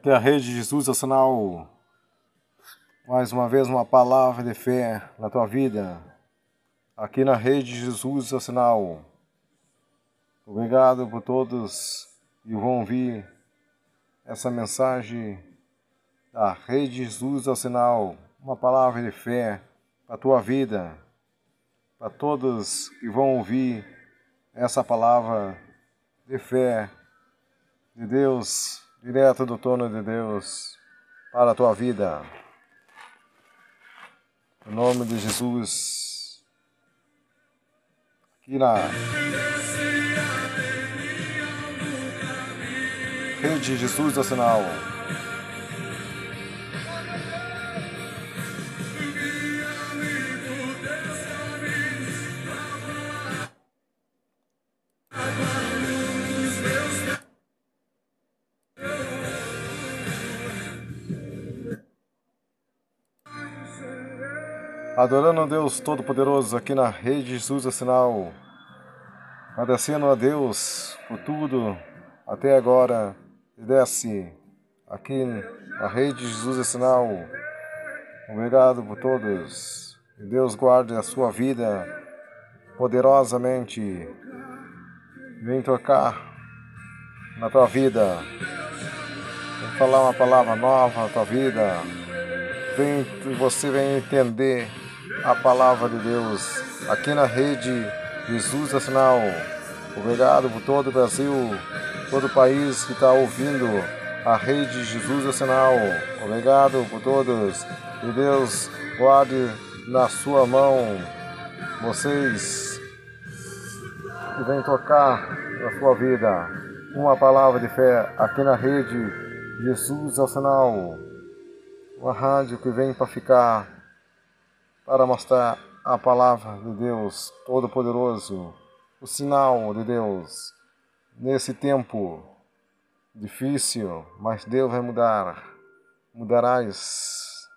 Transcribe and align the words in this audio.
Aqui 0.00 0.08
é 0.08 0.14
a 0.14 0.18
Rede 0.18 0.50
Jesus 0.54 0.88
o 0.88 0.94
sinal. 0.94 1.68
Mais 3.06 3.32
uma 3.32 3.50
vez 3.50 3.68
uma 3.68 3.84
palavra 3.84 4.42
de 4.42 4.54
fé 4.54 5.02
na 5.18 5.28
tua 5.28 5.46
vida. 5.46 6.00
Aqui 6.96 7.22
na 7.22 7.36
Rede 7.36 7.78
Jesus 7.78 8.32
o 8.32 8.40
sinal. 8.40 9.04
Obrigado 10.46 11.06
por 11.06 11.20
todos 11.20 12.08
que 12.42 12.54
vão 12.54 12.78
ouvir 12.78 13.28
essa 14.24 14.50
mensagem 14.50 15.38
da 16.32 16.54
Rede 16.54 17.04
Jesus 17.04 17.46
o 17.46 17.54
sinal. 17.54 18.16
Uma 18.42 18.56
palavra 18.56 19.02
de 19.02 19.10
fé 19.10 19.60
para 20.06 20.14
a 20.16 20.18
tua 20.18 20.40
vida. 20.40 20.96
Para 21.98 22.08
todos 22.08 22.88
que 23.00 23.08
vão 23.10 23.36
ouvir 23.36 23.84
essa 24.54 24.82
palavra 24.82 25.58
de 26.26 26.38
fé 26.38 26.88
de 27.94 28.06
Deus 28.06 28.88
direto 29.02 29.46
do 29.46 29.56
trono 29.56 29.88
de 29.88 30.02
Deus 30.02 30.78
para 31.32 31.52
a 31.52 31.54
tua 31.54 31.74
vida. 31.74 32.22
Em 34.66 34.74
nome 34.74 35.06
de 35.06 35.18
Jesus. 35.18 36.44
Aqui 38.42 38.58
na 38.58 38.76
Rede 43.40 43.76
Jesus 43.76 44.18
é 44.18 44.22
Adorando 65.00 65.40
a 65.40 65.46
Deus 65.46 65.80
Todo-Poderoso 65.80 66.54
aqui 66.54 66.74
na 66.74 66.86
Rede 66.86 67.30
Jesus 67.30 67.64
é 67.64 67.70
Sinal. 67.70 68.34
Agradecendo 69.52 70.04
a 70.04 70.14
Deus 70.14 70.94
por 71.08 71.16
tudo 71.20 71.74
até 72.26 72.54
agora. 72.54 73.16
E 73.56 73.62
desce 73.62 74.30
aqui 74.86 75.24
na 75.24 75.88
Rede 75.88 76.20
Jesus 76.20 76.58
é 76.58 76.64
Sinal. 76.64 77.08
Obrigado 78.28 78.82
por 78.82 78.98
todos. 79.00 79.98
Deus 80.18 80.54
guarde 80.54 80.94
a 80.94 81.02
sua 81.02 81.30
vida 81.30 81.88
poderosamente. 82.76 84.06
Vem 85.42 85.62
tocar 85.62 86.14
na 87.38 87.48
tua 87.48 87.66
vida. 87.66 88.18
Vem 89.60 89.78
falar 89.78 90.02
uma 90.02 90.12
palavra 90.12 90.54
nova 90.56 91.04
na 91.04 91.08
tua 91.08 91.24
vida. 91.24 91.78
Vem, 92.76 93.02
você 93.38 93.70
vem 93.70 93.96
entender 93.96 94.68
a 95.24 95.34
palavra 95.34 95.88
de 95.88 95.98
Deus 95.98 96.88
aqui 96.88 97.12
na 97.12 97.26
rede 97.26 97.86
Jesus 98.28 98.70
Sinal. 98.82 99.20
Obrigado 99.96 100.48
por 100.48 100.62
todo 100.62 100.88
o 100.88 100.92
Brasil, 100.92 101.32
todo 102.10 102.26
o 102.26 102.34
país 102.34 102.84
que 102.84 102.92
está 102.92 103.10
ouvindo 103.12 103.66
a 104.24 104.36
rede 104.36 104.84
Jesus 104.84 105.34
Sinal. 105.34 105.74
Obrigado 106.24 106.86
por 106.88 107.02
todos. 107.02 107.64
Que 108.00 108.12
Deus 108.12 108.70
guarde 108.98 109.50
na 109.88 110.08
sua 110.08 110.46
mão 110.46 110.98
vocês 111.82 112.80
que 114.36 114.44
vêm 114.44 114.62
tocar 114.62 115.28
na 115.60 115.78
sua 115.78 115.94
vida 115.96 116.48
uma 116.94 117.16
palavra 117.16 117.60
de 117.60 117.68
fé 117.68 118.10
aqui 118.16 118.42
na 118.42 118.54
rede 118.56 119.12
Jesus 119.64 120.18
o 120.18 120.26
Sinal. 120.26 120.98
Uma 121.98 122.14
rádio 122.14 122.56
que 122.56 122.70
vem 122.70 122.94
para 122.94 123.06
ficar 123.06 123.79
para 124.90 125.06
mostrar 125.06 125.56
a 125.84 125.96
palavra 125.96 126.58
de 126.58 126.74
Deus 126.74 127.32
Todo-Poderoso, 127.46 128.52
o 129.00 129.06
sinal 129.06 129.72
de 129.72 129.84
Deus 129.84 130.52
nesse 131.16 131.54
tempo 131.54 132.24
difícil, 133.14 134.04
mas 134.18 134.44
Deus 134.44 134.68
vai 134.68 134.80
mudar, 134.80 135.48
mudarás. 136.12 137.48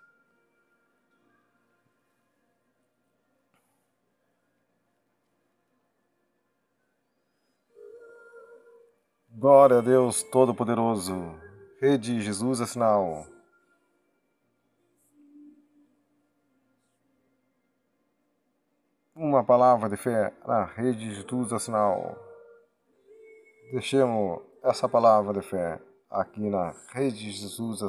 Glória 9.28 9.78
a 9.78 9.80
Deus 9.80 10.22
Todo-Poderoso, 10.22 11.34
Rede 11.80 12.20
Jesus 12.20 12.60
é 12.60 12.66
sinal. 12.66 13.33
Uma 19.14 19.44
palavra 19.44 19.88
de 19.88 19.96
fé 19.96 20.32
na 20.46 20.64
rede 20.64 21.08
de 21.08 21.14
Jesus 21.14 21.52
é 21.52 21.58
sinal. 21.58 22.16
Deixemos 23.72 24.40
essa 24.62 24.88
palavra 24.88 25.32
de 25.32 25.46
fé 25.46 25.80
aqui 26.10 26.48
na 26.50 26.74
rede 26.92 27.18
de 27.18 27.30
Jesus 27.30 27.82
é 27.82 27.88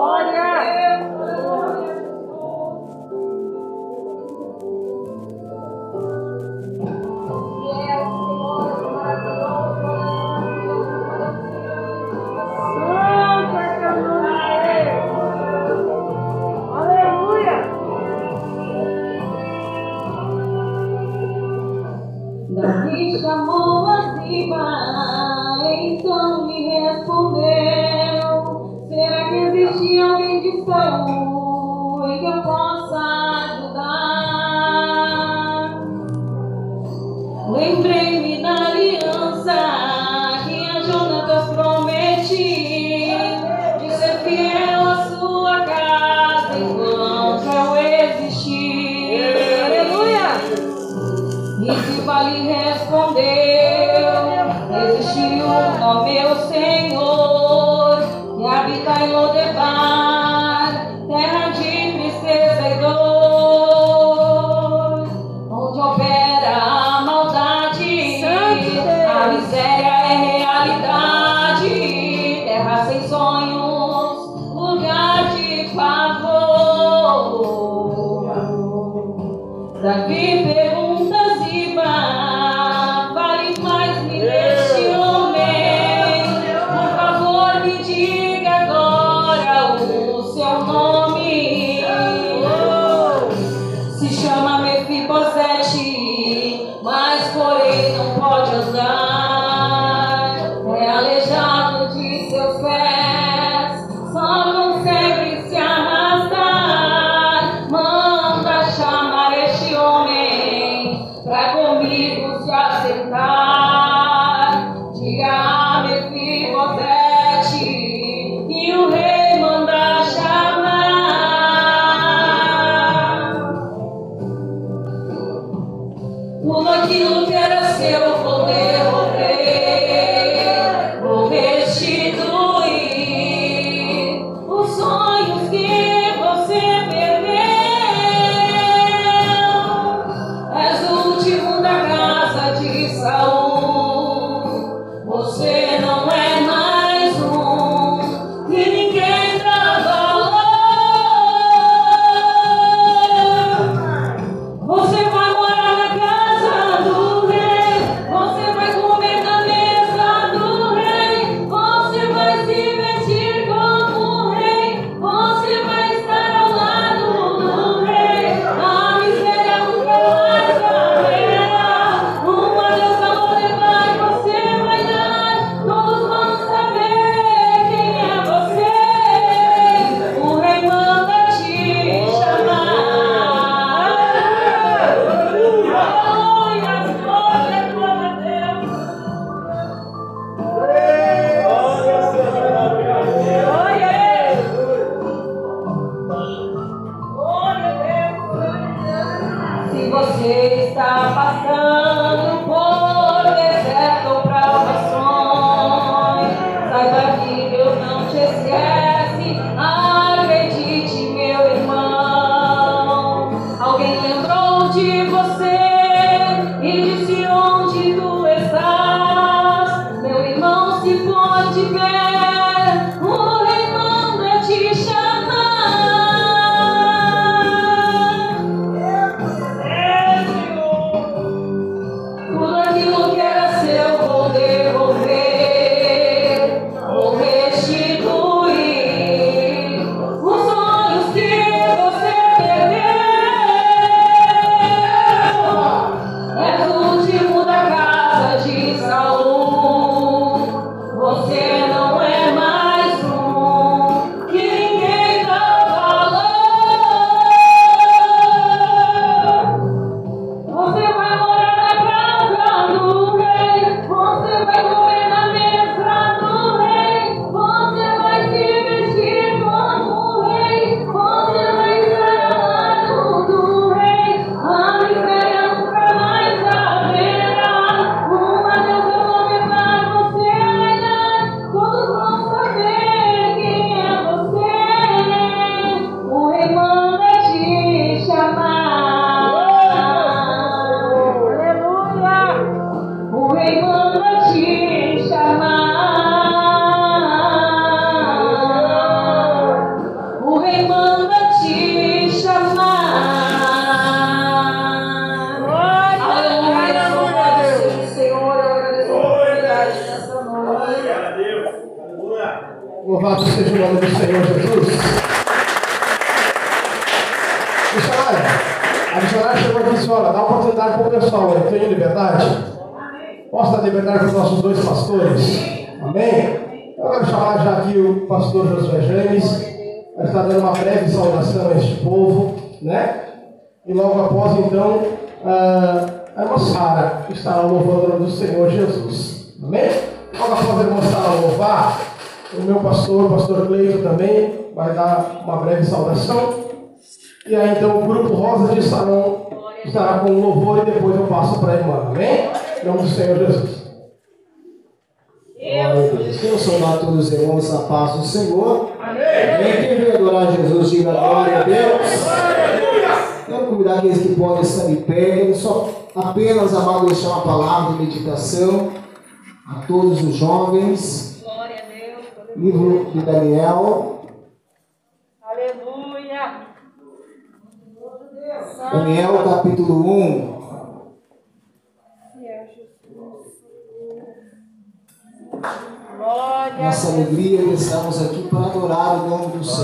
Glória! 0.00 0.89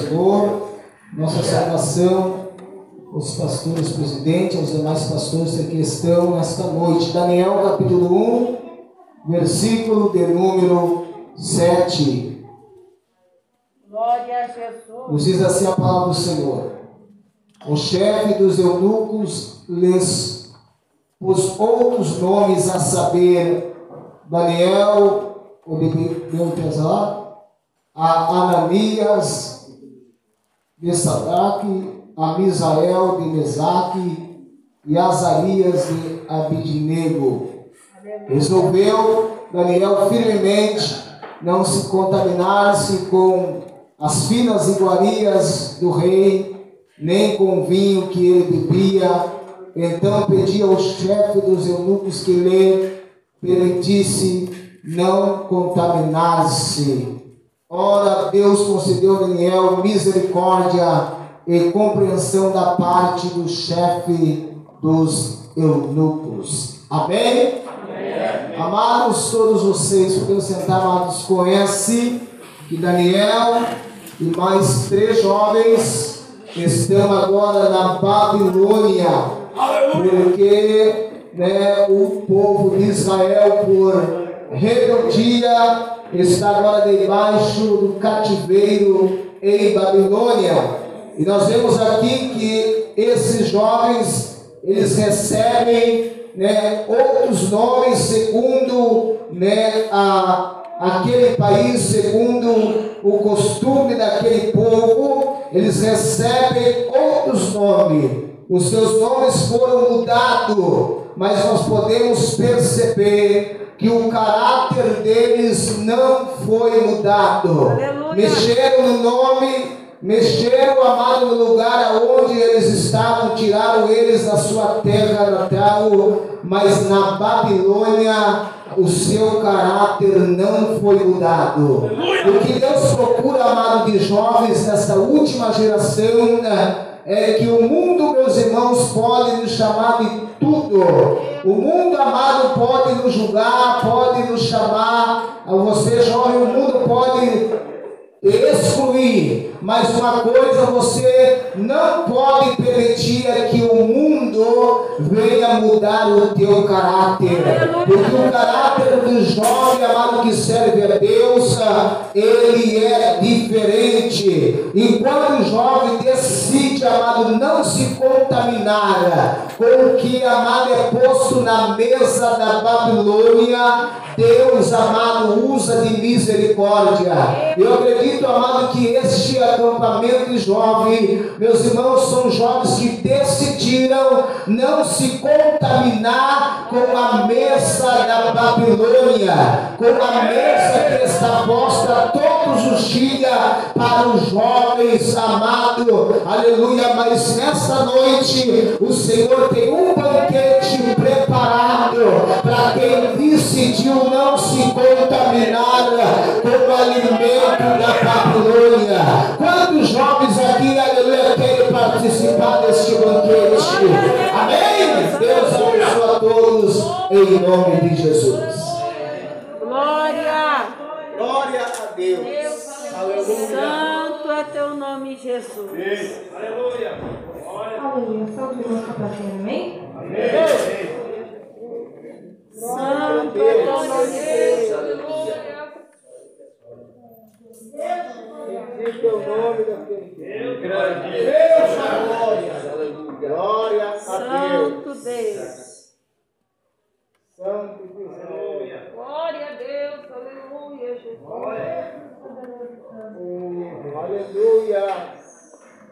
Senhor. 0.07 0.69
Nossa 1.13 1.43
salvação, 1.43 2.49
os 3.13 3.37
pastores 3.37 3.93
presidentes, 3.93 4.61
os 4.61 4.73
demais 4.73 5.05
pastores 5.05 5.57
que 5.57 5.63
aqui 5.63 5.81
estão 5.81 6.37
nesta 6.37 6.65
noite. 6.65 7.13
Daniel 7.13 7.63
capítulo 7.63 8.15
1, 9.27 9.31
versículo 9.31 10.13
de 10.13 10.27
número 10.27 11.07
7. 11.37 12.45
Glória 13.89 14.45
a 14.45 14.47
Jesus. 14.49 15.11
Nos 15.11 15.25
diz 15.25 15.43
assim 15.43 15.67
a 15.67 15.73
palavra 15.73 16.09
do 16.09 16.15
Senhor. 16.15 16.73
O 17.67 17.77
chefe 17.77 18.35
dos 18.35 18.59
eunucos 18.59 19.65
lhes 19.69 20.55
pôs 21.19 21.59
outros 21.59 22.21
nomes 22.21 22.69
a 22.69 22.79
saber 22.79 23.75
Daniel, 24.27 25.57
o 25.65 25.77
de 25.77 25.89
Beltesar, 26.31 27.39
a 27.95 28.27
Ananias, 28.29 29.56
de 30.79 30.95
Sadraque, 30.95 31.91
a 32.15 32.39
Misael 32.39 33.17
de 33.19 33.29
Mesaque 33.29 34.45
e 34.85 34.99
Azarias 34.99 35.87
de 35.89 36.21
Abidnego. 36.29 37.49
Resolveu 38.29 39.39
Daniel 39.53 40.09
firmemente 40.11 41.03
não 41.41 41.65
se 41.65 41.89
contaminar-se 41.89 43.07
com 43.07 43.63
as 43.99 44.29
finas 44.29 44.69
iguarias 44.69 45.79
do 45.81 45.91
rei, 45.91 46.55
nem 46.99 47.37
com 47.37 47.61
o 47.61 47.65
vinho 47.65 48.09
que 48.09 48.27
ele 48.27 48.59
bebia. 48.59 49.33
Então 49.75 50.27
pedia 50.27 50.67
ao 50.67 50.79
chefe 50.79 51.41
dos 51.41 51.67
eunucos 51.69 52.23
que 52.23 52.33
lhe 52.33 52.93
permitisse 53.41 54.51
não 54.85 55.39
contaminar-se. 55.45 57.16
Ora, 57.69 58.31
Deus 58.31 58.61
concedeu 58.69 59.17
a 59.17 59.21
Daniel 59.23 59.79
misericórdia 59.79 61.09
e 61.49 61.73
compreensão 61.73 62.53
da 62.53 62.77
parte 62.77 63.27
do 63.27 63.49
chefe 63.49 64.57
dos 64.81 65.51
eunucos. 65.57 66.83
Amém? 66.89 67.63
Amados, 68.57 69.33
todos 69.33 69.63
vocês, 69.65 70.15
podemos 70.15 70.45
sentar, 70.45 70.81
amados, 70.81 71.25
conhece 71.25 72.21
que 72.69 72.77
Daniel 72.77 73.65
e 74.21 74.25
mais 74.37 74.87
três 74.89 75.21
jovens 75.21 76.25
estão 76.55 77.19
agora 77.19 77.69
na 77.69 77.99
Babilônia, 77.99 79.11
porque 79.93 81.11
né, 81.35 81.87
o 81.89 82.23
povo 82.29 82.77
de 82.77 82.85
Israel, 82.85 83.65
por 83.67 84.57
rebeldia, 84.57 85.96
está 86.13 86.51
agora 86.51 86.91
debaixo 86.91 87.61
do 87.61 87.97
cativeiro 88.01 89.27
em 89.43 89.75
Babilônia. 89.75 90.55
E 91.19 91.25
nós 91.25 91.47
vemos 91.47 91.81
aqui 91.81 92.31
que 92.31 92.93
esses 92.97 93.49
jovens, 93.49 94.45
eles 94.63 94.97
recebem 94.97 96.13
né, 96.35 96.85
outros 96.89 97.51
nomes 97.51 97.99
segundo 97.99 99.17
né, 99.33 99.87
a, 99.91 100.63
aquele 100.79 101.37
país, 101.37 101.81
segundo 101.81 102.97
o 103.03 103.19
costume 103.19 103.95
daquele 103.95 104.53
povo, 104.53 105.39
eles 105.53 105.83
recebem 105.83 106.87
outros 106.89 107.55
nomes. 107.55 108.27
Os 108.49 108.69
seus 108.69 109.01
nomes 109.01 109.49
foram 109.49 109.91
mudados, 109.91 110.97
mas 111.17 111.45
nós 111.45 111.67
podemos 111.67 112.35
perceber 112.35 113.66
que 113.79 113.89
o 113.89 114.09
caráter 114.09 115.03
deles 115.03 115.79
não 115.79 116.27
foi 116.47 116.81
mudado. 116.81 117.71
Aleluia. 117.71 118.15
Mexeram 118.15 118.89
no 118.89 119.03
nome, 119.03 119.77
mexeram, 120.01 120.83
amado, 120.83 121.27
no 121.27 121.45
lugar 121.45 121.93
onde 121.97 122.39
eles 122.39 122.67
estavam, 122.67 123.35
tiraram 123.35 123.89
eles 123.89 124.25
da 124.25 124.37
sua 124.37 124.81
terra 124.83 125.31
natal, 125.31 125.91
mas 126.43 126.89
na 126.89 127.13
Babilônia 127.13 128.57
o 128.77 128.89
seu 128.89 129.41
caráter 129.41 130.19
não 130.19 130.81
foi 130.81 130.97
mudado. 130.97 131.91
O 132.27 132.45
que 132.45 132.59
Deus 132.59 132.95
procura, 132.95 133.45
amado, 133.45 133.91
de 133.91 133.99
jovens 133.99 134.67
nesta 134.67 134.95
última 134.95 135.53
geração, 135.53 136.43
né, 136.43 136.96
é 137.07 137.35
que 137.35 137.47
o 137.47 137.63
mundo, 137.63 138.15
meus 138.15 138.37
irmãos, 138.37 138.93
pode 138.93 139.37
nos 139.37 139.53
chamar 139.53 139.99
de 139.99 140.21
tudo. 140.41 140.81
O 141.45 141.55
mundo, 141.55 141.97
amado, 141.97 142.59
pode 142.59 142.95
nos 142.97 143.13
julgar, 143.15 143.81
pode 143.81 144.25
nos 144.25 144.43
chamar. 144.43 145.45
Você, 145.47 146.03
jovem, 146.03 146.43
o 146.43 146.47
mundo 146.47 146.85
pode 146.85 147.51
excluir, 148.23 149.57
mas 149.63 149.91
uma 149.91 150.21
coisa 150.21 150.67
você 150.67 151.53
não 151.57 152.05
pode 152.05 152.57
permitir 152.57 153.27
é 153.27 153.49
que 153.49 153.63
o 153.63 153.75
mundo 153.87 154.87
venha 155.01 155.61
mudar 155.61 156.09
o 156.09 156.35
teu 156.35 156.65
caráter, 156.65 157.43
porque 157.87 158.15
o 158.15 158.33
caráter 158.33 159.01
do 159.01 159.25
jovem 159.25 159.85
amado 159.85 160.23
que 160.23 160.33
serve 160.33 160.83
a 160.83 160.99
Deus, 160.99 161.59
ele 162.15 162.85
é 162.85 163.19
diferente. 163.21 164.71
Enquanto 164.75 165.41
o 165.41 165.45
jovem 165.45 165.99
decide, 165.99 166.85
amado, 166.87 167.37
não 167.37 167.65
se 167.65 167.97
contaminar 167.97 169.47
com 169.57 169.65
o 169.65 169.97
que, 169.97 170.23
amado, 170.23 170.73
é 170.73 170.91
posto 170.91 171.41
na 171.41 171.77
mesa 171.77 172.31
da 172.31 172.61
Babilônia, 172.61 174.07
Deus, 174.17 174.73
amado, 174.73 175.53
usa 175.53 175.83
de 175.83 176.01
misericórdia. 176.01 177.55
Eu 177.57 177.75
acredito, 177.75 178.06
amado, 178.15 178.71
que 178.71 178.76
este 178.76 178.76
acampamento 179.57 180.39
jovem, 180.39 181.31
meus 181.39 181.65
irmãos, 181.65 182.11
são 182.11 182.31
jovens 182.31 182.79
que 182.79 182.89
decidiram 183.09 184.25
não 184.47 184.85
se 184.85 185.19
contaminar 185.19 186.69
com 186.69 186.97
a 186.97 187.27
mesa 187.27 187.89
da 188.07 188.33
Babilônia, 188.33 189.35
com 189.79 189.85
a 189.85 190.23
mesa 190.25 190.99
que 190.99 191.05
está 191.05 191.45
posta 191.47 192.13
todos 192.13 192.73
os 192.73 192.85
dias 192.89 193.31
para 193.75 194.09
os 194.09 194.29
jovens, 194.31 195.17
amado, 195.17 196.23
aleluia. 196.27 196.95
Mas 196.95 197.37
nessa 197.37 197.85
noite, 197.85 198.77
o 198.81 198.93
Senhor 198.93 199.49
tem 199.49 199.73
um 199.73 199.95
banquete 199.95 200.95
preparado 200.95 202.41
para 202.43 202.73
quem 202.73 203.31
decidiu 203.31 204.11
não 204.11 204.37
se 204.37 204.63
contaminar 204.73 205.91
com 206.43 206.49
o 206.49 206.77
alimento 206.77 207.79
da 207.79 207.95
Babilônia. 208.05 209.46
Quantos 209.47 209.91
jovens 209.91 210.39
aqui, 210.41 210.77
aleluia, 210.77 211.37
querem 211.37 211.71
participar 211.71 212.63
deste 212.63 212.97
banquete? 212.97 213.87
Amém? 214.35 215.19
Deus 215.21 215.55
abençoe 215.55 215.83
a 215.83 216.19
todos, 216.19 216.77
em 217.13 217.39
nome 217.39 217.81
de 217.89 217.95
Jesus. 217.95 218.41
Glória! 219.61 220.67
Glória 221.17 221.61
a 221.61 221.95
Deus! 221.95 222.93
Aleluia! 222.93 223.47
Santo 223.47 224.33
é 224.33 224.45
teu 224.53 224.75
nome, 224.75 225.17
Jesus! 225.17 225.71
Deus. 225.71 226.11
Aleluia! 226.35 226.99
Aleluia! 227.47 228.27
Santo 228.35 228.65
é 228.65 228.69
nosso 228.69 228.93
Pai. 228.95 229.11
amém? 229.33 229.89
Amém! 229.97 230.29
Santo 232.51 233.41
é 233.41 233.55
teu 233.55 233.67
nome, 233.67 234.07
Jesus! 234.07 234.73
Aleluia! 234.73 235.66
Bendito 237.73 239.07
é 239.07 239.13
o 239.13 239.19
nome 239.27 239.65
daquele 239.65 240.25
é. 240.25 240.39
Deus. 240.39 240.61
Grande. 240.61 241.11
Deus 241.11 241.71
da 241.77 241.91
glória. 242.07 242.55
Glória 243.29 243.89
a 243.91 243.99
Santo 243.99 244.95
Deus. 244.95 244.97
Santo 244.97 245.05
Deus. 245.05 245.97
Santo 247.37 247.83
Deus. 247.87 248.17
Glória 248.95 249.47
a 249.47 249.55
Deus. 249.57 250.13
Aleluia, 250.13 250.95
Jesus. 250.99 251.19
Glória. 251.21 252.07
Oh, 253.19 253.99
aleluia. 253.99 254.87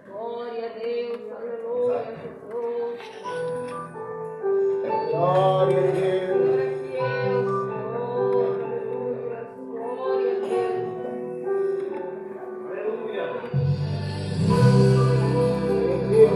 Glória 0.07 0.67
a 0.67 0.79
Deus. 0.79 1.21
Aleluia, 1.33 1.99
Jesus. 2.05 3.01
Glória 5.11 5.79
a 5.79 5.93
Deus. 5.93 6.64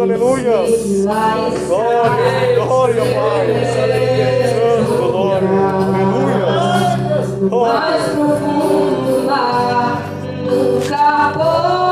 Aleluia. 0.00 0.64
Glória, 1.68 2.64
glória, 2.64 3.02
Pai. 3.02 3.46
Santo 4.48 5.12
glória, 5.12 5.48
aleluia. 5.50 7.48
Glória. 7.50 7.80
Mais 7.80 8.02
profundo 8.08 9.26
lá, 9.26 10.02
nunca 10.46 11.32
pôde. 11.34 11.89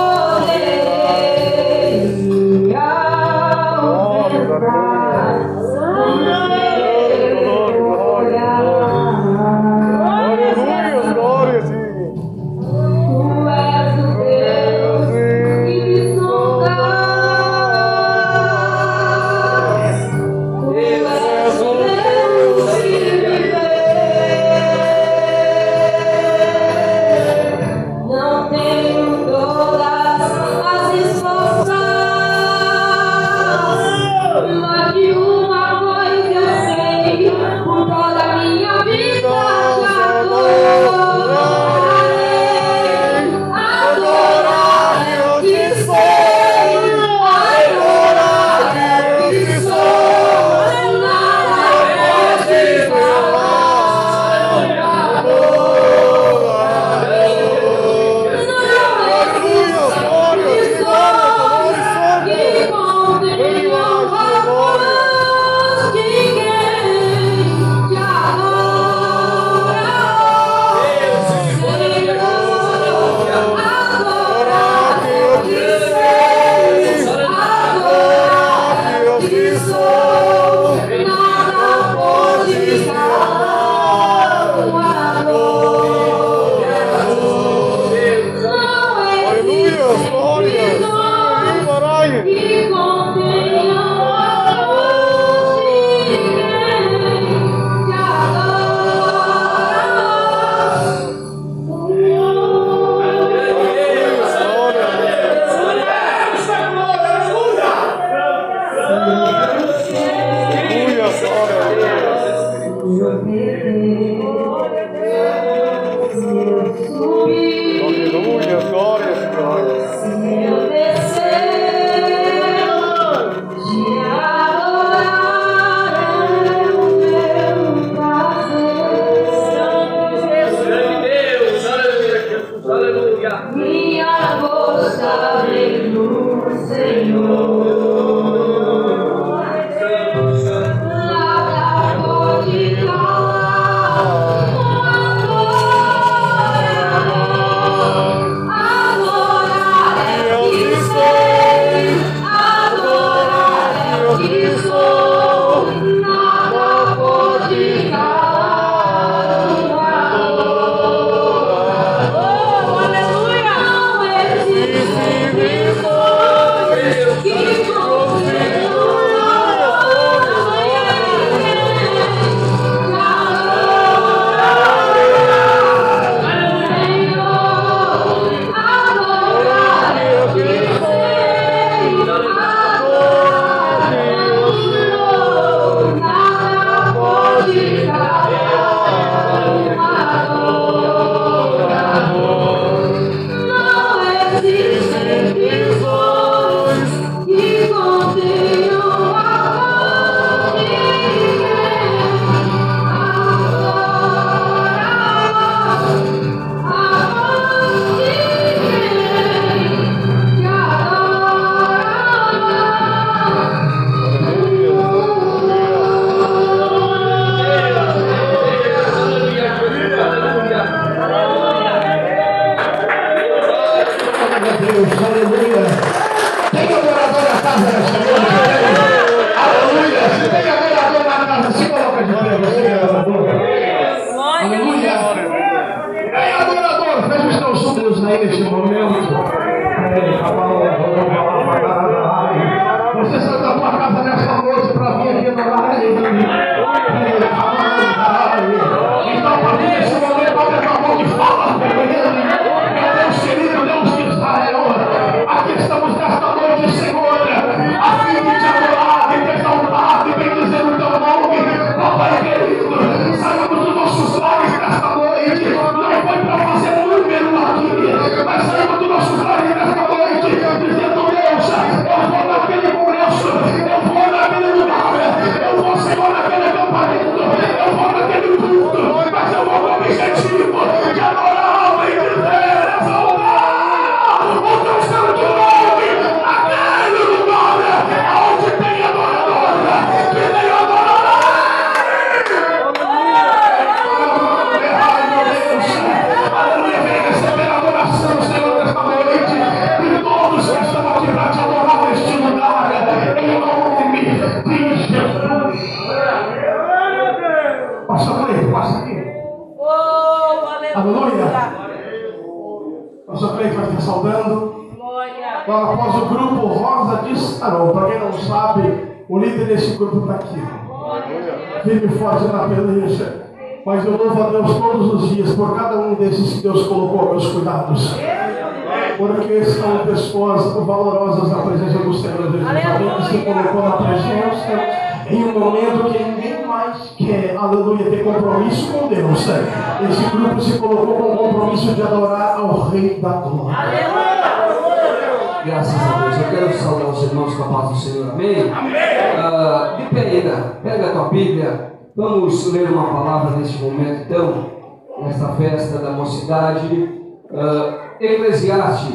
Ah, 356.31 357.97
Eclesiastes, 357.99 358.93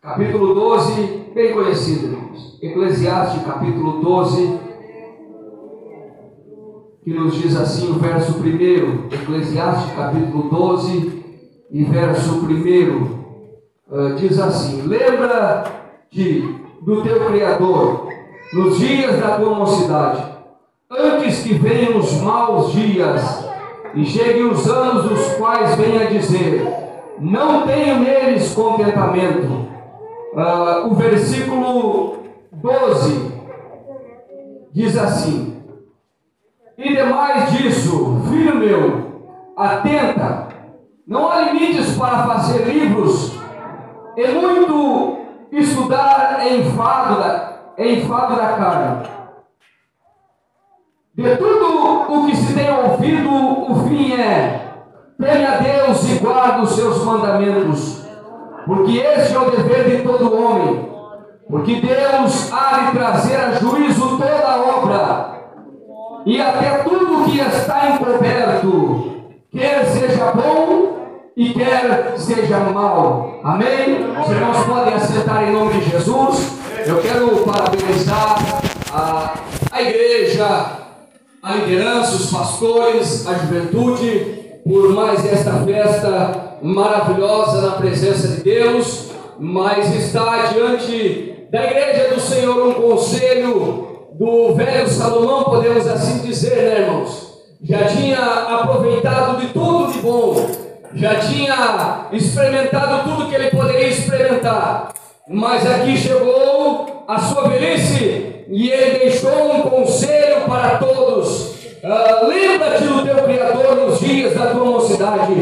capítulo 0.00 0.54
12, 0.54 1.32
bem 1.34 1.52
conhecido, 1.52 2.06
irmãos. 2.06 2.58
Eclesiastes, 2.62 3.42
capítulo 3.42 4.00
12, 4.00 4.60
que 7.02 7.12
nos 7.12 7.34
diz 7.34 7.56
assim 7.56 7.90
o 7.90 7.94
verso 7.94 8.38
1. 8.38 9.08
Eclesiastes, 9.12 9.96
capítulo 9.96 10.48
12, 10.48 11.24
e 11.72 11.84
verso 11.84 12.36
1. 12.36 13.18
Uh, 13.90 14.14
diz 14.14 14.38
assim: 14.38 14.82
Lembra-te 14.82 16.54
do 16.82 17.02
teu 17.02 17.26
Criador 17.26 18.08
nos 18.52 18.78
dias 18.78 19.18
da 19.18 19.36
tua 19.36 19.56
mocidade, 19.56 20.24
antes 20.88 21.42
que 21.42 21.54
venham 21.54 21.98
os 21.98 22.12
maus 22.20 22.70
dias 22.72 23.48
e 23.98 24.06
cheguem 24.06 24.44
os 24.44 24.70
anos 24.70 25.08
dos 25.08 25.32
quais 25.34 25.74
venha 25.74 26.06
dizer: 26.06 26.64
Não 27.18 27.66
tenho 27.66 27.98
neles 27.98 28.54
contentamento. 28.54 29.66
Uh, 30.32 30.86
o 30.86 30.94
versículo 30.94 32.18
12 32.52 33.32
diz 34.72 34.96
assim: 34.96 35.64
E 36.78 36.94
demais 36.94 37.50
disso, 37.50 38.22
filho 38.30 38.54
meu, 38.54 39.32
atenta, 39.56 40.46
não 41.04 41.28
há 41.28 41.50
limites 41.50 41.96
para 41.96 42.24
fazer 42.24 42.68
livros 42.68 43.36
e 44.16 44.28
muito 44.28 45.18
estudar 45.50 46.38
é 46.40 46.56
enfado 46.56 47.18
da, 47.18 47.58
é 47.76 47.94
enfado 47.94 48.36
da 48.36 48.46
carne. 48.52 49.17
De 51.18 51.36
tudo 51.36 52.12
o 52.12 52.26
que 52.26 52.36
se 52.36 52.54
tem 52.54 52.70
ouvido, 52.70 53.28
o 53.28 53.88
fim 53.88 54.12
é: 54.12 54.84
teme 55.20 55.44
a 55.44 55.56
Deus 55.56 56.08
e 56.08 56.18
guarda 56.18 56.62
os 56.62 56.70
seus 56.70 57.04
mandamentos, 57.04 58.06
porque 58.64 58.98
este 58.98 59.34
é 59.34 59.38
o 59.40 59.50
dever 59.50 59.96
de 59.96 60.04
todo 60.04 60.40
homem. 60.40 60.88
Porque 61.50 61.80
Deus 61.80 62.52
há 62.52 62.84
de 62.84 62.92
trazer 62.96 63.34
a 63.34 63.50
juízo 63.54 64.16
toda 64.16 64.78
obra, 64.78 65.40
e 66.24 66.40
até 66.40 66.84
tudo 66.84 67.24
que 67.24 67.40
está 67.40 67.96
encoberto, 67.96 69.24
quer 69.50 69.86
seja 69.86 70.32
bom 70.32 70.98
e 71.36 71.52
quer 71.52 72.14
seja 72.16 72.60
mal. 72.60 73.40
Amém? 73.42 74.06
Os 74.24 74.30
irmãos 74.30 74.64
podem 74.64 74.94
assentar 74.94 75.48
em 75.48 75.52
nome 75.52 75.80
de 75.80 75.90
Jesus. 75.90 76.58
Eu 76.86 77.00
quero 77.00 77.38
parabenizar 77.38 78.36
a, 78.94 79.34
a 79.72 79.82
igreja, 79.82 80.77
a 81.48 81.54
liderança, 81.54 82.14
os 82.14 82.30
pastores, 82.30 83.26
a 83.26 83.32
juventude, 83.32 84.60
por 84.62 84.90
mais 84.90 85.24
esta 85.24 85.52
festa 85.64 86.58
maravilhosa 86.60 87.62
na 87.62 87.72
presença 87.72 88.28
de 88.28 88.42
Deus. 88.42 89.08
Mas 89.38 89.94
está 89.94 90.48
diante 90.52 91.46
da 91.50 91.64
igreja 91.64 92.14
do 92.14 92.20
Senhor 92.20 92.68
um 92.68 92.74
conselho 92.74 93.88
do 94.12 94.54
velho 94.56 94.86
Salomão, 94.88 95.44
podemos 95.44 95.86
assim 95.86 96.18
dizer, 96.18 96.54
né, 96.54 96.80
irmãos? 96.82 97.28
Já 97.62 97.86
tinha 97.86 98.18
aproveitado 98.18 99.40
de 99.40 99.46
tudo 99.46 99.92
de 99.92 100.00
bom 100.00 100.68
já 100.94 101.16
tinha 101.16 102.06
experimentado 102.12 103.10
tudo 103.10 103.28
que 103.28 103.34
ele 103.34 103.50
poderia 103.50 103.88
experimentar, 103.88 104.94
mas 105.28 105.70
aqui 105.70 105.96
chegou 105.98 107.04
a 107.06 107.18
sua 107.18 107.46
velhice 107.48 108.37
e 108.48 108.70
ele 108.70 108.98
deixou 108.98 109.52
um 109.52 109.62
conselho 109.62 110.42
para 110.46 110.78
todos. 110.78 111.58
Uh, 111.82 112.26
Lembra-te 112.26 112.84
do 112.84 113.04
teu 113.04 113.22
Criador 113.24 113.76
nos 113.76 114.00
dias 114.00 114.34
da 114.34 114.46
tua 114.46 114.64
mocidade, 114.64 115.34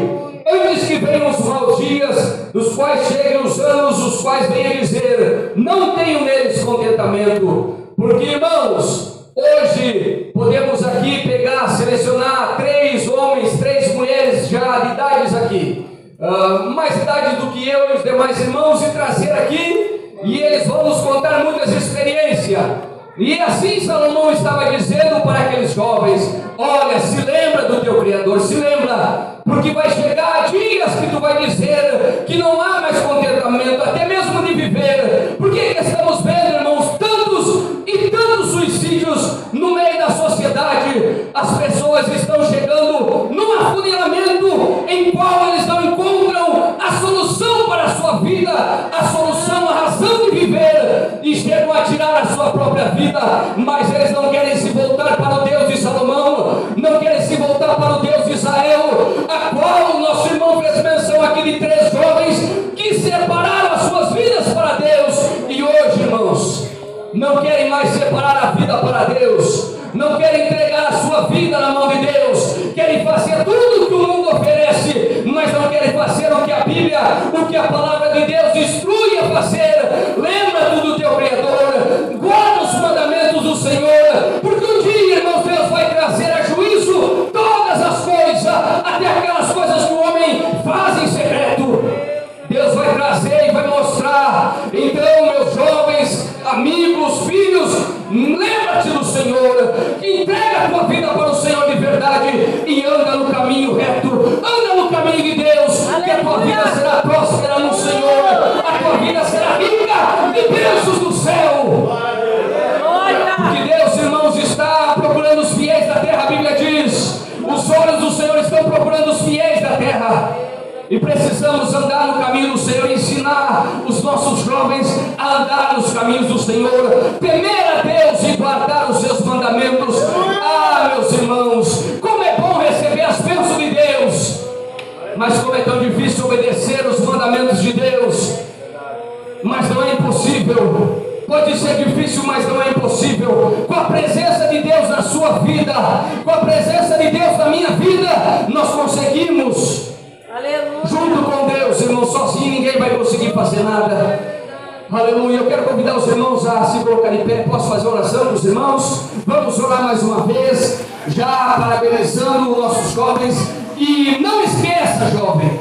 antes 0.46 0.86
que 0.86 0.98
venham 0.98 1.30
os 1.30 1.38
maus 1.40 1.78
dias, 1.78 2.50
dos 2.52 2.74
quais 2.74 3.06
cheguem 3.08 3.42
os 3.42 3.58
anos, 3.58 3.98
os 3.98 4.20
quais 4.20 4.50
venham 4.50 4.80
dizer: 4.80 5.52
Não 5.56 5.94
tenho 5.94 6.24
neles 6.24 6.62
contentamento, 6.62 7.76
porque 7.96 8.24
irmãos, 8.24 9.16
Hoje 9.38 10.30
podemos 10.32 10.82
aqui 10.82 11.28
pegar, 11.28 11.68
selecionar 11.68 12.56
três 12.56 13.06
homens, 13.06 13.58
três 13.58 13.94
mulheres 13.94 14.48
já 14.48 14.78
de 14.78 14.92
idades 14.94 15.34
aqui, 15.34 15.86
uh, 16.18 16.70
mais 16.70 16.96
idade 16.96 17.36
do 17.36 17.52
que 17.52 17.68
eu 17.68 17.90
e 17.90 17.92
os 17.98 18.02
demais 18.02 18.40
irmãos, 18.40 18.80
e 18.82 18.92
trazer 18.92 19.32
aqui, 19.32 20.14
e 20.24 20.40
eles 20.40 20.66
vão 20.66 20.88
nos 20.88 21.02
contar 21.02 21.44
muitas 21.44 21.70
experiências. 21.70 22.85
E 23.18 23.40
assim 23.40 23.80
Salomão 23.80 24.30
estava 24.30 24.70
dizendo 24.76 25.22
para 25.22 25.40
aqueles 25.40 25.72
jovens: 25.72 26.34
Olha, 26.58 27.00
se 27.00 27.20
lembra 27.22 27.62
do 27.62 27.80
teu 27.80 28.00
Criador, 28.00 28.40
se 28.40 28.54
lembra, 28.56 29.40
porque 29.44 29.70
vai 29.70 29.90
chegar 29.90 30.50
dias 30.50 30.94
que 30.94 31.06
tu 31.10 31.18
vai 31.18 31.46
dizer 31.46 32.24
que 32.26 32.36
não 32.36 32.60
há 32.60 32.82
mais 32.82 32.98
contentamento, 33.00 33.82
até 33.82 34.06
mesmo 34.06 34.42
de 34.44 34.52
viver. 34.52 35.36
Por 35.38 35.50
que 35.50 35.60
estamos 35.60 36.20
vendo, 36.22 36.56
irmãos, 36.56 36.96
e 37.86 38.10
tantos 38.10 38.50
suicídios 38.50 39.45
da 39.98 40.10
sociedade. 40.10 41.26
As 41.34 41.58
pessoas 41.58 42.08
estão 42.08 42.44
chegando 42.44 43.28
num 43.30 43.52
afunilamento 43.60 44.84
em 44.88 45.10
qual 45.12 45.48
eles 45.48 45.66
não 45.66 45.84
encontram 45.84 46.76
a 46.78 46.92
solução 47.00 47.68
para 47.68 47.84
a 47.84 47.90
sua 47.90 48.12
vida, 48.18 48.52
a 48.52 49.04
solução, 49.04 49.68
a 49.68 49.74
razão 49.74 50.24
de 50.24 50.30
viver, 50.30 51.20
e 51.22 51.34
chegam 51.34 51.72
a 51.72 51.82
tirar 51.82 52.22
a 52.22 52.26
sua 52.26 52.50
própria 52.50 52.86
vida, 52.86 53.20
mas 53.56 53.92
eles 53.92 54.12
não 54.12 54.28
querem 54.30 54.56
se 54.56 54.70
voltar 54.70 55.16
para 55.16 55.42
o 55.42 55.44
Deus 55.44 55.68
de 55.68 55.78
Salomão, 55.78 56.62
não 56.76 56.98
querem 56.98 57.22
se 57.22 57.36
voltar 57.36 57.74
para 57.74 57.96
o 57.96 58.00
Deus 58.00 58.24
de 58.24 58.32
Israel, 58.32 59.26
a 59.28 59.54
qual 59.54 59.96
o 59.96 60.00
nosso 60.00 60.28
irmão 60.28 60.60
fez 60.62 60.82
menção 60.82 61.22
aqui 61.22 61.42
de 61.42 61.58
três 61.58 61.92
jovens 61.92 62.38
que 62.76 62.94
separaram 62.94 63.72
as 63.74 63.82
suas 63.82 64.12
vidas 64.12 64.52
para 64.52 64.74
Deus, 64.74 65.14
e 65.48 65.62
hoje, 65.62 66.00
irmãos, 66.00 66.65
não 67.16 67.38
querem 67.38 67.70
mais 67.70 67.88
separar 67.88 68.36
a 68.36 68.50
vida 68.50 68.76
para 68.76 69.04
Deus, 69.04 69.74
não 69.94 70.18
querem 70.18 70.46
entregar 70.46 70.88
a 70.88 70.92
sua 70.92 71.22
vida 71.22 71.58
na 71.58 71.70
mão 71.70 71.88
de 71.88 72.06
Deus, 72.06 72.72
querem 72.74 73.02
fazer 73.04 73.42
tudo 73.42 73.84
o 73.84 73.86
que 73.86 73.94
o 73.94 74.06
mundo 74.06 74.36
oferece, 74.36 75.22
mas 75.24 75.50
não 75.50 75.68
querem 75.70 75.92
fazer 75.92 76.30
o 76.30 76.42
que 76.44 76.52
a 76.52 76.60
Bíblia, 76.60 77.00
o 77.32 77.46
que 77.46 77.56
a 77.56 77.62
palavra 77.64 78.10
de 78.10 78.26
Deus 78.26 78.54
instrui 78.54 79.18
a 79.18 79.22
fazer. 79.34 79.76
Lembra-te 80.18 80.86
do 80.86 80.98
teu 80.98 81.16
Criador, 81.16 82.18
guarda 82.20 82.62
os 82.62 82.74
mandamentos 82.74 83.25
e 102.66 102.84
anda 102.84 103.16
no 103.16 103.26
caminho 103.26 103.76
reto, 103.76 104.08
anda 104.08 104.74
no 104.74 104.88
caminho 104.88 105.22
de 105.22 105.34
Deus, 105.42 105.88
Aleluia. 105.88 106.04
que 106.04 106.10
a 106.10 106.18
tua 106.18 106.38
vida 106.38 106.66
será 106.74 106.90
próspera 107.02 107.58
no 107.60 107.72
Senhor, 107.72 108.24
a 108.58 108.78
tua 108.78 108.96
vida 108.98 109.24
será 109.24 109.56
rica 109.56 110.32
de 110.34 110.48
bênçãos 110.52 110.98
do 110.98 111.12
céu. 111.12 111.92
Porque 113.36 113.72
Deus, 113.72 113.96
irmãos, 113.96 114.36
está 114.36 114.94
procurando 114.96 115.42
os 115.42 115.54
fiéis 115.54 115.86
da 115.86 116.00
terra, 116.00 116.24
a 116.24 116.26
Bíblia 116.26 116.56
diz: 116.56 117.26
os 117.46 117.70
olhos 117.70 118.00
do 118.00 118.10
Senhor 118.10 118.38
estão 118.38 118.64
procurando 118.64 119.10
os 119.10 119.22
fiéis 119.22 119.60
da 119.60 119.76
terra. 119.76 120.36
E 120.88 121.00
precisamos 121.00 121.74
andar 121.74 122.06
no 122.06 122.24
caminho 122.24 122.52
do 122.52 122.58
Senhor, 122.58 122.88
ensinar 122.90 123.82
os 123.86 124.02
nossos 124.04 124.44
jovens 124.44 124.86
a 125.18 125.42
andar 125.42 125.74
nos 125.76 125.92
caminhos 125.92 126.28
do 126.28 126.38
Senhor, 126.38 127.05
não 141.62 141.70
é 141.70 141.74
difícil, 141.74 142.22
mas 142.24 142.48
não 142.48 142.62
é 142.62 142.70
impossível. 142.70 143.64
Com 143.66 143.74
a 143.74 143.84
presença 143.84 144.48
de 144.48 144.62
Deus 144.62 144.88
na 144.88 145.02
sua 145.02 145.38
vida, 145.40 145.74
com 146.24 146.30
a 146.30 146.38
presença 146.38 146.98
de 146.98 147.10
Deus 147.10 147.38
na 147.38 147.46
minha 147.46 147.70
vida, 147.70 148.46
nós 148.48 148.70
conseguimos. 148.70 149.90
Aleluia. 150.34 150.86
Junto 150.86 151.22
com 151.22 151.46
Deus, 151.46 151.80
irmão, 151.80 152.04
sozinho 152.04 152.50
ninguém 152.50 152.78
vai 152.78 152.90
conseguir 152.90 153.32
fazer 153.32 153.62
nada. 153.62 154.36
Aleluia. 154.90 155.38
Eu 155.38 155.46
quero 155.46 155.64
convidar 155.64 155.96
os 155.96 156.06
irmãos 156.06 156.46
a 156.46 156.64
se 156.64 156.78
colocar 156.80 157.08
de 157.08 157.24
pé. 157.24 157.42
Posso 157.42 157.68
fazer 157.68 157.88
oração 157.88 158.32
dos 158.32 158.44
irmãos? 158.44 159.02
Vamos 159.26 159.58
orar 159.58 159.82
mais 159.82 160.02
uma 160.02 160.20
vez, 160.26 160.80
já 161.08 161.56
parabenizando 161.58 162.52
os 162.52 162.58
nossos 162.58 162.92
jovens. 162.92 163.36
E 163.76 164.18
não 164.20 164.42
esqueça, 164.42 165.10
jovem, 165.10 165.60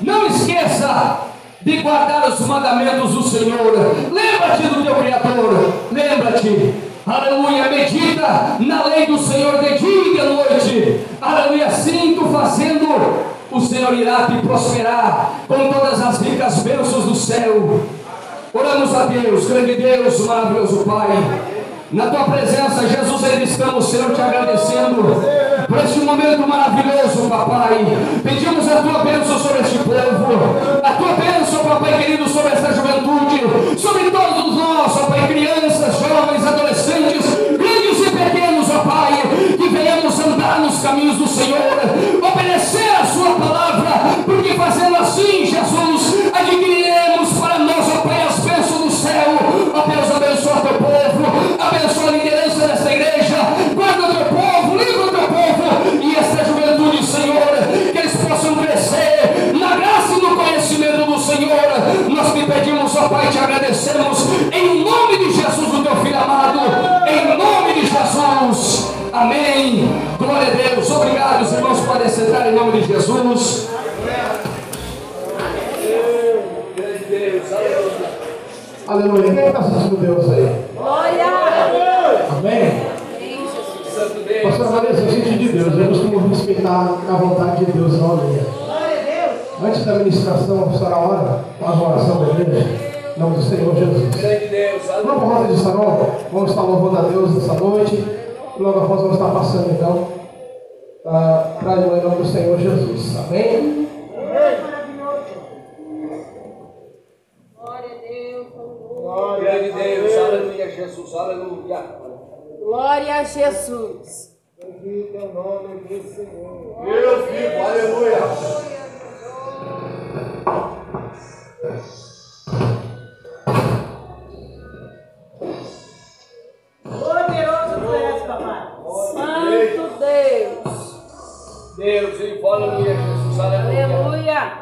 não 0.00 0.26
esqueça 0.26 1.29
de 1.62 1.76
guardar 1.78 2.28
os 2.28 2.40
mandamentos 2.40 3.10
do 3.12 3.22
Senhor. 3.22 3.94
Lembra-te 4.10 4.62
do 4.62 4.84
teu 4.84 4.94
Criador. 4.94 5.72
Lembra-te. 5.92 6.74
Aleluia, 7.06 7.68
medita 7.70 8.56
na 8.60 8.84
lei 8.84 9.06
do 9.06 9.18
Senhor 9.18 9.58
de 9.58 9.78
dia 9.78 10.06
e 10.06 10.16
de 10.16 10.22
noite. 10.22 11.00
Aleluia, 11.20 11.66
assim 11.66 12.00
fazendo, 12.40 13.24
o 13.50 13.60
Senhor 13.60 13.92
irá 13.94 14.26
te 14.26 14.46
prosperar 14.46 15.32
com 15.46 15.72
todas 15.72 16.00
as 16.00 16.20
ricas 16.20 16.62
bênçãos 16.62 17.04
do 17.04 17.14
céu. 17.14 17.80
Oramos 18.52 18.94
a 18.94 19.06
Deus, 19.06 19.46
grande 19.46 19.74
Deus, 19.74 20.20
maravilhoso 20.26 20.84
Pai. 20.84 21.59
Na 21.92 22.06
tua 22.06 22.22
presença, 22.22 22.86
Jesus, 22.86 23.24
ainda 23.24 23.42
estamos, 23.42 23.84
Senhor, 23.86 24.14
te 24.14 24.22
agradecendo 24.22 25.02
por 25.66 25.78
este 25.78 25.98
momento 25.98 26.46
maravilhoso, 26.46 27.28
papai. 27.28 27.84
Pedimos 28.22 28.70
a 28.70 28.76
tua 28.76 29.04
bênção 29.04 29.36
sobre 29.36 29.58
este 29.62 29.78
povo, 29.78 30.80
a 30.84 30.92
tua 30.92 31.12
bênção, 31.14 31.64
papai 31.64 32.00
querido, 32.00 32.28
sobre 32.28 32.52
esta 32.52 32.72
juventude, 32.72 33.76
sobre 33.76 34.08
todos 34.08 34.54
nós, 34.54 34.96
ó 34.98 35.06
Pai, 35.06 35.26
crianças, 35.26 35.98
jovens, 35.98 36.46
adolescentes, 36.46 37.26
grandes 37.58 38.06
e 38.06 38.10
pequenos, 38.10 38.70
ó 38.70 38.78
Pai, 38.88 39.22
que 39.58 39.68
venhamos 39.68 40.20
andar 40.20 40.60
nos 40.60 40.80
caminhos 40.80 41.16
do 41.16 41.26
Senhor, 41.26 41.58
obedecer 42.22 42.88
a 43.02 43.04
Sua 43.04 43.34
palavra, 43.34 44.22
porque 44.24 44.54
fazendo 44.54 44.94
assim, 44.94 45.44
Jesus, 45.44 46.30
adquiriremos 46.32 47.29
ó 63.04 63.08
Pai, 63.08 63.28
te 63.28 63.38
agradecemos 63.38 64.26
em 64.52 64.84
nome 64.84 65.18
de 65.18 65.32
Jesus, 65.32 65.74
o 65.74 65.82
teu 65.82 65.96
filho 65.96 66.18
amado, 66.18 66.58
em 67.08 67.38
nome 67.38 67.74
de 67.74 67.86
Jesus. 67.86 68.92
Amém. 69.12 69.88
Glória 70.18 70.48
a 70.48 70.50
Deus. 70.50 70.90
Obrigado, 70.90 71.42
os 71.42 71.52
irmãos 71.52 71.80
podem 71.80 72.08
sentar 72.08 72.46
em 72.48 72.54
nome 72.54 72.80
de 72.80 72.86
Jesus. 72.86 73.68
Aleluia. 78.86 79.34
Quem 79.34 79.46
está 79.46 79.62
sentindo 79.62 79.96
Deus 79.98 80.30
aí? 80.30 80.64
Glória. 80.76 81.24
Amém? 82.38 82.90
Pastor 84.42 84.68
Vanessa, 84.68 85.10
sinto 85.10 85.38
de 85.38 85.48
Deus. 85.48 85.74
Eu 85.78 85.88
costumo 85.88 86.28
respeitar 86.28 86.98
a 87.08 87.12
vontade 87.12 87.64
de 87.64 87.72
Deus, 87.72 87.98
não 87.98 88.12
a 88.12 88.16
minha. 88.16 88.60
Antes 89.62 89.84
da 89.84 89.94
ministração, 89.94 90.70
a 90.70 90.78
senhora 90.78 90.96
ora, 90.96 91.44
faz 91.60 91.74
uma 91.76 91.88
oração 91.90 92.24
da 92.24 92.40
igreja. 92.40 92.89
Em 93.20 93.22
nome 93.22 93.36
do 93.36 93.42
Senhor 93.42 93.76
Jesus. 93.76 94.16
Vamos 95.04 95.04
para 95.04 95.12
a 95.12 95.40
roda 95.40 95.52
de 95.52 95.60
sarão. 95.60 96.10
Vamos 96.32 96.50
estar 96.50 96.62
louvando 96.62 96.98
a 97.00 97.02
Deus 97.02 97.34
nessa 97.34 97.52
noite. 97.52 98.02
Logo 98.58 98.80
após 98.80 99.02
vamos 99.02 99.16
estar 99.16 99.30
passando 99.30 99.72
então 99.72 100.08
ah, 101.04 101.58
para 101.62 101.82
em 101.82 102.00
nome 102.02 102.16
do 102.16 102.24
Senhor 102.24 102.58
Jesus. 102.58 103.18
Amém? 103.18 103.86
Glória 107.58 107.90
a 107.90 108.00
Deus. 108.08 108.46
Glória 108.54 109.52
a 109.52 109.58
Deus. 109.58 110.16
Aleluia, 110.16 110.70
Jesus. 110.70 111.14
Aleluia. 111.14 111.84
Glória 112.58 113.16
a 113.16 113.22
Jesus. 113.22 114.34
Eu 114.62 114.72
vivo. 114.80 115.18
Aleluia. 117.68 118.16
Poderoso 121.60 122.09
Deus, 131.80 132.20
em 132.20 132.38
aleluia, 132.38 132.94
Jesus. 132.94 133.40
Aleluia. 133.40 133.84
Aleluia. 133.86 134.59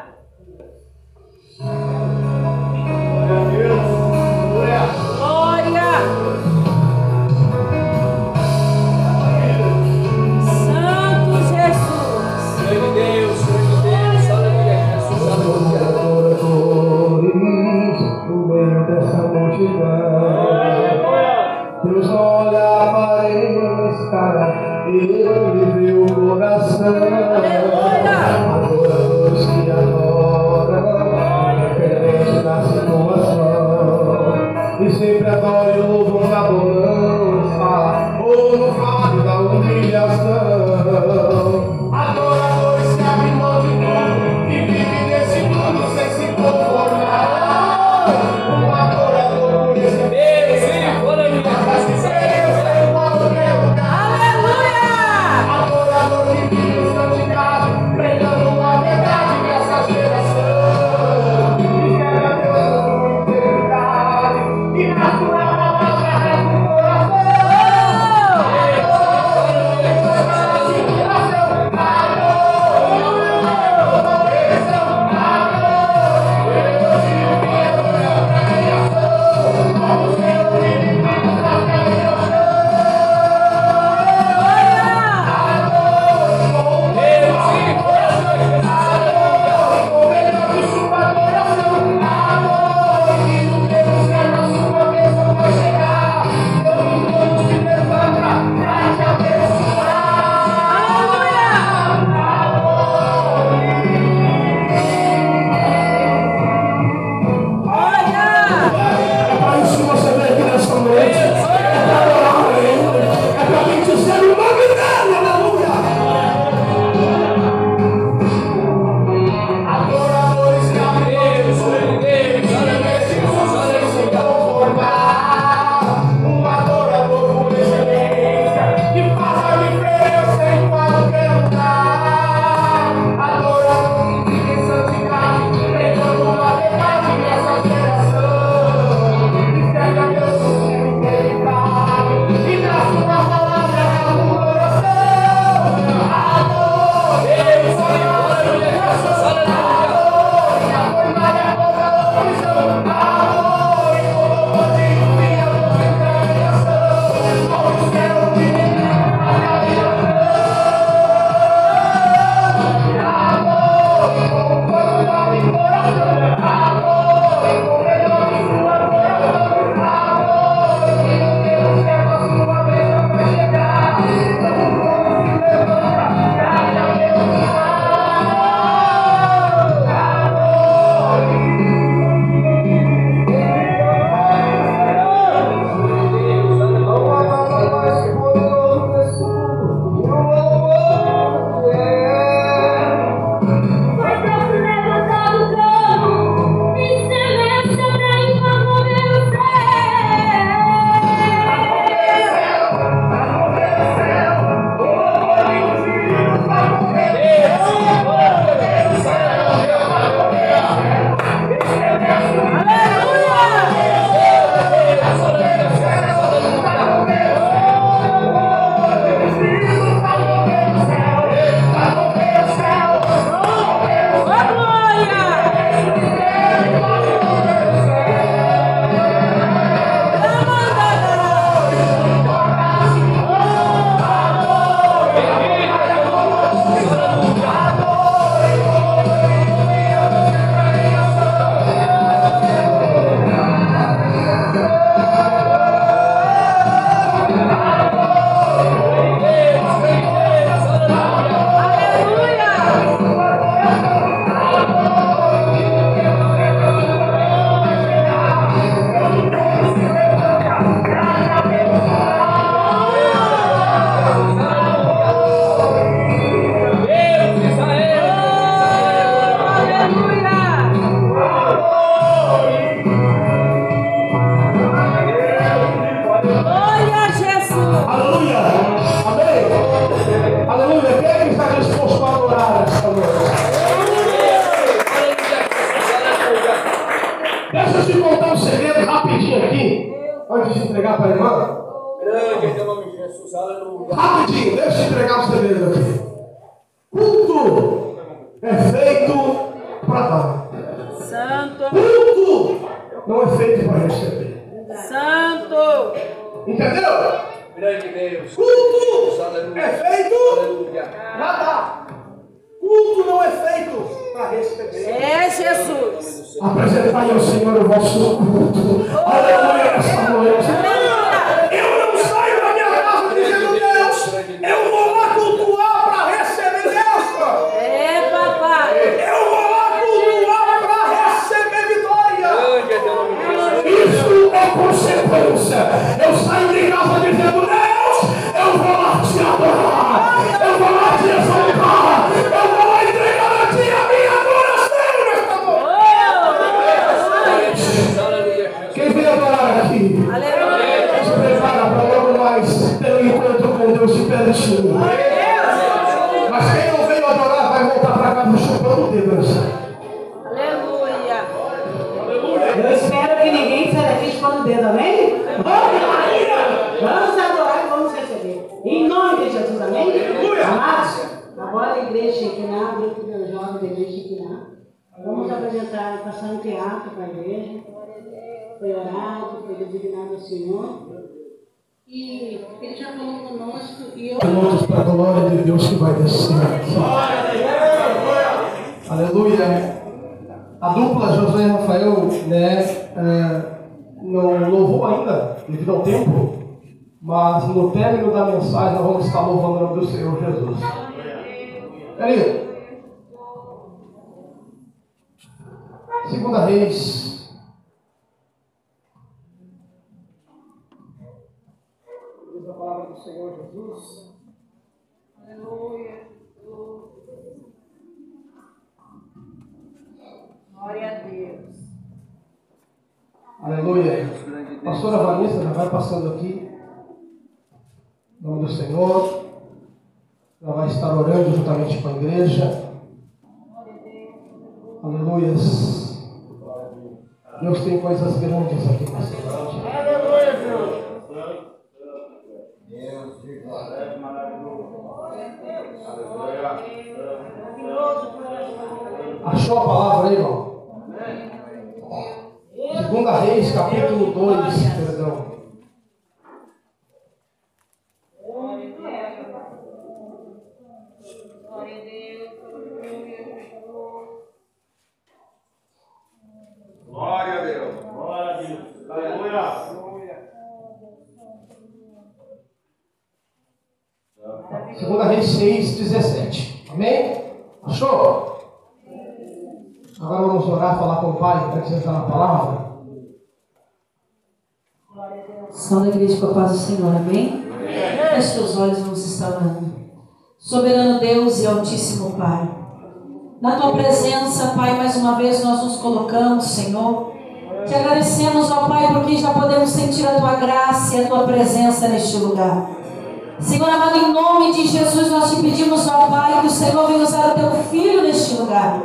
Aleluia, 318.59 319.71
essa 319.77 320.01
noite. 320.09 320.49
Eu 321.51 321.69
não 321.79 321.97
saio 322.03 322.41
da 322.41 322.49
minha 322.53 322.71
casa 322.71 323.15
dizendo, 323.15 323.51
Deus, 323.53 323.97
eu 324.43 324.59
vou 324.69 324.97
lá 324.97 325.05
cultuar 325.13 325.83
para 325.85 326.01
receber 326.17 326.63
Deus. 326.63 327.05
É, 327.57 328.09
papai. 328.11 328.75
Eu 329.07 329.29
vou 329.29 329.49
lá 329.49 329.79
cultuar 329.79 330.59
para 330.59 330.79
receber 330.93 331.63
vitória. 331.73 332.31
É. 333.25 333.69
Isso 333.69 334.11
é 334.33 334.45
consequência. 334.51 335.61
Eu 336.05 336.13
saio 336.17 336.48
foi 379.49 379.65
designado 379.65 380.13
ao 380.13 380.19
Senhor. 380.19 380.89
E 381.87 382.45
ele 382.61 382.75
já 382.75 382.93
falou 382.93 383.19
conosco 383.21 383.97
e 383.97 384.09
eu. 384.09 384.19
Minutos 384.23 384.67
para 384.67 384.81
a 384.81 384.83
glória 384.83 385.29
de 385.31 385.37
Deus 385.43 385.67
que 385.67 385.75
vai 385.75 385.93
descer. 385.95 386.35
Aleluia. 388.87 389.79
A 390.61 390.69
dupla 390.73 391.13
José 391.13 391.43
e 391.45 391.47
Rafael, 391.47 391.93
né, 392.27 392.59
é, 392.95 393.59
não 394.03 394.49
louvou 394.51 394.85
ainda, 394.85 395.37
devido 395.47 395.71
ao 395.71 395.81
tempo, 395.83 396.59
mas 397.01 397.47
no 397.47 397.71
término 397.71 398.11
da 398.11 398.25
mensagem 398.25 398.75
nós 398.75 398.85
vamos 398.85 399.05
estar 399.05 399.25
louvando 399.25 399.55
o 399.55 399.59
nome 399.61 399.79
do 399.79 399.87
Senhor 399.87 400.19
Jesus. 400.19 400.57
Querido, 401.97 402.49
segunda 406.09 406.45
Reis, 406.45 407.09
diz 412.39 412.49
a 412.49 412.53
palavra 412.53 412.78
do 412.89 412.99
Senhor 412.99 413.37
Jesus. 413.37 414.15
Aleluia. 415.21 416.07
Glória 420.53 420.91
a 420.91 421.07
Deus. 421.07 421.55
Aleluia. 423.41 424.07
Pastora 424.63 424.97
Vanessa 424.97 425.43
já 425.43 425.53
vai 425.53 425.69
passando 425.69 426.15
aqui. 426.15 426.49
Em 428.19 428.27
nome 428.27 428.45
do 428.45 428.51
Senhor. 428.51 429.29
Ela 430.41 430.55
vai 430.55 430.67
estar 430.67 430.97
orando 430.97 431.31
juntamente 431.35 431.81
com 431.81 431.87
a 431.89 431.91
igreja. 431.91 432.73
Aleluia. 434.81 435.33
Deus 437.41 437.63
tem 437.63 437.79
coisas 437.79 438.19
grandes 438.19 438.69
aqui 438.69 438.91
nessa 438.91 439.31
noite. 439.31 439.88
Achou 449.25 449.57
a 449.57 449.65
palavra 449.65 450.09
aí, 450.09 450.15
irmão? 450.15 450.49
Segunda 452.77 453.19
Reis, 453.21 453.51
capítulo 453.53 454.13
2, 454.13 454.53
perdão. 454.75 455.29
Glória 466.85 467.33
a 467.33 467.45
Deus. 467.45 467.83
Glória 467.83 468.29
a 468.29 468.37
Deus. 468.37 468.89
Aleluia. 468.91 469.88
Segunda 474.77 475.05
Reis 475.05 475.25
6, 475.25 475.77
17. 475.77 476.71
Amém? 476.73 477.23
Achou? 477.63 478.39
Agora 479.99 480.27
vamos 480.27 480.47
orar, 480.47 480.77
falar 480.79 481.01
com 481.01 481.09
o 481.11 481.15
Pai, 481.15 481.51
para 481.51 481.61
que 481.61 481.69
você 481.69 481.75
entrar 481.75 481.93
na 481.93 482.01
palavra. 482.01 482.69
São 485.51 485.81
da 485.81 485.89
igreja 485.89 486.19
com 486.19 486.31
a 486.31 486.33
paz 486.33 486.51
do 486.51 486.57
Senhor, 486.57 486.95
amém? 486.95 487.49
Feche 488.15 488.27
seus 488.33 488.57
olhos, 488.57 488.79
vamos 488.79 489.05
estar 489.05 489.29
orando. 489.29 489.79
Soberano 490.37 490.99
Deus 490.99 491.39
e 491.41 491.47
Altíssimo 491.47 492.11
Pai, 492.17 492.49
na 493.41 493.55
tua 493.59 493.71
presença, 493.71 494.53
Pai, 494.55 494.75
mais 494.77 494.95
uma 494.95 495.15
vez 495.15 495.43
nós 495.43 495.63
nos 495.63 495.77
colocamos, 495.77 496.45
Senhor. 496.45 497.13
Te 497.65 497.75
agradecemos, 497.75 498.49
ó 498.51 498.67
Pai, 498.67 498.93
porque 498.93 499.17
já 499.17 499.33
podemos 499.33 499.69
sentir 499.69 500.07
a 500.07 500.19
tua 500.19 500.35
graça 500.35 500.95
e 500.95 501.05
a 501.05 501.07
tua 501.07 501.23
presença 501.23 501.87
neste 501.87 502.17
lugar. 502.17 502.78
Senhor 503.41 503.69
amado, 503.69 503.97
em 503.97 504.11
nome 504.11 504.53
de 504.53 504.67
Jesus, 504.67 505.09
nós 505.09 505.31
te 505.31 505.41
pedimos, 505.41 505.87
ó 505.87 506.07
Pai, 506.07 506.41
que 506.41 506.47
o 506.47 506.49
Senhor 506.49 506.87
venha 506.87 507.03
usar 507.03 507.29
o 507.29 507.39
teu 507.39 507.51
filho 507.71 508.03
neste 508.03 508.35
lugar. 508.35 508.79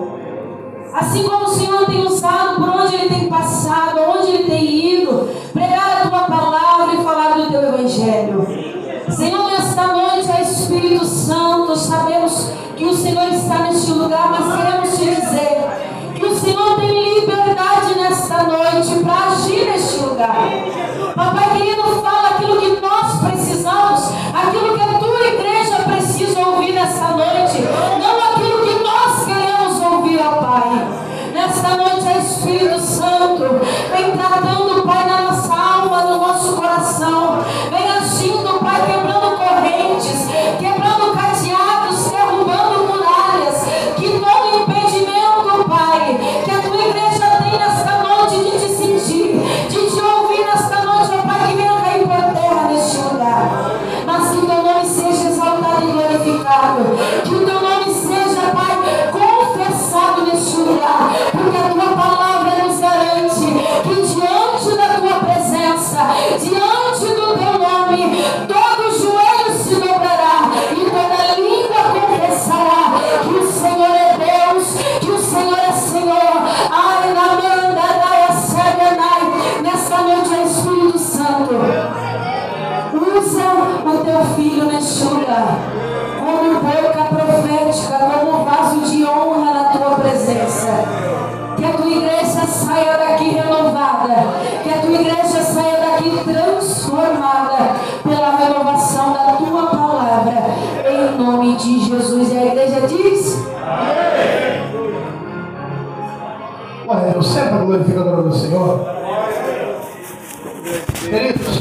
Assim 0.92 1.24
como 1.24 1.44
o 1.44 1.48
Senhor 1.48 1.84
tem 1.86 2.06
usado 2.06 2.56
por 2.56 2.68
onde 2.68 2.94
ele 2.94 3.08
tem 3.08 3.28
passado, 3.28 3.98
onde 4.00 4.28
ele 4.28 4.44
tem 4.44 5.02
ido, 5.02 5.28
pregar 5.52 6.02
a 6.02 6.08
tua 6.08 6.20
palavra 6.20 6.94
e 6.94 7.02
falar 7.02 7.36
do 7.36 7.50
teu 7.50 7.62
evangelho. 7.62 8.46
Senhor, 9.10 9.50
nesta 9.50 9.88
noite, 9.88 10.28
ó 10.30 10.40
Espírito 10.40 11.04
Santo, 11.04 11.76
sabemos 11.76 12.48
que 12.76 12.84
o 12.84 12.94
Senhor 12.94 13.28
está 13.32 13.58
neste 13.64 13.90
lugar, 13.90 14.30
mas 14.30 14.56
queremos 14.56 14.98
te 14.98 15.20
dizer 15.20 16.12
que 16.14 16.24
o 16.24 16.38
Senhor 16.38 16.76
tem 16.76 17.20
liberdade 17.20 17.98
nesta 17.98 18.44
noite 18.44 19.02
para 19.02 19.32
agir 19.32 19.66
neste 19.66 19.98
lugar. 19.98 20.48
Precisamos, 23.84 24.12
aquilo 24.34 24.74
que 24.74 24.80
a 24.80 24.98
tua 24.98 25.26
igreja 25.26 25.76
precisa 25.84 26.40
ouvir 26.40 26.72
nesta 26.72 27.08
noite, 27.08 27.62
não 28.00 28.32
aquilo 28.32 28.62
que 28.62 28.82
nós 28.82 29.26
queremos 29.26 29.80
ouvir, 29.80 30.20
ó 30.20 30.32
Pai. 30.32 30.88
Nesta 31.32 31.76
noite, 31.76 32.06
ó 32.06 32.18
Espírito 32.18 32.80
Santo, 32.80 33.60
vem 33.92 34.12
tratando, 34.12 34.82
Pai, 34.86 35.04
na 35.06 35.22
nossa 35.22 35.54
alma, 35.54 36.02
no 36.02 36.18
nosso 36.18 36.52
coração, 36.54 37.44
vem 37.70 37.93
glorificado. 56.54 57.23
Honra 89.24 89.54
na 89.54 89.64
tua 89.70 89.96
presença. 89.96 90.68
Que 91.56 91.64
a 91.64 91.72
tua 91.72 91.90
igreja 91.90 92.46
saia 92.46 92.98
daqui 92.98 93.30
renovada. 93.30 94.14
Que 94.62 94.70
a 94.70 94.78
tua 94.80 94.92
igreja 94.92 95.42
saia 95.42 95.80
daqui 95.80 96.24
transformada 96.24 97.74
pela 98.02 98.36
renovação 98.36 99.12
da 99.12 99.36
tua 99.36 99.66
palavra. 99.66 100.34
Em 100.88 101.18
nome 101.18 101.56
de 101.56 101.80
Jesus. 101.80 102.32
E 102.32 102.38
a 102.38 102.46
igreja 102.46 102.86
diz: 102.86 103.44
Glória 106.84 107.08
a 107.08 107.12
Deus, 107.12 107.36
o 107.36 108.04
nome 108.04 108.28
do 108.28 108.34
Senhor. 108.34 108.94
Queridos, 111.00 111.60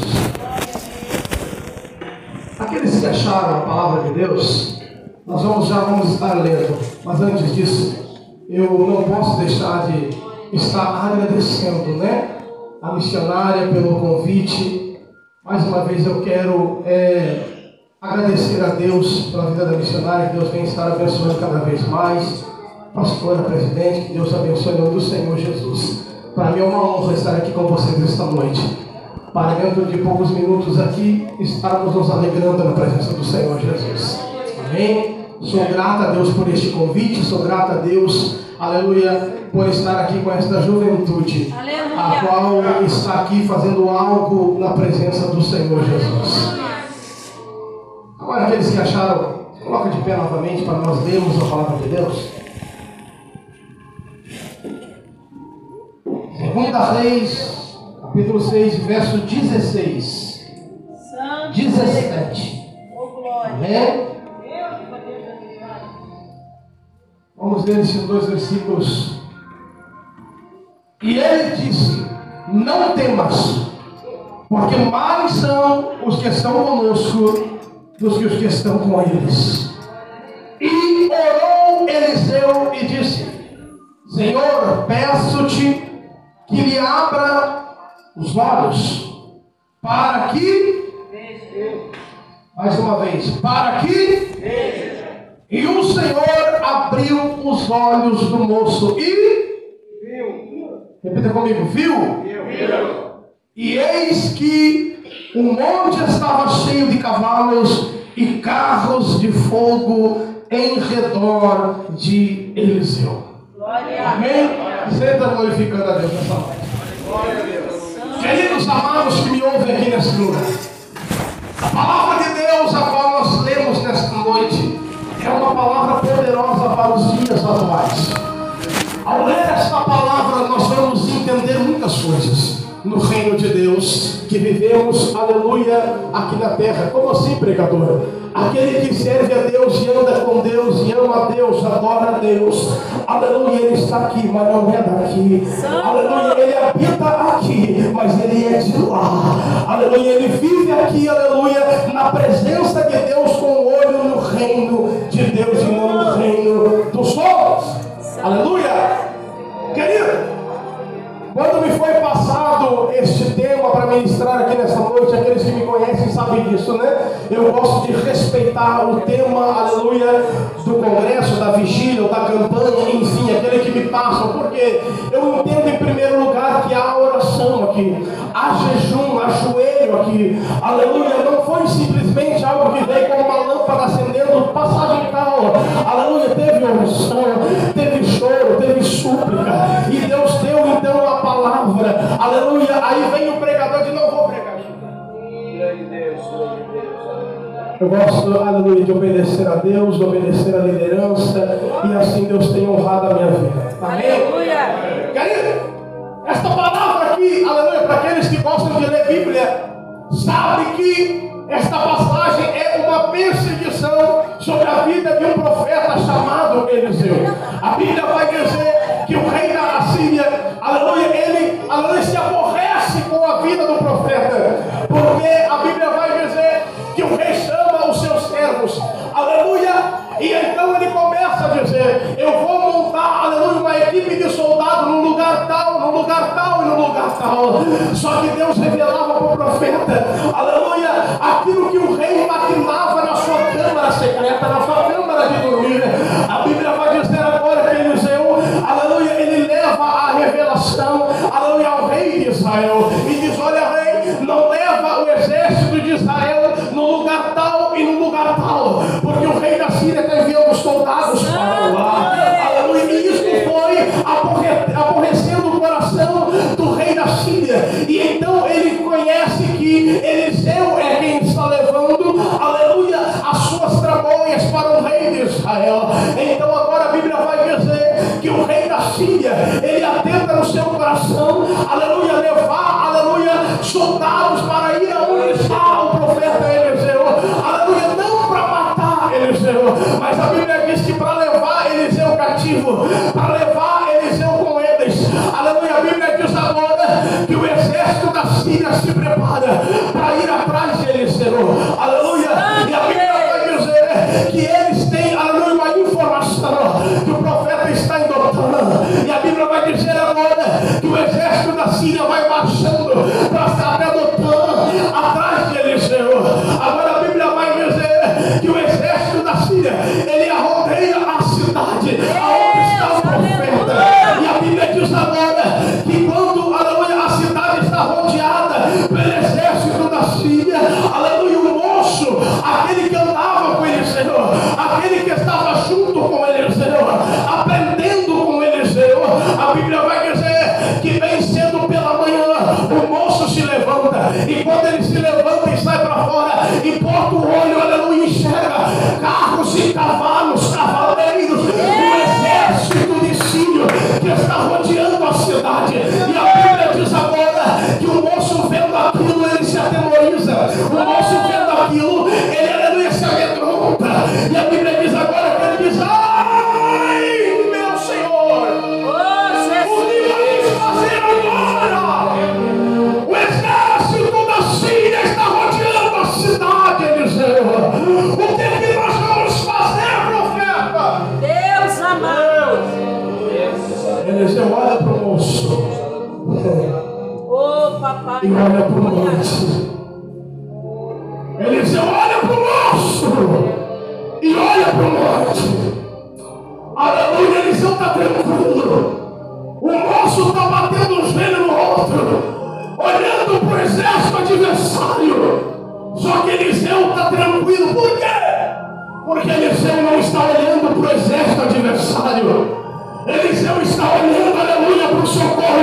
aqueles 2.58 3.00
que 3.00 3.06
acharam 3.06 3.58
a 3.58 3.60
palavra 3.60 4.02
de 4.04 4.14
Deus, 4.14 4.83
nós 5.26 5.42
vamos 5.42 5.68
já 5.68 5.80
vamos 5.80 6.12
estar 6.12 6.34
lendo. 6.34 6.78
Mas 7.04 7.20
antes 7.20 7.54
disso, 7.54 7.96
eu 8.48 8.70
não 8.70 9.02
posso 9.04 9.38
deixar 9.38 9.86
de 9.90 10.10
estar 10.52 11.12
agradecendo, 11.12 11.96
né? 11.96 12.38
A 12.82 12.92
missionária 12.92 13.68
pelo 13.68 14.00
convite. 14.00 15.00
Mais 15.42 15.66
uma 15.66 15.84
vez 15.84 16.06
eu 16.06 16.20
quero 16.22 16.82
é, 16.84 17.42
agradecer 18.00 18.62
a 18.62 18.68
Deus 18.68 19.30
pela 19.30 19.50
vida 19.50 19.64
da 19.64 19.76
missionária, 19.76 20.28
que 20.28 20.36
Deus 20.36 20.50
vem 20.50 20.64
estar 20.64 20.88
abençoando 20.92 21.36
cada 21.36 21.60
vez 21.60 21.86
mais. 21.88 22.44
Pastora, 22.94 23.42
presidente, 23.42 24.06
que 24.06 24.12
Deus 24.12 24.32
abençoe 24.32 24.74
em 24.74 24.78
nome 24.78 24.94
do 24.94 25.00
Senhor 25.00 25.36
Jesus. 25.36 26.04
Para 26.34 26.50
mim 26.50 26.60
é 26.60 26.64
uma 26.64 26.96
honra 26.96 27.14
estar 27.14 27.36
aqui 27.36 27.50
com 27.52 27.66
vocês 27.66 28.02
esta 28.02 28.24
noite. 28.24 28.60
Para 29.32 29.54
dentro 29.54 29.86
de 29.86 29.98
poucos 29.98 30.30
minutos 30.30 30.78
aqui, 30.78 31.26
estarmos 31.40 31.94
nos 31.94 32.10
alegrando 32.10 32.62
na 32.62 32.72
presença 32.72 33.14
do 33.14 33.24
Senhor 33.24 33.58
Jesus. 33.58 34.20
Amém? 34.74 35.13
Sou 35.44 35.62
grato 35.66 36.04
a 36.04 36.06
Deus 36.12 36.32
por 36.32 36.48
este 36.48 36.70
convite, 36.70 37.22
sou 37.22 37.40
grato 37.40 37.72
a 37.72 37.74
Deus, 37.76 38.36
aleluia, 38.58 39.50
por 39.52 39.68
estar 39.68 40.00
aqui 40.00 40.20
com 40.20 40.32
esta 40.32 40.62
juventude, 40.62 41.54
a 41.96 42.24
qual 42.24 42.62
está 42.84 43.20
aqui 43.22 43.46
fazendo 43.46 43.88
algo 43.90 44.58
na 44.58 44.70
presença 44.70 45.28
do 45.28 45.42
Senhor 45.42 45.84
Jesus. 45.84 46.54
Agora, 48.18 48.46
aqueles 48.46 48.70
que 48.70 48.80
acharam, 48.80 49.44
coloca 49.62 49.90
de 49.90 50.00
pé 50.00 50.16
novamente 50.16 50.64
para 50.64 50.78
nós 50.78 51.04
lermos 51.04 51.36
a 51.36 51.46
palavra 51.46 51.76
de 51.76 51.88
Deus. 51.90 52.30
Segunda 56.38 56.92
Reis, 56.92 57.78
capítulo 58.00 58.40
6, 58.40 58.78
verso 58.86 59.18
16. 59.18 60.46
Santo. 61.10 61.52
17. 61.54 62.62
Ô, 62.96 63.20
glória. 63.20 63.54
Amém? 63.54 64.03
Vamos 67.54 67.68
ler 67.68 67.78
esses 67.82 68.02
dois 68.02 68.26
versículos. 68.26 69.20
E 71.00 71.18
ele 71.20 71.54
disse: 71.54 72.04
Não 72.48 72.96
temas, 72.96 73.68
porque 74.48 74.74
mais 74.74 75.30
são 75.34 76.04
os 76.04 76.20
que 76.20 76.26
estão 76.26 76.52
conosco 76.64 77.60
dos 77.96 78.18
que 78.18 78.24
os 78.24 78.38
que 78.38 78.46
estão 78.46 78.80
com 78.80 79.00
eles. 79.00 79.70
E 80.60 81.08
orou 81.08 81.88
Eliseu 81.88 82.74
e 82.74 82.86
disse: 82.86 83.24
Senhor, 84.08 84.86
peço-te 84.88 85.80
que 86.48 86.56
lhe 86.56 86.76
abra 86.76 87.68
os 88.16 88.36
olhos, 88.36 89.30
para 89.80 90.26
que 90.30 90.92
mais 92.56 92.76
uma 92.80 92.98
vez, 92.98 93.30
para 93.36 93.78
que 93.78 94.34
e 95.50 95.66
o 95.66 95.84
Senhor 95.84 96.62
abriu 96.62 97.18
os 97.44 97.70
olhos 97.70 98.28
do 98.28 98.38
moço 98.38 98.96
e 98.98 99.44
repita 101.02 101.30
comigo, 101.30 101.64
viu? 101.66 102.24
E 103.56 103.78
eis 103.78 104.32
que 104.32 105.30
o 105.34 105.42
monte 105.42 106.02
estava 106.08 106.48
cheio 106.48 106.88
de 106.88 106.98
cavalos 106.98 107.92
e 108.16 108.38
carros 108.38 109.20
de 109.20 109.30
fogo 109.30 110.26
em 110.50 110.78
redor 110.78 111.86
de 111.90 112.52
Eliseu. 112.56 113.24
Glória. 113.54 114.08
Amém? 114.08 114.50
Você 114.90 115.04
está 115.04 115.26
glorificando 115.28 115.84
a 115.84 115.98
Deus 115.98 116.12
nessa 116.12 116.34
noite. 116.34 116.64
Queridos 118.22 118.68
amados 118.68 119.20
que 119.20 119.30
me 119.30 119.42
ouvem 119.42 119.76
aqui 119.76 119.90
nesse 119.90 120.16
lugar. 120.16 120.42
A 121.62 121.68
palavra 121.68 122.24
de 122.24 122.34
Deus, 122.34 122.74
a 122.74 122.80
poderosa 126.24 126.70
para 126.70 126.94
os 126.94 127.12
dias 127.12 127.44
atuais. 127.44 128.10
Ao 129.04 129.26
ler 129.26 129.40
esta 129.40 129.80
palavra, 129.82 130.48
nós 130.48 130.68
vamos 130.68 131.08
entender 131.08 131.58
muitas 131.58 132.02
coisas 132.02 132.63
no 132.84 132.98
reino 132.98 133.36
de 133.36 133.48
Deus 133.48 134.24
que 134.28 134.36
vivemos, 134.38 135.14
aleluia, 135.16 135.82
aqui 136.12 136.36
na 136.36 136.50
terra. 136.50 136.90
Como 136.92 137.10
assim, 137.10 137.36
pregador? 137.36 138.00
Aquele 138.34 138.86
que 138.86 138.94
serve 138.94 139.32
a 139.32 139.42
Deus 139.42 139.80
e 139.80 139.88
anda 139.88 140.20
com 140.20 140.40
Deus 140.40 140.86
e 140.86 140.92
ama 140.92 141.24
a 141.24 141.28
Deus, 141.28 141.64
adora 141.64 142.16
a 142.16 142.18
Deus, 142.18 142.78
aleluia, 143.06 143.60
ele 143.60 143.74
está 143.74 144.06
aqui, 144.06 144.26
mas 144.26 144.48
não 144.48 144.74
é 144.74 144.82
daqui, 144.82 145.46
aleluia, 145.84 146.42
ele 146.42 146.56
habita 146.56 147.04
aqui, 147.04 147.90
mas 147.94 148.24
ele 148.24 148.44
é 148.52 148.58
de 148.58 148.76
lá, 148.82 149.64
aleluia, 149.68 150.14
ele 150.14 150.28
vive 150.28 150.72
aqui, 150.72 151.08
aleluia, 151.08 151.60
na 151.92 152.10
presença 152.10 152.82
de 152.82 152.96
Deus, 153.06 153.36
com 153.36 153.46
o 153.46 153.72
olho 153.72 154.02
no 154.02 154.18
reino 154.18 155.08
de 155.10 155.22
Deus 155.22 155.62
e 155.62 155.66
não 155.66 156.04
no 156.04 156.16
reino 156.16 156.90
dos 156.92 157.16
homens, 157.16 157.78
aleluia, 158.20 159.12
querido. 159.72 160.33
Quando 161.34 161.66
me 161.66 161.70
foi 161.76 161.92
passado 161.94 162.90
este 162.94 163.32
tema 163.32 163.68
para 163.70 163.86
ministrar 163.86 164.42
aqui 164.42 164.56
nessa 164.56 164.78
noite, 164.78 165.16
aqueles 165.16 165.42
que 165.42 165.50
me 165.50 165.66
conhecem 165.66 166.08
sabem 166.08 166.44
disso, 166.44 166.74
né? 166.74 166.96
Eu 167.28 167.50
gosto 167.50 167.88
de 167.88 167.92
respeitar 167.92 168.88
o 168.88 169.00
tema, 169.00 169.52
aleluia, 169.52 170.22
do 170.64 170.74
congresso, 170.74 171.34
da 171.40 171.50
vigília, 171.50 172.08
da 172.08 172.26
campanha, 172.26 172.88
enfim, 172.88 173.36
aquele 173.36 173.64
que 173.64 173.70
me 173.76 173.88
passam, 173.88 174.34
porque 174.34 174.80
eu 175.10 175.34
entendo 175.40 175.68
em 175.70 175.76
primeiro 175.76 176.24
lugar 176.24 176.68
que 176.68 176.72
há 176.72 176.96
oração 176.98 177.64
aqui, 177.64 178.08
há 178.32 178.54
jejum, 178.54 179.18
há 179.18 179.28
joelho 179.30 180.02
aqui, 180.02 180.40
aleluia, 180.62 181.16
não 181.28 181.42
foi 181.42 181.66
simplesmente 181.66 182.44
algo 182.44 182.74
que 182.74 182.84
veio 182.84 183.08
com 183.08 183.22
uma 183.22 183.38
lâmpada 183.38 183.86
acendendo, 183.86 184.52
passagem 184.52 185.10
aleluia, 185.46 186.30
teve 186.30 186.64
oração, 186.64 187.24
teve 187.74 188.04
choro, 188.04 188.56
teve 188.60 188.82
súplica, 188.82 189.84
e 189.90 189.96
Deus 189.96 190.34
deu 190.38 190.66
então 190.66 191.08
a 191.08 191.16
palavra, 191.20 192.16
aleluia. 192.18 192.80
Aí 192.82 193.10
vem 193.12 193.28
o 193.30 193.40
pregador 193.40 193.84
de 193.84 193.92
não 193.92 194.10
vou 194.10 194.28
pregar. 194.28 194.54
Eu 197.80 197.88
gosto, 197.88 198.38
aleluia, 198.38 198.84
de 198.84 198.92
obedecer 198.92 199.46
a 199.48 199.56
Deus, 199.56 199.96
de 199.96 200.04
obedecer 200.04 200.54
a 200.54 200.58
liderança, 200.58 201.60
e 201.84 201.96
assim 201.96 202.24
Deus 202.24 202.48
tem 202.50 202.68
honrado 202.68 203.08
a 203.08 203.14
minha 203.14 203.26
vida. 203.26 203.76
Amém? 203.82 204.10
Aleluia. 204.10 205.10
Querido, 205.12 205.60
esta 206.26 206.48
palavra 206.50 207.12
aqui, 207.12 207.44
aleluia, 207.44 207.80
para 207.80 207.94
aqueles 207.96 208.28
que 208.28 208.36
gostam 208.36 208.80
de 208.80 208.86
ler 208.86 209.06
Bíblia, 209.06 209.64
sabe 210.12 210.64
que 210.76 211.33
esta 211.48 211.78
passagem 211.78 212.44
é 212.56 212.86
uma 212.86 213.08
perseguição 213.08 214.22
sobre 214.38 214.66
a 214.68 214.82
vida 214.82 215.16
de 215.16 215.24
um 215.24 215.32
profeta 215.34 215.98
chamado 215.98 216.68
Eliseu. 216.70 217.14
A 217.62 217.70
Bíblia 217.70 218.06
vai 218.06 218.26
dizer 218.26 219.04
que 219.06 219.16
o 219.16 219.28
rei 219.28 219.52
da 219.52 219.78
Assíria, 219.78 220.56
aleluia, 220.60 221.06
ele, 221.06 221.62
aleluia, 221.68 222.02
se 222.02 222.16
aborrece 222.16 223.02
com 223.02 223.24
a 223.24 223.38
vida 223.38 223.66
do 223.66 223.78
profeta, 223.78 224.60
porque 224.88 225.28
a 225.50 225.56
Bíblia 225.58 225.90
vai 225.90 226.26
dizer 226.26 226.62
que 226.94 227.02
o 227.02 227.16
rei 227.16 227.34
chama 227.34 227.90
os 227.90 228.00
seus 228.00 228.26
servos, 228.28 228.80
aleluia, 229.14 230.04
e 230.20 230.32
então 230.32 230.74
ele 230.76 230.90
começa 230.90 231.44
a 231.44 231.62
dizer: 231.62 232.14
Eu 232.16 232.46
vou 232.46 232.60
montar, 232.60 233.24
aleluia, 233.24 233.60
uma 233.60 233.76
equipe 233.78 234.16
de 234.16 234.30
soldados 234.30 234.86
no 234.88 235.02
lugar 235.02 235.46
tal, 235.46 235.80
no 235.80 235.98
lugar 235.98 236.34
tal 236.34 236.62
e 236.62 236.64
no 236.66 236.86
lugar 236.86 237.16
tal. 237.18 237.64
Só 237.94 238.20
que 238.20 238.28
Deus 238.28 238.56
revelava 238.56 239.14
para 239.14 239.26
o 239.26 239.36
profeta, 239.36 240.06
aleluia, 240.32 240.53
o 310.94 310.98
exército 310.98 311.56
da 311.56 311.72
Síria 311.72 312.04
vai 312.04 312.28
marchando. 312.28 313.03
está 413.74 413.92
olhando, 413.94 414.40
aleluia, 414.40 414.88
para 414.88 414.98
o 414.98 415.06
socorro. 415.06 415.53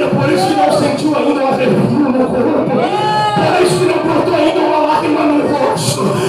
coluna, 0.00 0.08
por 0.08 0.32
isso 0.32 0.46
que 0.46 0.54
não 0.54 0.72
sentiu 0.78 1.16
ainda 1.16 1.40
uma 1.40 1.52
vergonha 1.52 2.08
na 2.08 2.24
coluna, 2.24 2.64
por 2.64 3.62
isso 3.62 3.78
que 3.78 3.84
não 3.84 3.98
cortou 3.98 4.34
ainda 4.34 4.60
uma 4.60 4.78
lágrima 4.78 5.22
no 5.22 5.48
rosto. 5.48 6.19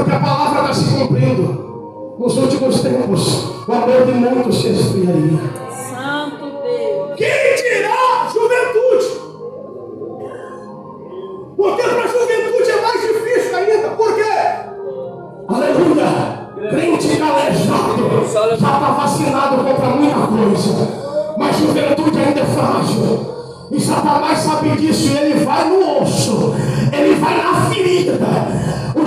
porque 0.00 0.16
a 0.16 0.20
palavra 0.20 0.70
está 0.70 0.74
se 0.74 0.94
cumprindo. 0.94 2.16
Nos 2.18 2.36
últimos 2.38 2.80
tempos, 2.80 3.50
o 3.68 3.72
amor 3.72 4.06
de 4.06 4.12
muitos 4.12 4.60
se 4.60 4.68
esfriaria. 4.68 5.38
Santo 5.70 6.46
Deus! 6.62 7.16
Quem 7.16 7.54
dirá 7.56 8.26
juventude? 8.32 9.20
Porque 11.54 11.82
para 11.82 12.02
a 12.02 12.06
juventude 12.06 12.70
é 12.70 12.80
mais 12.80 13.00
difícil 13.02 13.56
ainda. 13.56 13.88
Por 13.90 14.14
quê? 14.14 14.22
Aleluia! 15.48 16.50
Crente 16.70 17.16
calejado 17.18 18.26
já 18.32 18.54
está 18.54 18.70
vacinado 18.70 19.64
contra 19.64 19.86
muita 19.86 20.26
coisa. 20.26 21.34
Mas 21.36 21.58
juventude 21.58 22.18
ainda 22.18 22.40
é 22.40 22.44
frágil. 22.46 23.30
E 23.70 23.80
Satanás 23.80 24.38
sabe 24.38 24.70
disso, 24.76 25.16
ele 25.16 25.44
vai 25.44 25.68
no 25.68 26.02
osso, 26.02 26.54
ele 26.92 27.14
vai 27.16 27.36
na 27.36 27.70
ferida 27.70 28.18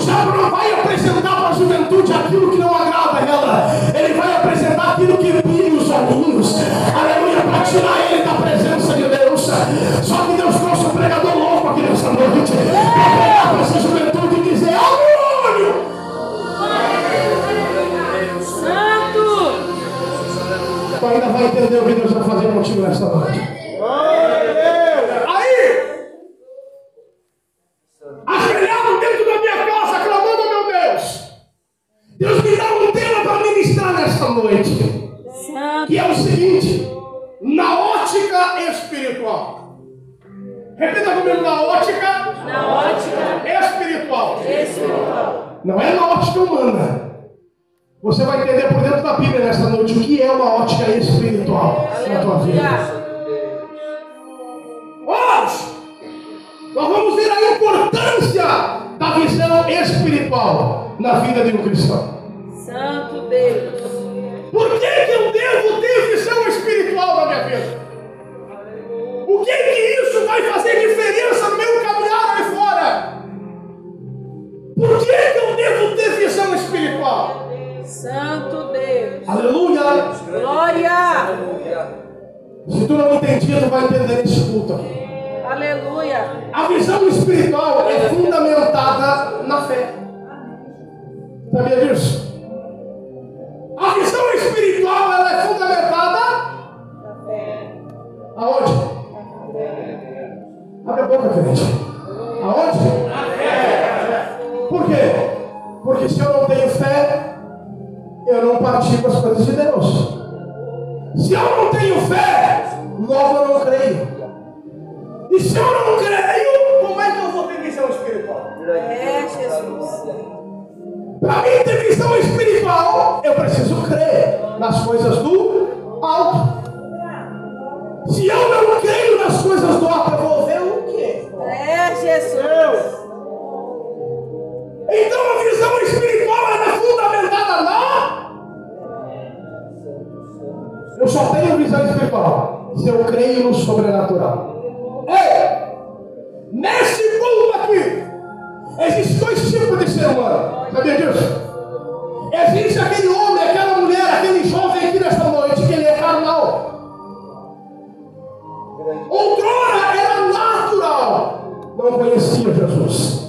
diabo 0.06 0.38
não 0.38 0.52
vai 0.52 0.72
apresentar 0.74 1.36
para 1.36 1.50
a 1.50 1.54
juventude 1.54 2.14
aquilo 2.14 2.52
que 2.52 2.58
não 2.58 2.76
agrada 2.76 3.18
a 3.18 3.22
ela. 3.22 3.72
Ele 3.94 4.14
vai 4.14 4.36
apresentar 4.36 4.94
aquilo 4.94 5.18
que 5.18 5.32
vive 5.32 5.78
os 5.78 5.92
alunos. 5.92 6.56
Aleluia, 6.94 7.42
para 7.42 7.62
tirar 7.64 8.12
ele 8.12 8.24
da 8.24 8.34
presença 8.34 8.94
de 8.94 9.04
Deus. 9.04 9.42
Só 10.04 10.18
que 10.26 10.34
Deus 10.34 10.56
trouxe 10.56 10.86
um 10.86 10.90
pregador 10.90 11.38
louco 11.38 11.70
aqui 11.70 11.82
nessa 11.82 12.12
noite. 12.12 12.52
Para 12.52 13.18
pegar 13.18 13.50
para 13.52 13.62
essa 13.62 13.80
juventude 13.80 14.36
e 14.36 14.54
dizer, 14.54 14.76
orgulho! 14.76 15.74
Santo! 18.42 19.26
Você 21.00 21.06
ainda 21.06 21.28
vai 21.28 21.46
entender 21.46 21.80
o 21.80 21.86
que 21.86 21.94
Deus 21.94 22.12
vai 22.12 22.24
fazer 22.24 22.48
contigo 22.48 22.82
nessa 22.82 23.06
noite. 23.06 23.63
princípio 149.44 149.76
do 149.76 149.88
ser 149.88 150.08
humano. 150.08 150.68
Sabia 150.72 150.96
disso? 150.96 151.44
Existe 152.32 152.80
aquele 152.80 153.08
homem, 153.10 153.44
aquela 153.44 153.78
mulher, 153.82 154.14
aquele 154.14 154.44
jovem 154.46 154.90
aqui 154.90 155.00
nesta 155.00 155.24
noite 155.26 155.68
que 155.68 155.74
ele 155.74 155.86
é 155.86 155.98
carnal. 155.98 156.72
Outrora 159.10 159.96
era 159.96 160.28
natural, 160.28 161.74
não 161.78 161.92
conhecia 161.94 162.54
Jesus. 162.54 163.23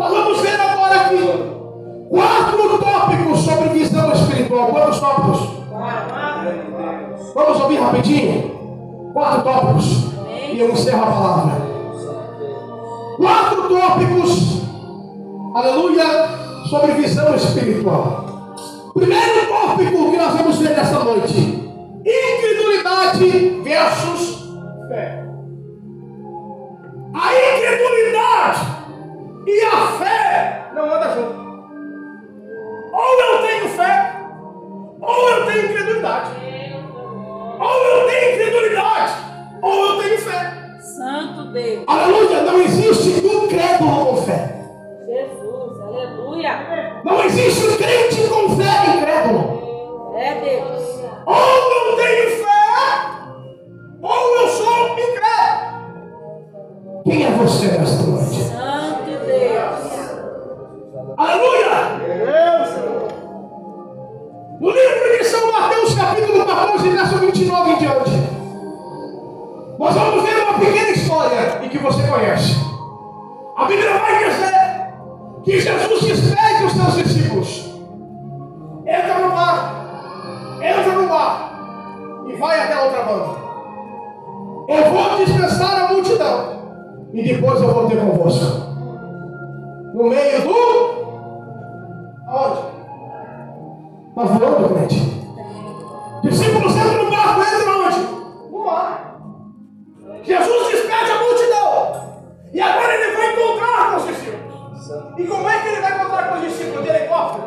Nós 0.00 0.10
vamos 0.12 0.40
ver 0.40 0.58
agora 0.58 0.98
aqui 0.98 1.18
quatro 2.08 2.78
tópicos 2.78 3.40
sobre 3.40 3.68
visão 3.68 4.10
espiritual. 4.10 4.68
Quantos 4.68 4.98
tópicos? 4.98 5.40
Vamos 7.34 7.60
ouvir 7.60 7.76
rapidinho? 7.76 9.10
Quatro 9.12 9.42
tópicos. 9.42 10.06
E 10.54 10.58
eu 10.58 10.70
encerro 10.70 11.02
a 11.02 11.06
palavra. 11.06 11.52
Quatro 13.18 13.68
tópicos. 13.68 14.62
Aleluia. 15.54 16.04
Sobre 16.70 16.92
visão 16.92 17.34
espiritual. 17.34 18.24
Primeiro 18.94 19.48
tópico 19.48 20.10
que 20.12 20.16
nós 20.16 20.32
vamos 20.34 20.56
ver 20.56 20.78
nessa 20.78 21.04
noite: 21.04 21.38
incredulidade 22.06 23.60
versus 23.62 24.48
fé. 24.88 25.26
A 27.12 27.34
incredulidade 27.34 28.79
e 29.50 29.64
a 29.64 29.86
fé 29.98 30.70
não 30.74 30.84
anda 30.84 31.14
junto. 31.14 31.40
Ou 32.92 33.20
eu 33.20 33.42
tenho 33.46 33.68
fé, 33.70 34.16
ou 35.00 35.30
eu 35.30 35.46
tenho 35.46 35.64
incredulidade. 35.64 36.30
Ou 37.58 37.86
eu 37.86 38.06
tenho 38.08 38.34
incredulidade, 38.34 39.12
ou 39.60 39.86
eu 39.86 40.02
tenho 40.02 40.18
fé. 40.18 40.78
Santo 40.80 41.44
Deus. 41.52 41.84
Aleluia, 41.86 42.42
não 42.42 42.62
existe 42.62 43.26
um 43.26 43.48
crédulo 43.48 44.06
com 44.06 44.16
fé. 44.22 44.66
Jesus, 45.06 45.80
aleluia. 45.80 47.00
Não 47.04 47.24
existe 47.24 47.66
um 47.66 47.76
crente 47.76 48.28
com 48.28 48.56
fé 48.56 48.96
incrédulo. 48.96 50.14
É 50.16 50.34
Deus. 50.34 51.00
Ou 51.26 51.36
eu 51.36 51.96
tenho 51.96 52.30
fé, 52.44 52.50
ou 54.02 54.36
eu 54.36 54.48
sou 54.48 54.88
incrédulo. 54.98 55.70
Quem 57.04 57.26
é 57.26 57.30
você 57.30 57.66
nesta 57.66 58.02
noite? 58.04 58.50
Aleluia! 61.16 62.00
No 64.60 64.70
livro 64.70 65.18
de 65.18 65.24
São 65.24 65.50
Mateus, 65.52 65.94
capítulo 65.94 66.44
14, 66.44 66.90
verso 66.90 67.18
29 67.18 67.70
em 67.70 67.78
diante, 67.78 68.10
nós 69.78 69.94
vamos 69.94 70.22
ver 70.22 70.36
uma 70.42 70.58
pequena 70.58 70.90
história 70.90 71.60
e 71.62 71.68
que 71.68 71.78
você 71.78 72.02
conhece. 72.06 72.56
A 73.56 73.64
Bíblia 73.64 73.98
vai 73.98 74.24
dizer 74.28 74.92
que 75.42 75.60
Jesus 75.60 76.00
despede 76.02 76.64
os 76.64 76.72
seus 76.72 76.96
discípulos. 76.96 77.70
Entra 78.86 79.18
no 79.18 79.34
mar, 79.34 80.58
entra 80.62 80.92
no 80.92 81.08
mar 81.08 81.52
e 82.28 82.36
vai 82.36 82.60
até 82.60 82.74
a 82.74 82.84
outra 82.84 83.02
banda. 83.02 83.40
Eu 84.68 84.90
vou 84.90 85.24
dispensar 85.24 85.84
a 85.84 85.92
multidão 85.92 86.60
e 87.12 87.22
depois 87.22 87.60
eu 87.60 87.72
vou 87.72 87.88
ter 87.88 87.98
convosco. 87.98 88.70
No 89.94 90.08
meio 90.08 90.42
do 90.42 90.99
Aonde? 92.30 92.60
Está 94.10 94.22
voando, 94.22 94.68
crente. 94.68 95.00
Discípulos 96.22 96.76
entram 96.76 97.04
no 97.04 97.10
barco, 97.10 97.40
entram 97.40 97.86
onde? 97.86 98.00
No 98.52 98.64
mar. 98.64 99.16
Jesus 100.22 100.68
despede 100.68 101.10
a 101.10 101.22
multidão. 101.22 101.74
E 102.52 102.60
agora 102.60 102.94
ele 102.94 103.16
vai 103.16 103.32
encontrar 103.32 103.90
com 103.90 103.96
os 103.96 104.06
discípulos. 104.06 104.54
E 105.18 105.26
como 105.26 105.48
é 105.48 105.58
que 105.60 105.68
ele 105.68 105.80
vai 105.80 105.92
encontrar 105.92 106.28
com 106.28 106.34
os 106.36 106.42
discípulos? 106.42 106.84
De 106.84 106.90
helicóptero? 106.90 107.44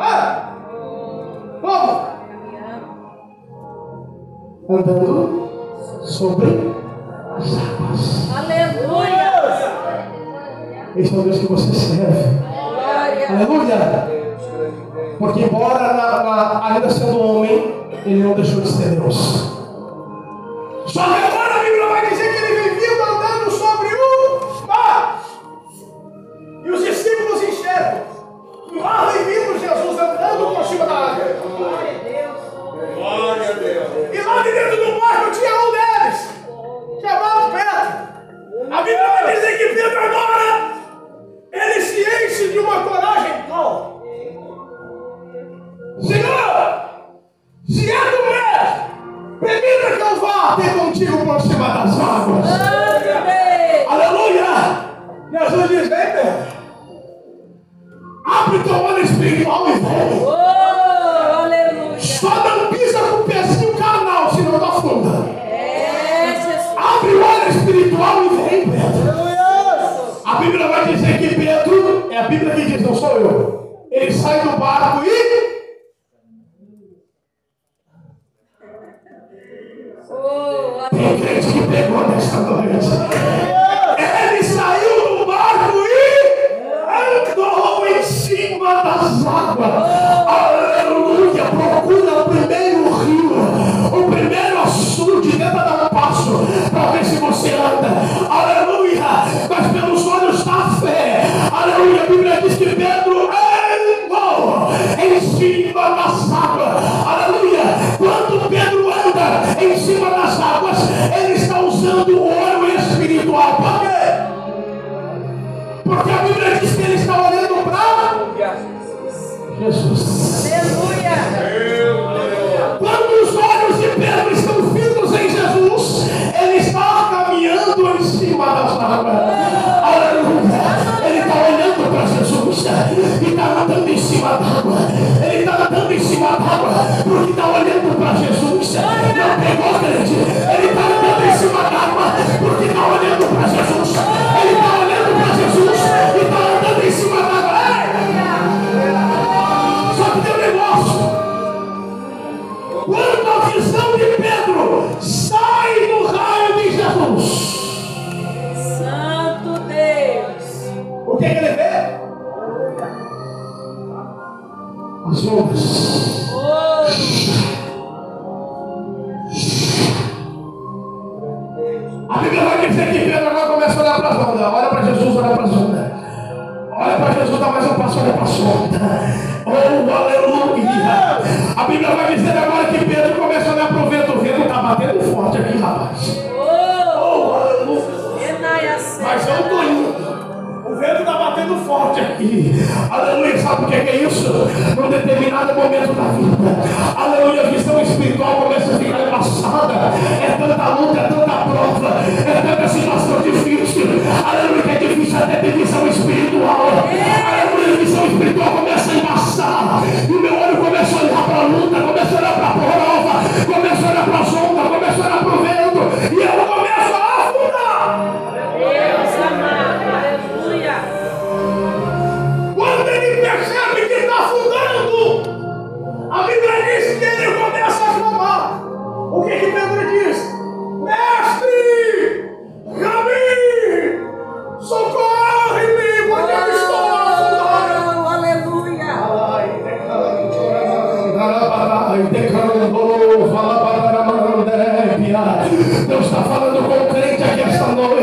Ah! 0.00 0.54
Como? 1.60 2.12
Andando 4.70 5.48
sobre 6.04 6.74
as 7.36 7.58
águas. 7.58 8.30
Aleluia. 8.34 9.32
Esse 10.96 11.14
é 11.14 11.18
o 11.18 11.22
Deus 11.22 11.38
que 11.38 11.46
você 11.46 11.72
serve. 11.74 12.51
Glória. 13.26 13.44
Aleluia! 13.46 14.22
Porque 15.18 15.40
embora 15.40 15.78
na, 15.78 16.22
na, 16.22 16.66
ainda 16.66 16.90
sendo 16.90 17.20
homem, 17.20 17.74
ele 18.04 18.22
não 18.22 18.34
deixou 18.34 18.60
de 18.60 18.68
ser 18.68 18.90
Deus. 18.90 19.14
Só 20.86 21.04
que 21.04 21.24
agora 21.24 21.54
a 21.54 21.58
Bíblia 21.62 21.86
vai 21.86 22.10
dizer 22.10 22.32
que 22.32 22.44
ele 22.44 22.70
vindo 22.70 23.02
andando 23.02 23.50
sobre 23.50 23.88
o 23.94 24.66
mar. 24.66 25.22
E 26.64 26.70
os 26.70 26.84
discípulos 26.84 27.42
enxergam. 27.42 28.02
Lá 28.74 29.12
vem 29.12 29.24
vindo 29.24 29.60
Jesus 29.60 29.98
andando 29.98 30.56
por 30.56 30.64
cima 30.64 30.86
da 30.86 30.92
água. 30.92 31.22
E 34.12 34.20
lá 34.20 34.42
de 34.42 34.52
dentro 34.52 34.76
do 34.76 35.00
barco 35.00 35.30
tinha 35.30 35.54
um 35.54 35.72
deles, 35.72 36.28
chamado 37.00 37.52
Pedro. 37.52 38.12
A 38.70 38.82
Bíblia 38.82 39.08
vai 39.08 39.34
dizer 39.34 39.58
que 39.58 39.74
Pedro 39.74 39.98
agora, 39.98 40.81
ele 41.52 41.80
se 41.82 42.00
enche 42.00 42.48
de 42.52 42.58
uma 42.58 42.82
coragem 42.82 43.44
tal. 43.48 44.02
Senhor, 46.00 46.82
se 47.68 47.90
é 47.92 48.00
tu 48.00 48.22
és, 48.34 48.68
permita 49.38 49.96
que 49.96 50.02
eu 50.02 50.20
vá 50.20 50.56
ter 50.56 50.74
contigo 50.78 51.24
por 51.24 51.40
cima 51.40 51.68
das 51.68 52.00
águas. 52.00 52.46
Deus. 52.46 53.88
Aleluia! 53.88 54.92
Jesus 55.32 55.68
diz, 55.68 55.88
vem 55.88 56.12
Pedro. 56.12 56.52
Abre 58.24 58.58
teu 58.60 58.74
olho 58.74 59.02
espiritual 59.04 59.68
e 59.68 59.72
vem. 59.72 60.24
Oh, 60.24 60.30
aleluia. 61.42 62.00
Só 62.00 62.30
não 62.30 62.70
pisa 62.70 62.98
com 62.98 63.16
o 63.16 63.24
pezinho 63.24 63.74
carnal, 63.76 64.30
senão 64.32 64.58
tu 64.58 64.64
afunda. 64.64 65.30
É, 65.40 66.34
Jesus. 66.42 66.66
Abre 66.76 67.14
o 67.14 67.24
olho 67.24 67.48
espiritual 67.48 68.24
e 68.24 68.28
vem, 68.28 68.70
Pedro. 68.70 68.81
Sou 73.02 73.16
eu. 73.18 73.88
Ele 73.90 74.12
sai 74.12 74.40
do 74.42 74.56
barco 74.58 75.04
e. 75.04 75.42
Oh, 80.08 80.88
Tem 80.90 81.20
crente 81.20 81.52
que 81.52 81.66
pegou 81.66 82.08
nesta 82.08 82.36
noite. 82.36 83.31
Aleluia! 129.82 130.60
Ele 131.04 131.18
está 131.18 131.34
olhando 131.48 131.90
para 131.90 132.06
Jesus 132.06 132.66
determinado 195.42 195.54
momento 195.54 195.94
da 195.94 196.04
vida. 196.12 196.62
Aleluia. 196.96 197.42
A 197.42 197.50
visão 197.50 197.80
espiritual 197.80 198.42
começa 198.42 198.74
a 198.74 198.78
ficar 198.78 199.00
embaçada. 199.06 199.74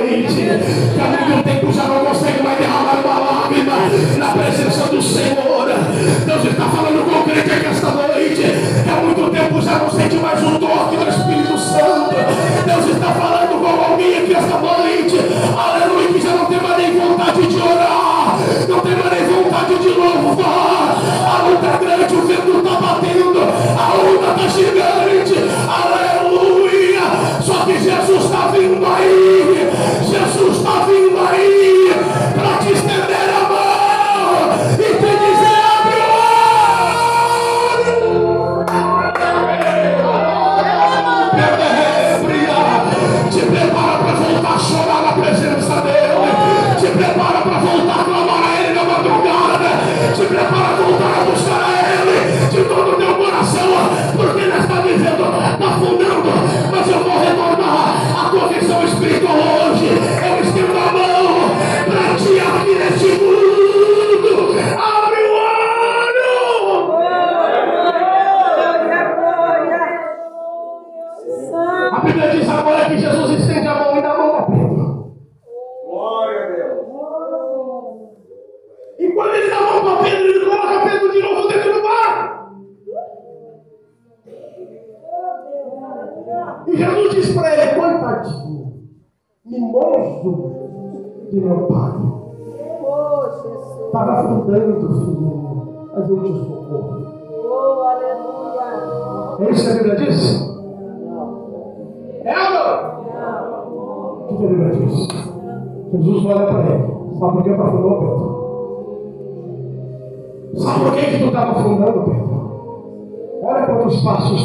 Noite. 0.10 0.34
Que 0.34 1.02
há 1.02 1.26
muito 1.28 1.44
tempo 1.44 1.74
já 1.74 1.84
não 1.84 2.06
consegue 2.06 2.44
mais 2.44 2.58
derramar 2.58 3.02
uma 3.04 3.20
lágrima 3.20 3.74
na 4.18 4.32
presença 4.32 4.86
do 4.88 5.02
Senhor. 5.02 5.68
Deus 6.26 6.46
está 6.46 6.70
falando 6.70 7.09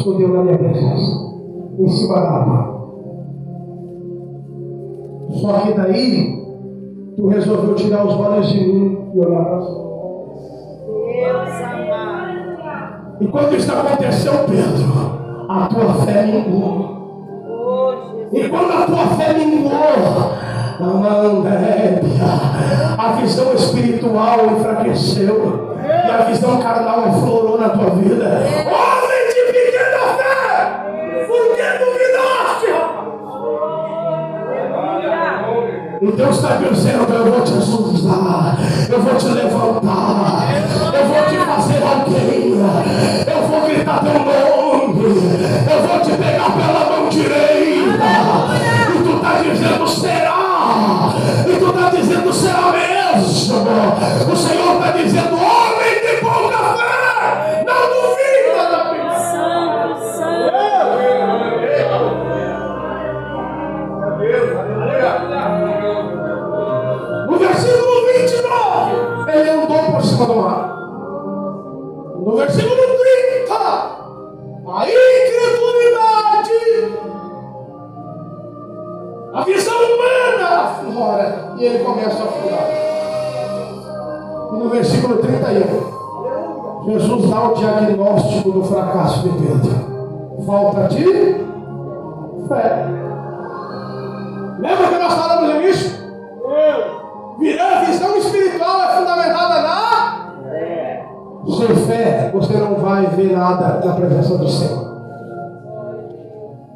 quantos 0.05 0.13
passos 0.13 0.13
tu 0.13 0.13
deu 0.13 0.29
na 0.29 0.43
minha 0.43 0.57
presença. 0.57 1.25
Em 1.79 1.87
cima 1.87 2.21
da 2.21 2.29
água. 2.29 2.75
Só 5.31 5.59
que 5.59 5.73
daí, 5.73 6.45
tu 7.15 7.27
resolveu 7.27 7.75
tirar 7.75 8.05
os 8.05 8.13
olhos 8.13 8.47
de 8.49 8.67
mim 8.67 8.97
e 9.13 9.19
olhar 9.19 9.43
para 9.43 9.61
cima. 9.61 9.85
E 13.19 13.27
quando 13.27 13.55
isso 13.55 13.71
aconteceu, 13.71 14.33
Pedro, 14.45 15.49
a 15.49 15.67
tua 15.67 15.93
fé 16.05 16.25
minguou. 16.25 16.95
E 18.31 18.49
quando 18.49 18.71
a 18.71 18.85
tua 18.85 19.07
fé 19.17 19.33
minguou, 19.33 19.71
a 22.97 23.11
visão 23.21 23.53
espiritual 23.53 24.45
enfraqueceu 24.57 25.75
e 25.83 26.11
a 26.11 26.25
visão 26.25 26.57
carnal 26.57 27.05
aflorou 27.05 27.57
na 27.57 27.69
tua 27.69 27.89
vida. 27.91 28.43
Homem 28.65 28.94
E 36.01 36.11
Deus 36.11 36.35
está 36.35 36.55
dizendo: 36.55 37.07
Eu 37.13 37.31
vou 37.31 37.41
te 37.41 37.53
ajudar, 37.53 38.57
eu 38.89 39.01
vou 39.01 39.15
te 39.15 39.27
levantar, 39.27 40.47
eu 40.93 41.07
vou 41.07 41.23
te 41.23 41.37
fazer 41.37 41.83
alguém, 41.83 42.55
eu 43.27 43.47
vou 43.47 43.61
gritar 43.61 44.01
teu 44.01 44.13
nome, 44.13 45.03
eu 45.05 45.87
vou 45.87 45.99
te 46.01 46.11
pegar 46.11 46.51
pela 46.51 46.89
mão 46.89 47.09
direita. 47.09 48.05
E 48.93 49.03
tu 49.03 49.15
está 49.15 49.41
dizendo: 49.41 49.87
será? 49.87 51.13
E 51.47 51.59
tu 51.59 51.69
está 51.69 51.89
dizendo: 51.89 52.33
será 52.33 52.71
mesmo? 52.71 54.31
O 54.31 54.35
Senhor 54.35 54.73
está 54.75 54.91
dizendo: 54.91 55.35
homem 55.35 55.64
No 67.27 67.37
versículo 67.37 68.07
29, 68.13 69.31
ele 69.33 69.49
andou 69.49 69.91
por 69.91 70.01
cima 70.03 70.25
do 70.25 70.35
mar. 70.35 70.77
No 72.15 72.35
versículo 72.37 72.75
30, 72.75 73.53
a 74.67 74.85
incredulidade, 74.87 76.53
a 79.33 79.41
visão 79.43 79.75
humana 79.75 80.47
aflora 80.63 81.53
e 81.57 81.65
ele 81.65 81.83
começa 81.83 82.23
a 82.23 82.25
aflorar. 82.25 82.69
E 84.53 84.55
no 84.57 84.69
versículo 84.69 85.17
31, 85.17 85.95
Jesus 86.85 87.29
dá 87.29 87.49
o 87.49 87.55
diagnóstico 87.55 88.51
do 88.51 88.63
fracasso 88.63 89.23
de 89.23 89.29
Pedro: 89.29 89.75
falta 90.45 90.87
de 90.87 91.03
fé. 92.47 93.05
Lembra 94.59 94.87
que 94.87 94.97
nós 94.97 95.13
falamos 95.13 95.49
no 95.53 95.61
início? 95.61 96.05
A 97.59 97.83
visão 97.83 98.17
espiritual 98.17 98.81
é 98.81 98.95
fundamentada 98.95 99.61
na. 99.61 100.35
Sem 101.57 101.75
fé, 101.85 102.31
você 102.33 102.53
não 102.53 102.75
vai 102.75 103.05
ver 103.07 103.33
nada 103.33 103.79
da 103.79 103.93
presença 103.93 104.37
do 104.37 104.47
Senhor. 104.47 104.95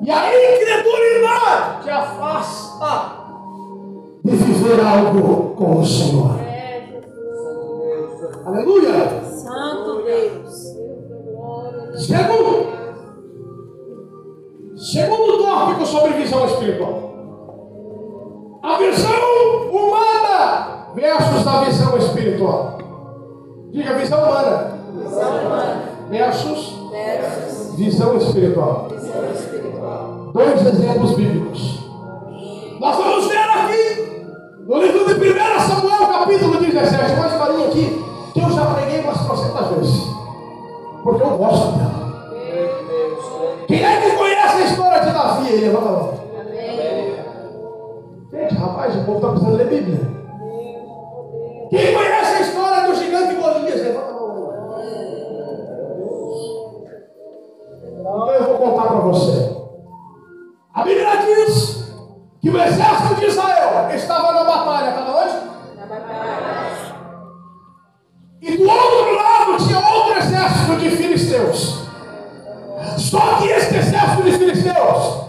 E 0.01 0.11
a 0.11 0.27
incredulidade 0.27 1.83
te 1.83 1.89
afasta 1.89 3.11
de 4.23 4.35
viver 4.35 4.79
algo 4.85 5.55
com 5.55 5.79
o 5.79 5.85
Senhor. 5.85 6.39
Aleluia! 8.45 9.23
Santo 9.23 10.03
Deus. 10.03 10.75
Segundo, 12.05 12.67
segundo 14.75 15.43
tópico 15.43 15.85
sobre 15.85 16.13
visão 16.13 16.45
espiritual. 16.45 17.08
A 18.69 18.77
visão 18.77 19.11
humana 19.71 20.85
versus 20.93 21.47
a 21.47 21.61
visão 21.61 21.97
espiritual. 21.97 22.77
Diga 23.71 23.95
visão 23.95 24.19
humana. 24.29 24.73
Versus 26.11 26.75
visão 27.75 28.15
espiritual. 28.17 28.89
Dois 30.31 30.67
exemplos 30.67 31.13
bíblicos. 31.13 31.79
Nós 32.79 32.95
vamos 32.95 33.25
ver 33.25 33.39
aqui 33.39 34.23
no 34.67 34.77
livro 34.77 35.05
de 35.05 35.13
1 35.13 35.59
Samuel, 35.67 36.07
capítulo 36.07 36.57
17, 36.59 37.13
uma 37.13 37.25
historinha 37.27 37.67
aqui 37.69 38.05
que 38.35 38.39
eu 38.39 38.51
já 38.51 38.65
preguei 38.67 38.99
umas 38.99 39.25
trocentas 39.25 39.67
vezes. 39.69 40.03
Porque 41.03 41.23
eu 41.23 41.37
gosto 41.37 41.71
dela. 41.75 41.99
Quem 43.67 43.83
é 43.83 43.99
que 43.99 44.15
conhece 44.15 44.57
a 44.57 44.65
história 44.65 44.99
de 44.99 45.11
Davi? 45.11 45.47
aí? 45.47 45.59
Levanta 45.61 45.87
a 45.87 45.91
mão. 45.91 46.18
Gente, 48.49 48.61
rapaz, 48.61 48.95
o 48.95 49.03
povo 49.03 49.17
está 49.17 49.29
precisando 49.29 49.57
ler 49.57 49.67
Bíblia. 49.67 49.99
Quem 51.69 51.93
conhece 51.93 52.35
a 52.35 52.41
história 52.41 52.87
do 52.87 52.95
gigante 52.95 53.35
Golias? 53.35 53.81
Levanta 53.81 54.09
a 54.09 54.13
mão. 54.13 54.53
Então 57.99 58.31
eu 58.31 58.43
vou 58.43 58.57
contar 58.57 58.87
para 58.87 58.99
você. 59.01 59.55
A 60.73 60.83
Bíblia 60.83 61.17
diz 61.17 61.93
que 62.41 62.49
o 62.49 62.59
exército 62.59 63.15
de 63.15 63.25
Israel 63.27 63.89
estava 63.93 64.31
na 64.31 64.43
batalha. 64.43 64.89
Estava 64.89 65.11
onde? 65.21 65.49
E 68.41 68.57
do 68.57 68.67
outro 68.67 69.15
lado 69.15 69.63
tinha 69.63 69.79
outro 69.79 70.17
exército 70.17 70.75
de 70.77 70.89
filisteus. 70.89 71.87
Só 72.97 73.35
que 73.35 73.47
este 73.49 73.75
exército 73.75 74.23
de 74.23 74.31
filisteus, 74.31 75.23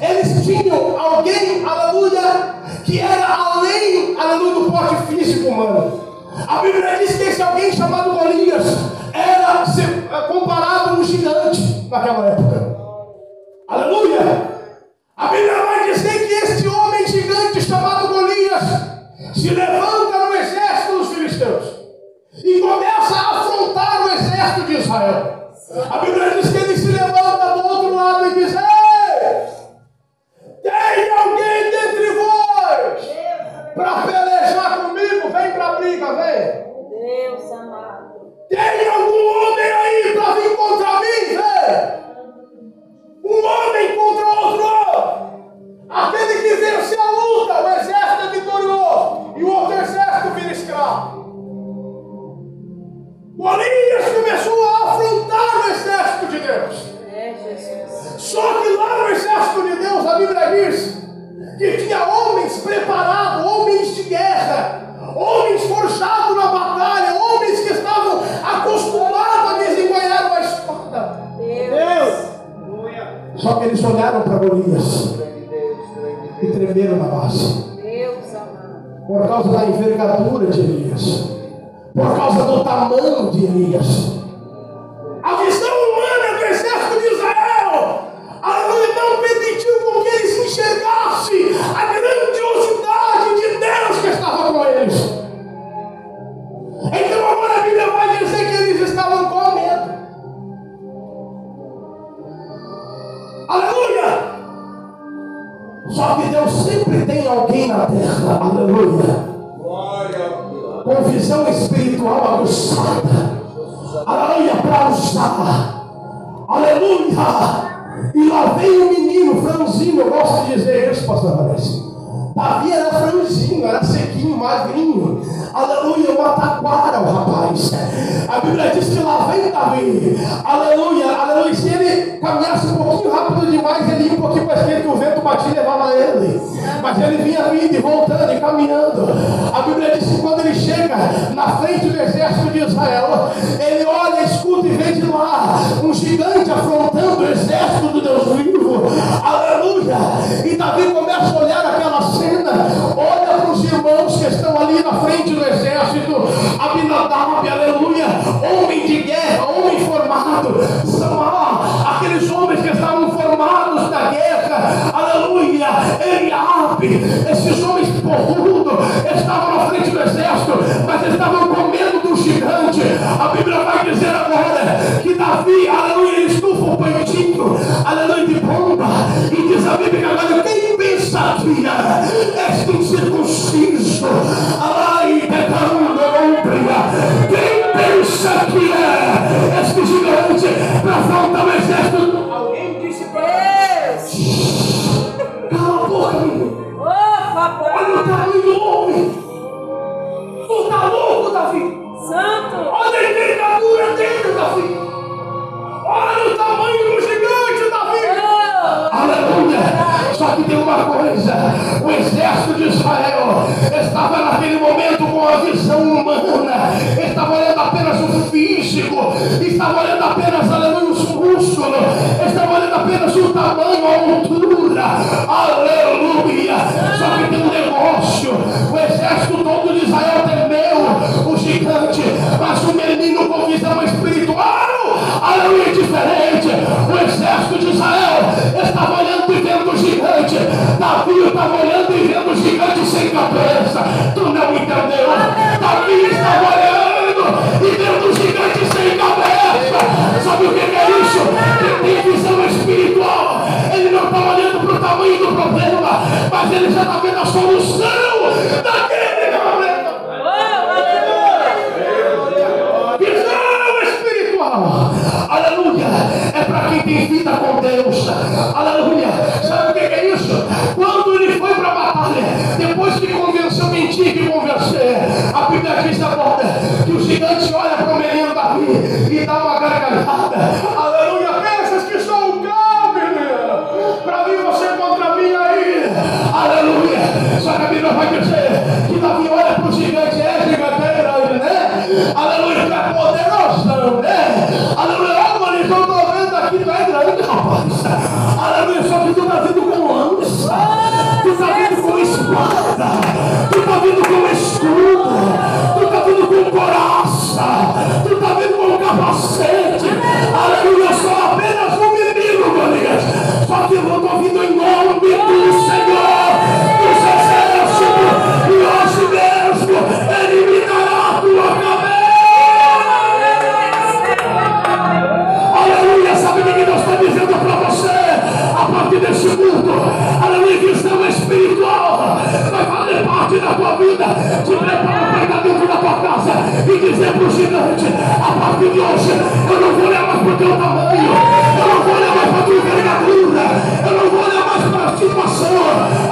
eles 0.00 0.46
tinham 0.46 0.98
alguém, 0.98 1.64
aleluia, 1.64 2.61
que 2.84 2.98
era 2.98 3.26
além, 3.26 4.16
aleluia, 4.18 4.54
do 4.54 4.70
porte 4.70 5.06
físico 5.06 5.48
humano. 5.48 6.00
A 6.48 6.58
Bíblia 6.58 6.98
diz 6.98 7.16
que 7.16 7.22
esse 7.22 7.42
alguém 7.42 7.72
chamado 7.72 8.12
Golias 8.12 8.66
era 9.12 9.64
é, 9.64 10.28
comparado 10.28 10.90
a 10.90 10.92
um 10.94 11.04
gigante 11.04 11.88
naquela 11.90 12.26
época. 12.26 12.76
Aleluia! 13.68 14.52
A 15.16 15.28
Bíblia 15.28 15.62
vai 15.62 15.92
dizer 15.92 16.26
que 16.26 16.34
este 16.34 16.68
homem 16.68 17.06
gigante 17.06 17.60
chamado 17.60 18.08
Golias 18.08 18.64
se 19.34 19.50
levanta 19.50 20.26
no 20.26 20.34
exército 20.34 20.98
dos 20.98 21.08
filisteus 21.08 21.64
e 22.44 22.60
começa 22.60 23.14
a 23.14 23.40
afrontar 23.40 24.06
o 24.06 24.10
exército 24.10 24.66
de 24.66 24.74
Israel. 24.78 25.52
A 25.90 25.98
Bíblia 25.98 26.30
diz 26.30 26.50
que 26.50 26.56
ele 26.56 26.76
se 26.76 26.88
levanta 26.88 27.54
do 27.54 27.66
outro 27.66 27.94
lado 27.94 28.26
e 28.26 28.34
diz: 28.34 28.54
Ei, 28.54 29.48
tem 30.62 31.10
alguém 31.10 31.71
para 33.74 34.02
pelejar 34.02 34.80
comigo? 34.82 35.28
Vem 35.30 35.52
para 35.52 35.66
a 35.66 35.74
briga, 35.76 36.12
vem. 36.14 36.62
Deus 36.90 37.52
amado. 37.52 38.32
Tem 38.48 38.88
algum 38.88 39.26
homem 39.28 39.72
aí 39.72 40.12
para 40.14 40.34
vir 40.34 40.56
contra 40.56 41.00
mim, 41.00 41.36
vem. 41.36 41.72
Um 43.24 43.44
homem 43.44 43.96
contra 43.96 44.26
outro. 44.26 44.62
Aquele 45.88 46.34
que 46.42 46.54
vence 46.54 46.96
a 46.98 47.10
luta, 47.10 47.62
o 47.62 47.68
exército 47.68 48.22
é 48.22 48.30
vitorioso. 48.30 49.34
E 49.36 49.44
o 49.44 49.50
outro 49.50 49.74
exército 49.74 50.34
vira 50.34 50.52
escravo. 50.52 51.22
Golias 53.36 54.08
começou 54.14 54.64
a 54.64 54.92
afrontar 54.92 55.66
o 55.66 55.70
exército 55.70 56.26
de 56.26 56.38
Deus. 56.38 56.92
É, 57.12 57.34
Jesus. 57.42 58.22
Só 58.22 58.62
que 58.62 58.68
lá 58.70 58.98
no 58.98 59.08
exército 59.08 59.62
de 59.62 59.76
Deus, 59.76 60.06
a 60.06 60.14
Bíblia 60.18 60.50
diz 60.50 61.02
que 61.58 61.76
tinha 61.78 62.04
homens 62.06 62.58
preparados, 62.58 63.21
Só 73.42 73.54
que 73.54 73.64
eles 73.64 73.82
olharam 73.82 74.20
para 74.20 74.36
Golias 74.36 75.16
e 76.40 76.46
tremeram 76.46 76.96
na 76.96 77.08
base. 77.08 77.72
Por 79.04 79.26
causa 79.26 79.48
da 79.50 79.66
envergadura 79.66 80.46
de 80.46 80.60
Elias, 80.60 81.28
por 81.92 82.16
causa 82.16 82.44
do 82.44 82.62
tamanho 82.62 83.32
de 83.32 83.44
Elias. 83.44 84.12
A 85.24 85.36
visão 85.42 85.71
espiritual 112.02 112.34
aguçada, 112.34 113.42
aleluia, 114.06 114.56
para 114.56 114.88
usar, 114.90 115.84
aleluia. 116.48 117.72
E 118.14 118.28
lá 118.28 118.44
vem 118.58 118.70
o 118.70 118.90
menino 118.90 119.42
franzino, 119.42 120.00
eu 120.00 120.10
gosto 120.10 120.46
de 120.46 120.54
dizer 120.54 120.92
isso, 120.92 121.06
pastor. 121.06 121.54
Davi 122.34 122.72
era 122.72 122.90
franzinho, 122.90 123.66
era 123.66 123.84
sequinho, 123.84 124.36
magrinho. 124.36 125.22
Aleluia, 125.54 126.10
uma 126.12 126.30
taquara 126.30 127.00
o 127.00 127.12
rapaz. 127.12 127.72
A 128.28 128.40
Bíblia 128.40 128.70
diz 128.70 128.88
que 128.88 129.02
lá 129.02 129.28
vem 129.30 129.50
Davi. 129.50 130.18
Aleluia, 130.44 131.12
aleluia. 131.12 131.54
Se 131.54 131.68
ele 131.68 132.18
caminhasse 132.18 132.66
um 132.68 132.76
pouquinho 132.76 133.12
rápido 133.12 133.50
demais, 133.50 133.92
ele 133.92 134.04
ia 134.04 134.12
um 134.14 134.20
pouquinho 134.20 134.46
para 134.46 134.60
esquerda, 134.60 134.80
que 134.80 134.88
o 134.88 134.96
vento 134.96 135.20
batia 135.20 135.50
e 135.50 135.54
levava 135.54 135.92
ele. 135.92 136.40
Mas 136.80 137.02
ele 137.02 137.22
vinha 137.22 137.42
vindo 137.44 137.74
e 137.74 137.78
voltando 137.78 138.32
e 138.32 138.40
caminhando. 138.40 139.08
A 139.54 139.62
Bíblia 139.62 139.98
diz 139.98 140.08
que 140.08 140.22
quando 140.22 140.40
ele 140.40 140.54
chega 140.54 140.96
na 141.34 141.48
frente 141.58 141.86
do 141.86 142.00
exército 142.00 142.50
de 142.50 142.58
Israel, 142.60 143.30
ele 143.60 143.84
olha, 143.84 144.22
escuta 144.22 144.66
e 144.66 144.70
vê 144.70 144.92
de 144.92 145.06
lá 145.06 145.58
um 145.82 145.92
gigante 145.92 146.50
afrontando 146.50 147.22
o 147.22 147.30
exército 147.30 147.88
do 147.88 148.00
Deus 148.00 148.36
vivo. 148.36 148.84
Aleluia. 149.22 149.96
E 150.44 150.56
Davi 150.56 150.84
começa 150.84 151.36
a 151.36 151.42
olhar 151.42 151.66
aquela 151.66 151.91
que 154.22 154.28
estão 154.28 154.60
ali 154.60 154.82
na 154.82 154.92
frente 155.00 155.30
do 155.34 155.44
exército, 155.44 156.14
Abinadab, 156.58 157.48
aleluia, 157.48 158.06
homem 158.40 158.86
de 158.86 159.02
guerra, 159.02 159.44
homem 159.46 159.84
formado, 159.84 160.60
Samar, 160.86 161.96
aqueles 161.96 162.30
aleluia, 164.92 165.68
Eliabe, 166.04 167.00
esses 167.30 167.62
homens 167.62 167.88
porrudos 168.00 168.78
estavam 169.14 169.56
na 169.56 169.66
frente 169.66 169.90
do 169.90 170.00
exército, 170.00 170.58
mas 170.86 171.12
estavam 171.12 171.48
com 171.48 171.68
medo 171.68 172.00
do 172.02 172.16
gigante. 172.16 172.80
A 173.20 173.28
Bíblia 173.28 173.60
vai 173.60 173.84
dizer 173.90 174.08
agora 174.08 174.80
que 175.02 175.14
Davi, 175.14 175.68
aleluia, 175.68 176.16
ele 176.16 176.32
estufa 176.32 176.64
o 176.64 176.76
peitinho, 176.76 177.56
aleluia, 177.84 178.26
de 178.26 178.34
bomba, 178.40 178.86
e 179.30 179.48
diz 179.48 179.66
a 179.66 179.76
Bíblia 179.76 180.08
agora, 180.08 180.42
quem 180.42 180.76
pensaria, 180.76 181.72
este 182.50 182.76
incircunciso, 182.76 184.06
ai, 184.60 185.20
pecando 185.22 185.92
ombria, 186.22 186.80
quem 187.28 187.72
pensa 187.72 188.46
que 188.50 188.72
é 188.72 189.60
este 189.62 189.86
gigante 189.86 190.48
para 190.82 190.96
afrontar 190.96 191.46
o 191.46 191.50
exército? 191.50 192.32
Alguém 192.32 192.80
disse 192.80 193.04
Deus. 193.04 193.51
Olha 197.42 198.00
o 198.00 198.04
tamanho 198.04 198.42
do 198.42 198.62
homem. 198.62 199.10
Tu 200.46 200.68
tá 200.70 200.84
louco, 200.84 201.30
Davi? 201.32 201.76
Santo. 202.06 202.56
Olha 202.70 202.98
a 202.98 203.10
envergadura 203.10 203.92
dele, 203.96 204.32
Davi. 204.32 204.78
Olha 205.84 206.32
o 206.32 206.36
tamanho 206.36 206.84
do 206.84 207.00
gigante, 207.00 207.68
Davi. 207.68 207.98
Oh, 208.22 208.96
Aleluia! 208.96 209.58
Só 210.14 210.26
que 210.36 210.44
tem 210.44 210.56
uma 210.56 210.84
coisa: 210.84 211.34
o 211.84 211.90
exército 211.90 212.54
de 212.54 212.68
Israel 212.68 213.48
estava 213.72 214.18
naquele 214.18 214.60
momento 214.60 215.04
com 215.04 215.26
a 215.26 215.36
visão 215.38 215.82
humana, 215.82 216.74
estava 217.04 217.34
olhando 217.38 217.60
apenas 217.60 218.00
o 218.02 218.30
físico, 218.30 219.14
estava 219.40 219.80
olhando 219.80 220.04
apenas, 220.04 220.52
aleluia, 220.52 220.91
os 221.36 221.48
músculos, 221.48 221.80
estava 222.26 222.54
olhando 222.54 222.74
apenas 222.74 223.16
o 223.16 223.28
tamanho, 223.32 223.86
a 223.86 223.94
altura, 223.94 224.84
aleluia! 225.28 226.56
Só 226.98 227.16
que 227.16 227.28
tem 227.30 227.42
um 227.42 227.50
negócio: 227.50 228.32
o 228.70 228.78
exército 228.78 229.44
todo 229.44 229.72
de 229.72 229.86
Israel 229.86 230.22
temeu 230.26 231.32
o 231.32 231.36
gigante, 231.36 232.02
mas 232.38 232.62
o 232.64 232.74
menino 232.74 233.28
com 233.28 233.46
visão 233.46 233.82
espiritual, 233.82 234.98
aleluia, 235.22 235.68
é 235.68 235.72
diferente. 235.72 236.48
O 236.88 237.04
exército 237.04 237.58
de 237.58 237.70
Israel 237.70 238.22
estava 238.62 239.00
olhando 239.00 239.32
e 239.32 239.40
vendo 239.40 239.70
o 239.70 239.76
gigante. 239.76 240.36
Davi 240.78 241.18
estava 241.26 241.54
olhando 241.54 241.92
e 241.92 242.08
vendo 242.08 242.30
o 242.30 242.36
gigante 242.36 242.86
sem 242.86 243.10
cabeça. 243.10 243.84
Tu 244.14 244.20
não 244.20 244.51
Tem 251.82 252.00
visão 252.02 252.44
espiritual, 252.46 253.42
ele 253.74 253.90
não 253.90 254.04
está 254.04 254.18
olhando 254.18 254.66
para 254.66 254.76
o 254.76 254.78
tamanho 254.78 255.18
do 255.18 255.26
problema, 255.34 256.02
mas 256.30 256.52
ele 256.52 256.70
já 256.70 256.82
está 256.82 256.98
vendo 256.98 257.18
a 257.18 257.26
solução 257.26 257.86
daquele 258.62 259.36
problema. 259.36 259.92
Visão 262.98 263.82
espiritual. 263.82 264.92
Aleluia. 265.28 265.86
É 266.34 266.44
para 266.44 266.60
quem 266.68 266.82
tem 266.82 267.06
vida 267.08 267.32
com 267.32 267.60
Deus. 267.60 268.08
Aleluia. 268.54 269.08
Sabe 269.42 269.70
o 269.70 269.74
que 269.74 269.80
é 269.80 270.14
isso? 270.14 270.46
Quando 270.76 271.20
ele 271.20 271.32
foi 271.38 271.54
para 271.54 271.68
a 271.68 271.74
batalha, 271.74 272.24
depois 272.58 272.94
que 272.94 273.08
convenceu 273.08 273.66
mentir 273.66 274.12
que 274.12 274.28
convencer, 274.28 274.98
a 275.34 275.50
Bíblia 275.50 275.82
diz 275.82 276.00
agora 276.00 276.44
que 276.84 276.92
o 276.92 277.00
gigante 277.00 277.52
olha 277.52 277.76
para 277.76 277.92
o 277.92 277.98
menino 277.98 278.34
Davi 278.34 279.10
e 279.10 279.26
dá 279.26 279.42
uma 279.42 279.58
gargalhada. 279.58 280.81
Espada, 302.82 303.48
tu 303.50 303.60
tá 303.62 303.78
vindo 303.78 304.02
com 304.02 304.26
escudo, 304.32 305.08
tu 305.78 305.86
tá 305.86 306.00
vindo 306.00 306.26
com 306.26 306.50
coraça, 306.50 307.48
tu 308.08 308.16
tá 308.16 308.34
vindo 308.34 308.54
com 308.56 308.78
capacete. 308.78 309.90
Aleluia, 310.34 310.92
sou 310.94 311.12
apenas 311.12 311.78
um 311.78 311.92
menino, 311.92 312.50
Golias. 312.50 313.02
Só 313.46 313.68
que 313.68 313.74
eu 313.74 313.82
tô 313.82 314.18
vindo 314.18 314.42
em 314.42 314.56
nome 314.56 315.00
do 315.00 315.06
Senhor, 315.66 316.32
dos 316.80 316.98
exércitos, 317.12 318.14
e 318.48 318.50
hoje 318.72 319.02
mesmo 319.12 319.76
eliminará 320.20 320.98
a 321.08 321.20
tua 321.20 321.48
cabeça. 321.62 322.02
Aleluia, 325.54 326.12
sabe 326.16 326.40
o 326.40 326.44
que 326.44 326.64
Deus 326.64 326.80
está 326.80 326.94
dizendo 326.96 327.34
para 327.38 327.54
você? 327.68 328.00
A 328.54 328.64
partir 328.64 329.00
desse 329.00 329.28
culto, 329.36 329.72
aleluia, 330.24 330.58
visão 330.58 331.06
espiritual 331.06 331.81
vai 331.81 331.81
aqui 333.32 333.40
na 333.40 333.54
tua 333.54 333.76
vida, 333.76 334.04
te 334.44 334.50
levar 334.50 335.26
para 335.26 335.40
dentro 335.40 335.66
da 335.66 335.76
tua 335.76 335.94
casa. 335.94 336.32
E 336.66 336.78
dizer 336.78 337.12
para 337.12 337.24
o 337.24 337.30
gigante: 337.30 337.86
a 337.86 338.32
partir 338.32 338.70
de 338.70 338.80
hoje, 338.80 339.10
eu 339.50 339.60
não 339.60 339.72
vou 339.72 339.86
olhar 339.86 340.06
mais 340.06 340.20
para 340.20 340.32
o 340.32 340.36
teu 340.36 340.56
tamanho, 340.56 341.12
eu 341.58 341.66
não 341.66 341.82
vou 341.82 341.94
olhar 341.94 342.14
mais 342.14 342.28
para 342.28 342.38
a 342.38 342.42
tua 342.42 342.54
envergadura, 342.54 343.44
eu 343.86 343.92
não 343.92 344.10
vou 344.10 344.20
olhar 344.20 344.46
mais 344.46 344.64
para 344.70 344.84
a 344.84 344.96
situação. 344.96 345.52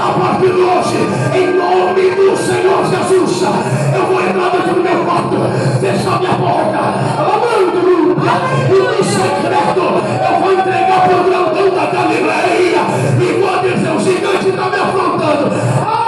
A 0.00 0.12
partir 0.18 0.52
de 0.52 0.60
hoje, 0.60 0.98
em 1.34 1.46
nome 1.56 2.10
do 2.10 2.36
Senhor 2.36 2.84
Jesus, 2.86 3.42
eu 3.94 4.06
vou 4.06 4.20
entrar 4.20 4.50
dentro 4.50 4.74
do 4.74 4.82
meu 4.82 5.04
quarto, 5.04 5.36
fechar 5.80 6.18
minha 6.18 6.34
porta, 6.34 6.78
amando 7.18 7.80
e 8.70 8.72
no 8.72 9.04
secreto, 9.04 9.80
eu 9.80 10.40
vou 10.40 10.52
entregar 10.52 11.08
para 11.08 11.16
o 11.16 11.24
grandão 11.24 11.70
da 11.74 11.86
Galileia. 11.86 12.80
E 13.20 13.40
vou 13.40 13.58
dizer: 13.62 13.90
o 13.90 14.00
gigante 14.00 14.48
está 14.48 14.70
me 14.70 14.76
afrontando. 14.76 15.99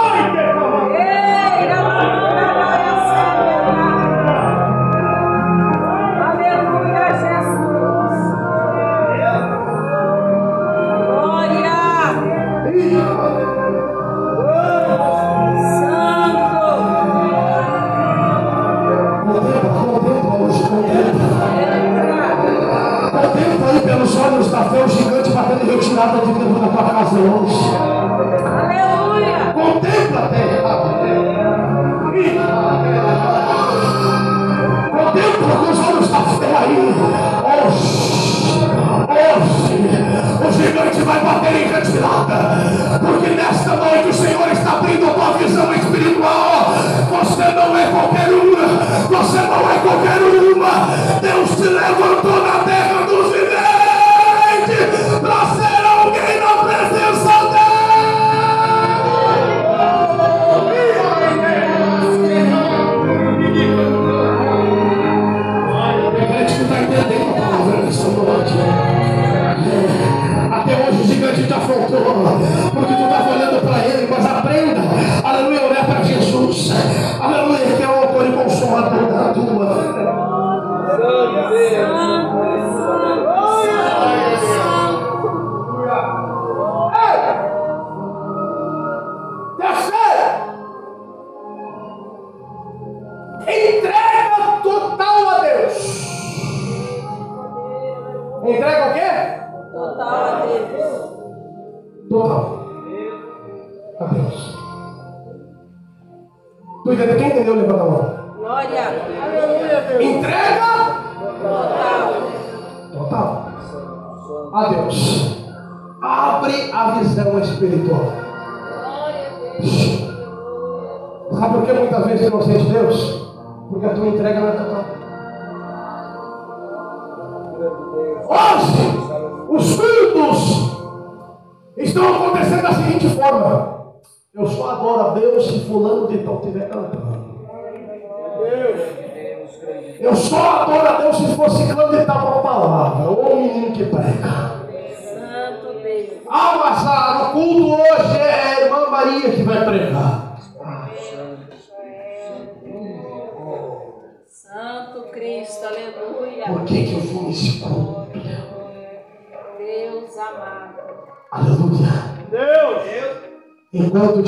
Retirada 26.03 26.19
de 26.19 26.59
da 26.59 26.67
tua 26.67 26.83
casa 26.83 27.15
hoje. 27.17 27.75
Aleluia. 28.59 29.53
Contempla 29.53 30.19
a 30.19 30.27
terra. 30.27 30.73
Contempla 34.91 35.55
com 35.55 35.71
os 35.71 35.79
olhos 35.79 36.09
da 36.09 36.19
fé 36.19 36.51
aí. 36.57 36.77
Hoje, 37.53 37.87
hoje, 39.09 39.77
o 40.45 40.51
gigante 40.51 41.01
vai 41.01 41.19
bater 41.21 41.55
em 41.55 41.67
retirada. 41.71 42.39
Porque 42.99 43.29
nesta 43.29 43.75
noite 43.75 44.09
o 44.09 44.13
Senhor 44.13 44.51
está 44.51 44.71
abrindo 44.73 45.07
a 45.07 45.13
tua 45.13 45.33
visão 45.37 45.73
espiritual. 45.73 46.73
Você 47.11 47.45
não 47.51 47.77
é 47.77 47.85
qualquer 47.87 48.29
uma. 48.29 48.67
Você 49.07 49.37
não 49.37 49.71
é 49.71 49.77
qualquer 49.81 50.21
uma. 50.21 50.73
Deus 51.21 51.49
te 51.55 51.67
levantou 51.69 52.43
na 52.43 52.63
terra 52.65 53.02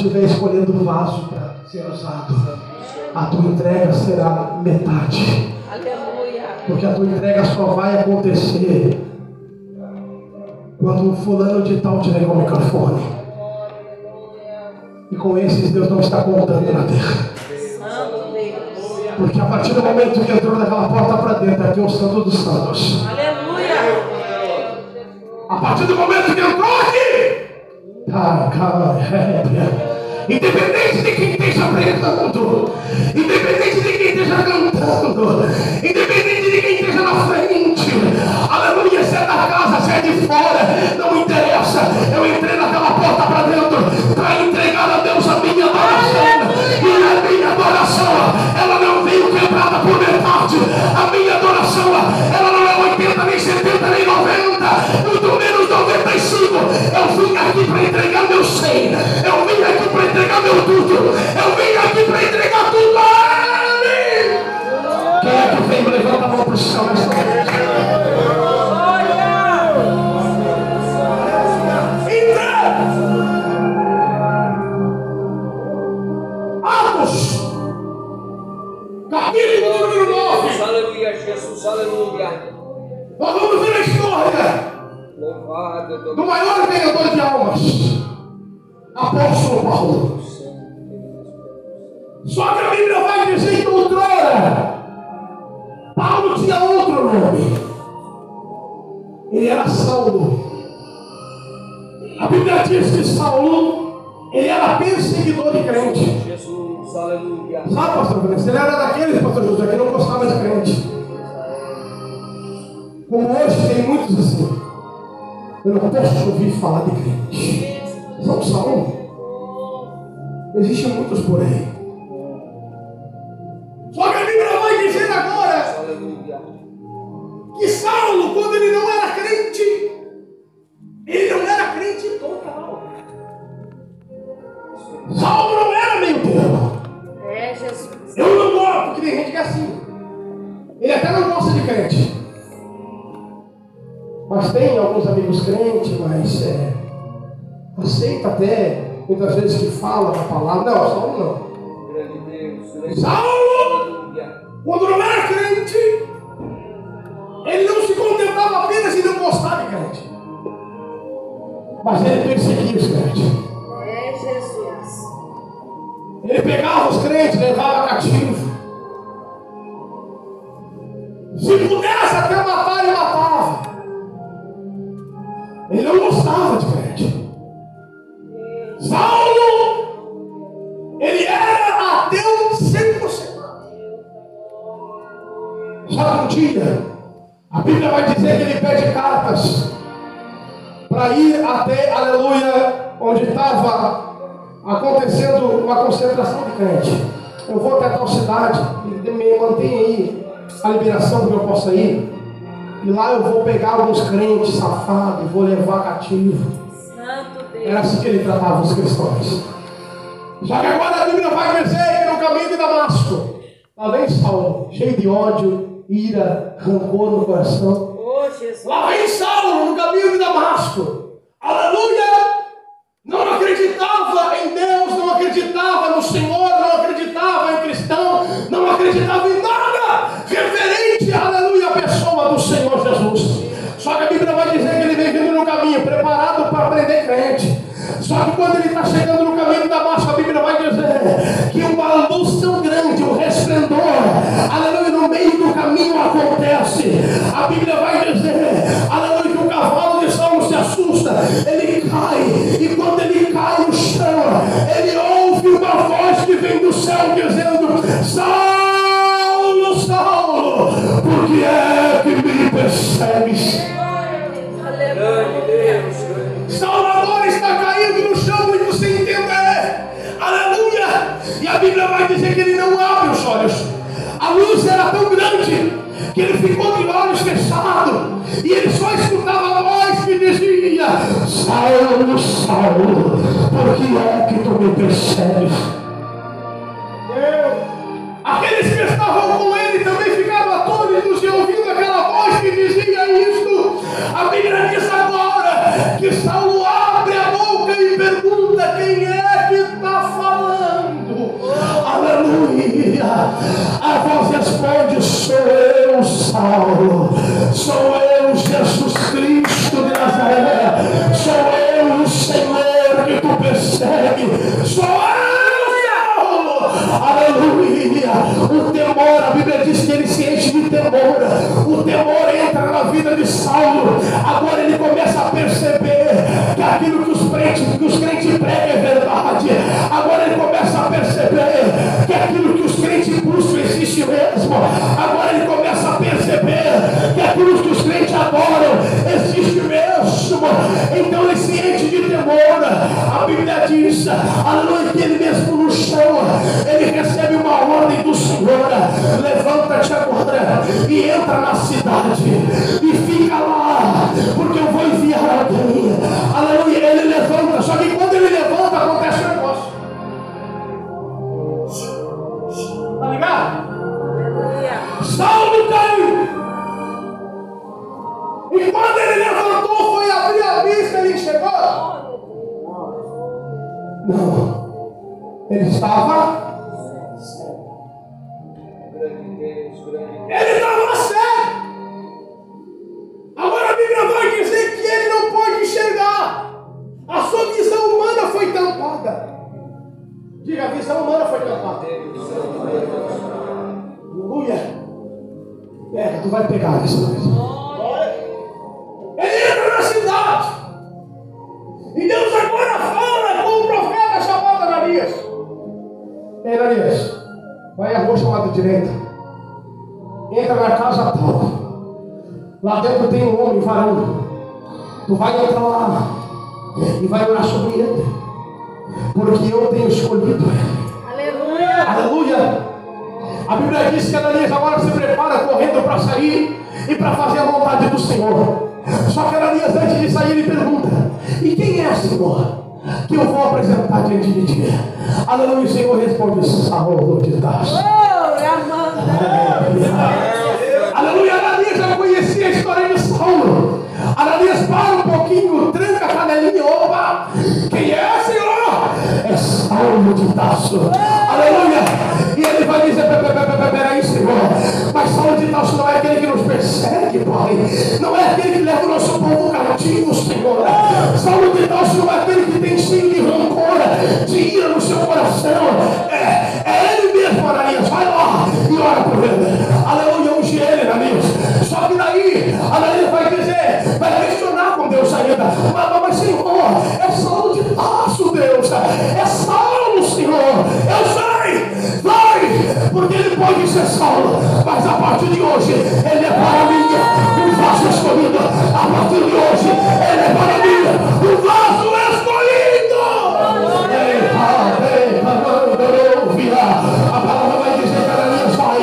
estiver 0.05 0.23
escolhendo 0.23 0.71
o 0.71 0.83
vaso 0.83 1.27
para 1.29 1.55
ser 1.67 1.85
usado, 1.87 2.35
a 3.13 3.25
tua 3.25 3.49
entrega 3.49 3.91
será 3.91 4.59
metade. 4.63 5.55
Aleluia. 5.71 6.43
Porque 6.67 6.85
a 6.85 6.93
tua 6.93 7.05
entrega 7.05 7.43
só 7.45 7.65
vai 7.67 7.99
acontecer 7.99 9.01
quando 10.77 11.11
o 11.11 11.15
fulano 11.15 11.63
de 11.63 11.77
tal 11.77 12.01
tiver 12.01 12.25
o 12.25 12.35
microfone. 12.35 13.01
E 15.11 15.15
com 15.15 15.37
esses 15.37 15.71
Deus 15.71 15.89
não 15.89 15.99
está 15.99 16.21
contando 16.23 16.71
na 16.71 16.83
terra. 16.83 17.35
Porque 19.17 19.39
a 19.39 19.45
partir 19.45 19.73
do 19.73 19.81
momento 19.81 20.19
que 20.19 20.31
entrou 20.31 20.57
naquela 20.57 20.89
porta 20.89 21.17
para 21.17 21.33
dentro, 21.39 21.63
aqui 21.63 21.79
é 21.79 21.83
o 21.83 21.89
Santo 21.89 22.21
dos 22.21 22.37
Santos. 22.37 23.07
Aleluia. 23.07 23.75
A 25.47 25.55
partir 25.55 25.85
do 25.85 25.95
momento 25.95 26.35
que 26.35 26.41
entrou 26.41 26.81
aqui, 26.81 28.11
tá, 28.11 28.51
cara, 28.51 28.99
é, 28.99 29.94
independente 30.29 31.01
de 31.01 31.11
quem 31.11 31.31
esteja 31.31 31.65
pregando, 31.67 32.73
independente 33.15 33.81
de 33.81 33.97
quem 33.97 34.07
esteja 34.09 34.35
cantando, 34.35 35.45
independente 35.83 36.51
de 36.51 36.61
quem 36.61 36.75
esteja 36.75 37.01
na 37.01 37.27
frente, 37.27 37.91
aleluia, 38.49 39.03
se 39.03 39.15
é 39.15 39.19
da 39.19 39.47
casa, 39.47 39.81
se 39.81 39.91
é 39.91 40.01
de 40.01 40.27
fora, 40.27 40.95
não 40.97 41.15
interessa. 41.17 41.91
Eu 42.13 42.25
entrei 42.25 42.57
naquela 42.57 42.91
porta 42.91 43.23
para 43.23 43.43
dentro 43.43 43.77
para 44.15 44.41
entregar 44.41 44.89
a 44.89 44.97
Deus 45.03 45.27
a 45.27 45.35
minha 45.39 45.65
adoração. 45.65 46.65
E 46.81 46.87
a 46.87 47.29
minha 47.29 47.51
adoração, 47.51 48.13
ela 48.59 48.79
não 48.79 49.03
veio 49.03 49.31
quebrada 49.31 49.79
por 49.79 49.99
metade. 49.99 50.57
A 50.95 51.11
minha 51.11 51.35
adoração, 51.35 51.93
ela 52.33 52.51
não 52.51 52.67
é 52.67 52.91
80, 52.91 53.23
nem 53.23 53.39
70, 53.39 53.87
nem 53.87 54.05
90, 54.05 54.25
muito 54.25 54.45
menos 54.45 54.55
95. 54.55 54.94
Eu 57.05 57.11
vim 57.11 57.37
aqui 57.37 57.63
para 57.65 57.83
entregar 57.83 58.27
meu 58.27 58.43
100. 58.43 58.93
Eu 58.93 59.45
vim 59.45 59.63
aqui 59.63 59.89
para 59.89 60.05
entregar 60.05 60.41
meu 60.41 60.65
tudo. 60.65 60.95
Eu 60.95 61.55
vim 61.55 61.77
aqui 61.77 62.03
para 62.03 62.23
entregar 62.23 62.71
tudo 62.71 62.97
a 62.97 63.81
Ele. 63.85 64.39
Quem 65.21 65.31
é 65.31 65.55
que 65.55 65.61
veio? 65.67 65.89
Levanta 65.89 66.25
a 66.25 66.27
mão 66.27 66.43
para 66.43 66.53
o 66.53 66.57
céu 66.57 66.85
Saulo 103.25 104.29
ele 104.31 104.47
era 104.49 104.77
perseguidor 104.77 105.51
de 105.51 105.63
crente. 105.63 106.23
Jesus, 106.27 106.95
aleluia. 106.95 107.63
Sabe, 107.69 107.97
pastor 107.97 108.21
Vanessa? 108.21 108.49
Ele 108.49 108.57
era 108.57 108.75
daqueles, 108.75 109.21
pastor 109.21 109.43
José, 109.45 109.67
que 109.67 109.75
não 109.77 109.91
gostava 109.91 110.27
de 110.27 110.39
crente. 110.39 110.89
Como 113.09 113.29
hoje 113.29 113.73
tem 113.73 113.83
muitos 113.83 114.19
assim. 114.19 114.59
Eu 115.63 115.73
não 115.73 115.89
posso 115.89 116.29
ouvir 116.29 116.51
falar 116.51 116.81
de 116.81 116.91
crente. 116.91 117.81
São 118.23 118.43
Saulo. 118.43 118.93
Existem 120.57 120.93
muitos 120.93 121.21
por 121.21 121.41
aí. 121.41 121.67
Só 123.93 124.09
que 124.11 124.17
a 124.17 124.25
Bíblia 124.25 124.59
vai 124.59 124.87
dizer 124.87 125.11
agora 125.11 125.75
que 127.57 127.67
Saulo, 127.69 128.35
Mas 144.35 144.51
tem 144.51 144.77
alguns 144.77 145.07
amigos 145.07 145.45
crentes, 145.45 145.97
mas 145.97 146.45
é, 146.45 146.73
aceita 147.77 148.27
até, 148.27 148.81
muitas 149.07 149.33
vezes 149.33 149.57
que 149.59 149.71
fala 149.79 150.09
a 150.09 150.23
palavra. 150.25 150.71
Não, 150.71 150.89
Saulo 150.89 151.17
não. 151.17 151.93
Grande 151.93 152.19
Deus, 152.19 152.73
grande 152.73 152.99
Saulo, 152.99 154.13
quando 154.65 154.89
não 154.89 155.01
era 155.01 155.27
crente, 155.29 155.77
ele 157.45 157.65
não 157.65 157.81
se 157.87 157.93
contentava 157.95 158.65
apenas 158.65 158.93
em 158.97 159.03
Mas 161.85 162.05
ele 162.05 162.27
perseguia 162.27 162.77
os 162.77 162.87
crentes. 162.87 163.23
É 163.87 164.11
Jesus. 164.11 165.03
Ele 166.25 166.41
pegava 166.41 166.89
os 166.89 167.01
crentes, 167.03 167.39
levava 167.39 167.87
cativo. 167.87 168.35
Se 171.37 171.57
pudesse 171.69 172.15
até 172.17 172.35
matar, 172.35 172.83
ele 172.83 172.91
matava. 172.91 173.74
Ele 175.75 175.83
não 175.83 175.99
gostava 175.99 176.57
de 176.57 176.65
crente. 176.67 177.29
Saulo, 178.79 180.21
ele 181.01 181.25
era 181.25 182.05
ateu 182.05 182.49
100%. 182.53 183.09
Só 185.89 186.03
que 186.03 186.23
um 186.23 186.27
dia, 186.27 186.81
a 187.51 187.61
Bíblia 187.61 187.91
vai 187.91 188.15
dizer 188.15 188.37
que 188.37 188.43
ele 188.43 188.61
pede 188.61 188.93
cartas 188.93 189.69
para 190.87 191.09
ir 191.09 191.43
até, 191.43 191.91
aleluia, 191.91 192.95
onde 193.01 193.23
estava 193.23 194.15
acontecendo 194.65 195.61
uma 195.65 195.83
concentração 195.83 196.43
de 196.45 196.51
crente. 196.51 197.05
Eu 197.49 197.59
vou 197.59 197.79
até 197.79 197.89
tal 197.89 198.07
cidade, 198.07 198.61
me 198.85 199.37
mantenha 199.37 199.79
aí 199.81 200.25
a 200.63 200.69
liberação 200.69 201.27
para 201.27 201.35
eu 201.35 201.41
possa 201.41 201.73
ir. 201.73 202.14
E 202.85 202.91
lá 202.91 203.13
eu 203.13 203.23
vou 203.23 203.43
pegar 203.43 203.71
alguns 203.71 204.07
crentes 204.09 204.53
safados 204.53 205.25
e 205.25 205.33
vou 205.33 205.41
levar 205.41 205.83
cativo. 205.83 206.51
Santo 206.71 207.43
Era 207.55 207.79
assim 207.79 207.99
que 207.99 208.09
ele 208.09 208.23
tratava 208.23 208.61
os 208.61 208.73
cristãos. 208.75 209.43
Só 210.43 210.59
que 210.59 210.67
agora 210.67 211.01
a 211.01 211.05
Bíblia 211.05 211.29
vai 211.31 211.63
que 211.63 212.11
no 212.11 212.19
caminho 212.19 212.49
de 212.49 212.57
Damasco, 212.57 213.39
lá 213.75 213.89
vem 213.89 214.07
Saulo, 214.07 214.69
cheio 214.71 214.95
de 214.97 215.07
ódio, 215.07 215.83
ira, 215.89 216.57
rancor 216.59 217.09
no 217.09 217.25
coração. 217.25 217.97
Oh. 217.97 218.69
Lá 218.69 218.87
vem 218.89 219.07
Saulo 219.07 219.65
no 219.65 219.75
caminho 219.75 220.11
de 220.11 220.17
Damasco. 220.19 221.04
Que 238.25 238.31
quando 238.35 238.55
ele 238.55 238.67
está 238.67 238.83
chegando 238.85 239.23
no 239.23 239.35
caminho 239.35 239.63
de 239.63 239.69
Damasco, 239.69 240.09
a 240.09 240.13
Bíblia 240.13 240.41
vai 240.41 240.57
dizer 240.57 241.51
que 241.51 241.61
uma 241.61 242.07
luz 242.07 242.41
tão 242.41 242.61
grande, 242.61 243.03
um 243.03 243.17
resplendor, 243.17 243.79
aleluia, 244.51 244.89
no 244.89 245.07
meio 245.07 245.31
do 245.31 245.53
caminho 245.53 246.01
acontece. 246.01 246.99
A 247.35 247.47
Bíblia 247.47 247.75
vai 247.75 248.13
dizer, 248.13 248.63
aleluia, 248.89 249.35
que 249.35 249.43
o 249.43 249.49
cavalo 249.49 249.99
de 249.99 250.11
Saulo 250.11 250.47
se 250.47 250.55
assusta, 250.55 251.11
ele 251.45 251.89
cai, 251.89 252.21
e 252.59 252.75
quando 252.75 252.99
ele 253.01 253.31
cai 253.31 253.65
no 253.65 253.73
chão, 253.73 254.23
ele 254.75 254.97
ouve 254.97 255.49
uma 255.49 255.75
voz 255.83 256.25
que 256.25 256.35
vem 256.35 256.59
do 256.59 256.73
céu 256.73 257.13
dizendo: 257.15 257.83
Saulo, 258.03 259.79
Saulo, 259.79 260.73
por 261.01 261.27
que 261.27 261.43
é 261.43 262.01
que 262.03 262.09
me 262.09 262.49
persegues? 262.49 263.65
Saulo 266.47 266.94
Bíblia 271.65 271.87
vai 271.87 272.07
dizer 272.07 272.35
que 272.35 272.41
ele 272.41 272.55
não 272.55 272.79
abre 272.79 273.09
os 273.09 273.25
olhos. 273.25 273.53
A 274.19 274.29
luz 274.29 274.67
era 274.67 274.91
tão 274.91 275.09
grande 275.09 275.73
que 276.13 276.21
ele 276.21 276.37
ficou 276.37 276.77
de 276.77 276.87
olhos 276.87 277.19
fechados. 277.21 278.15
E 278.43 278.51
ele 278.51 278.71
só 278.71 278.93
escutava 278.93 279.59
a 279.59 279.63
voz 279.63 280.05
que 280.05 280.19
dizia: 280.19 280.85
Saulo, 281.27 282.19
Saulo, 282.19 283.19
por 283.49 283.75
que 283.75 283.97
é 283.97 284.27
que 284.29 284.39
tu 284.43 284.49
me 284.61 284.75
persegues? 284.75 285.84
A 303.81 303.99
voz 303.99 304.35
responde: 304.35 305.03
Sou 305.03 305.35
eu, 305.35 306.03
Saulo. 306.03 307.13
Sou 307.53 307.95
eu, 307.95 308.35
Jesus 308.35 308.93
Cristo 309.11 309.34
Aleluia! 316.95 318.11
O 318.43 318.71
temor, 318.71 319.23
a 319.27 319.31
Bíblia 319.31 319.65
diz 319.65 319.81
que 319.81 319.91
ele 319.91 320.07
se 320.07 320.23
enche 320.23 320.51
de 320.51 320.69
temor. 320.69 321.17
O 321.67 321.83
temor 321.83 322.29
entra 322.33 322.71
na 322.71 322.83
vida 322.91 323.15
de 323.15 323.27
Saulo. 323.27 323.99
Agora 324.25 324.61
ele 324.61 324.77
começa 324.77 325.19
a 325.19 325.29
perceber 325.29 326.25
que 326.55 326.61
aquilo 326.61 327.03
que 327.03 327.11
os 327.11 327.29
crentes, 327.29 327.63
que 327.77 327.85
os 327.85 327.99
crentes 327.99 328.37
pregam 328.37 328.77
é 328.77 328.81
verdade. 328.81 329.49
Agora 329.91 330.23
ele 330.23 330.35
começa 330.35 330.79
a 330.79 330.89
perceber 330.89 332.05
que 332.07 332.13
aquilo 332.13 332.53
que 332.53 332.61
os 332.61 332.75
crentes 332.75 333.19
buscam 333.19 333.59
existe 333.59 334.05
mesmo. 334.05 334.55
Agora 334.55 335.33
ele 335.33 335.45
começa 335.45 335.89
a 335.89 335.94
perceber 336.09 337.13
que 337.13 337.21
aquilo 337.21 337.61
que 337.61 337.69
os 337.69 337.81
crentes 337.81 338.13
adoram 338.13 338.79
existe 339.13 339.61
mesmo. 339.61 339.75
Então 340.95 341.23
ele 341.23 341.37
se 341.37 341.53
enche 341.53 341.87
de 341.89 342.09
temor. 342.09 342.63
A 342.63 343.25
Bíblia 343.25 343.65
diz, 343.67 344.07
aleluia, 344.07 344.91
que 344.91 345.01
ele 345.01 345.23
mesmo 345.23 345.57
no 345.57 345.71
chão, 345.71 346.19
ele 346.67 346.91
recebe 346.91 347.35
uma 347.35 347.61
ordem 347.61 348.01
do 348.03 348.13
Senhor. 348.13 348.67
Levanta-te 349.21 349.93
agora 349.93 350.63
e 350.87 351.09
entra 351.09 351.41
na 351.41 351.55
cidade 351.55 352.23
e 352.81 352.93
fica 353.07 353.35
lá, 353.35 354.11
porque 354.35 354.59
eu 354.59 354.67
vou 354.71 354.85
enviar 354.85 355.39
alguém. 355.39 355.95
Aleluia, 356.35 356.77
ele 356.77 357.13
levanta, 357.13 357.61
só 357.61 357.77
que 357.77 357.89
quando 357.91 358.13
ele 358.13 358.29
levanta, 358.29 358.77
acontece 358.77 359.23
um 359.23 359.27
negócio. 359.29 359.75
Tá 362.99 363.09
ligado? 363.09 363.65
Saulo 365.03 365.69
caiu. 365.69 365.84
E 368.57 368.71
quando 368.71 368.97
ele 368.97 369.23
levantou, 369.23 369.75
foi 369.75 370.09
abrir 370.09 370.43
a 370.43 370.63
vista, 370.63 370.99
ele 370.99 371.17
chegou. 371.17 371.49
Não. 374.07 375.47
Ele 375.49 375.69
estava. 375.69 376.45
Ele 380.27 380.51
estava 380.51 380.95
cego. 380.95 381.55
Agora 383.35 383.69
a 383.69 383.75
Bíblia 383.75 384.07
vai 384.13 384.29
dizer 384.41 384.75
que 384.75 384.87
ele 384.87 385.09
não 385.09 385.31
pode 385.31 385.61
enxergar. 385.61 386.55
A 387.07 387.21
sua 387.23 387.53
visão 387.53 387.95
humana 387.95 388.27
foi 388.29 388.53
tampada. 388.53 389.35
Diga, 390.43 390.65
a 390.65 390.71
visão 390.71 391.03
humana 391.03 391.25
foi 391.25 391.39
tampada. 391.41 391.87
Aleluia. 394.13 394.85
Pega, 395.93 396.21
tu 396.21 396.29
vai 396.29 396.47
pegar 396.47 396.83
isso. 396.85 397.64
Ele 399.17 399.51
entra 399.51 399.77
na 399.77 399.81
cidade. 399.81 400.47
E 401.95 402.07
Deus 402.07 402.33
agora 402.33 402.79
fala 402.79 403.43
com 403.43 403.61
o 403.61 403.67
profeta 403.67 404.21
chamado 404.21 404.63
Ananias. 404.63 405.13
Ei, 406.43 406.57
Ananias, 406.57 407.27
vai 407.77 407.95
à 407.95 408.05
rua 408.05 408.17
chamada 408.17 408.51
direita. 408.51 408.89
Entra 410.31 410.55
na 410.55 410.71
casa 410.71 411.11
tal. 411.11 411.65
Lá 412.61 412.81
dentro 412.81 413.07
tem 413.07 413.23
um 413.23 413.41
homem, 413.41 413.61
varão. 413.61 414.25
Tu 415.07 415.15
vai 415.15 415.45
entrar 415.45 415.61
lá 415.61 416.07
e 417.01 417.07
vai 417.07 417.29
orar 417.29 417.43
sobre 417.43 417.79
ele. 417.79 418.05
Porque 419.13 419.53
eu 419.53 419.67
tenho 419.67 419.87
escolhido 419.87 420.43
ele. 420.43 421.11
Aleluia. 421.11 421.83
Aleluia! 421.87 422.64
A 423.47 423.55
Bíblia 423.57 423.91
diz 423.91 424.09
que 424.09 424.15
Ananias 424.15 424.51
agora 424.51 424.79
se 424.79 424.89
prepara 424.89 425.39
correndo 425.39 425.83
para 425.83 425.99
sair 425.99 426.65
e 426.87 426.95
para 426.95 427.11
fazer 427.11 427.39
a 427.39 427.43
vontade 427.43 427.89
do 427.89 427.99
Senhor. 427.99 428.69
Só 429.09 429.23
que 429.25 429.35
Ananias, 429.35 429.75
antes 429.75 430.01
de 430.01 430.11
sair, 430.11 430.31
ele 430.31 430.43
pergunta: 430.43 430.89
E 431.41 431.55
quem 431.55 431.85
é, 431.85 431.93
Senhor? 431.93 432.65
Que 433.07 433.15
eu 433.15 433.25
vou 433.25 433.43
apresentar 433.43 434.03
diante 434.03 434.31
de 434.31 434.45
ti. 434.45 434.79
Aleluia, 435.27 435.59
o 435.59 435.67
Senhor 435.67 435.97
responde: 435.99 436.47
Saulo 436.47 437.21
de 437.21 437.39
Tarso. 437.39 437.75
Oh, 437.75 438.35
Ramanda. 438.43 439.03
Aleluia, 440.95 441.33
Ananias 441.33 441.77
já 441.77 441.95
conhecia 441.95 442.47
a 442.47 442.49
história 442.49 442.89
de 442.89 442.99
Saulo. 442.99 443.85
Ananias 444.15 444.67
para 444.67 444.95
um 444.95 445.01
pouquinho, 445.03 445.71
tranca 445.71 446.05
a 446.05 446.09
canelinha, 446.09 446.65
opa! 446.65 447.27
Quem 447.69 447.91
é, 447.91 448.23
Senhor? 448.25 448.89
É 449.31 449.37
Saulo 449.37 450.13
de 450.15 450.33
Tarso. 450.33 450.91
Aleluia! 451.29 452.14
ele 452.55 452.65
vai 452.65 452.81
dizer: 452.81 453.05
peraí, 453.71 454.03
Senhor. 454.03 454.93
Mas 454.93 455.09
Saulo 455.11 455.37
de 455.37 455.47
Tarso 455.47 455.77
não 455.77 455.89
é 455.89 455.97
aquele 455.97 456.15
que 456.21 456.27
nos 456.27 456.41
persegue, 456.41 457.19
Pai. 457.19 457.57
Não 457.99 458.15
é 458.15 458.31
aquele 458.31 458.51
que 458.53 458.61
leva 458.61 458.85
o 458.85 458.89
nosso 458.89 459.19
povo 459.19 459.51
cativo, 459.51 460.13
Senhor. 460.13 460.65
Saulo 461.17 461.53
de 461.53 461.67
Tarso 461.67 461.97
não 461.97 462.11
é 462.11 462.19
aquele 462.21 462.45
que 462.45 462.59
tem 462.59 462.77
cheio 462.77 463.13
de 463.13 463.21
rancor, 463.21 463.77
de 464.25 464.37
ira 464.37 464.69
no 464.69 464.81
seu 464.81 464.97
coração. 464.97 465.51
É, 466.09 466.61
é 466.65 466.97
ele 466.97 467.13
mesmo, 467.13 467.47
Ananias. 467.47 467.89
Vai 467.89 468.05
lá 468.05 468.47
e 468.69 468.77
ora 468.77 469.01
por 469.03 469.23
ele. 469.23 469.65
Aleluia, 469.85 470.39
unge 470.39 470.57
ele, 470.57 470.81
Ananias. 470.81 471.25
Só 471.67 471.87
que 471.87 471.95
daí, 471.95 472.55
Ananias 472.71 473.11
vai 473.11 473.29
dizer, 473.35 473.97
vai 473.99 474.27
questionar 474.27 474.75
com 474.77 474.87
Deus 474.87 475.13
ainda. 475.13 475.43
Mas, 475.73 476.01
mas 476.01 476.15
Senhor, 476.15 476.65
é 476.99 477.11
Saulo 477.11 477.53
de 477.53 477.75
Tarso, 477.75 478.31
Deus. 478.31 478.71
É 478.71 479.25
Saulo, 479.25 480.03
Senhor. 480.03 480.35
Eu 480.35 481.05
sei. 481.13 481.25
Vai, 482.03 482.89
porque 482.91 483.15
ele 483.15 483.35
pode 483.35 483.67
ser 483.67 483.85
Saulo. 483.85 484.41
Mas 484.65 484.85
a 484.85 484.93
partir 484.93 485.27
de 485.27 485.41
hoje, 485.41 485.71
ele 485.73 486.25
é 486.25 486.31
para 486.31 486.65
mim 486.69 486.85
um 487.41 487.51
vaso 487.55 487.87
escolhido. 487.89 488.39
A 488.39 488.87
partir 488.87 489.23
de 489.23 489.35
hoje, 489.35 489.69
ele 489.69 490.21
é 490.21 490.33
para 490.33 490.57
mim 490.65 490.79
um 491.21 491.35
vaso 491.41 491.87
escolhido. 492.13 492.35
A 497.13 497.21
palavra 497.21 497.64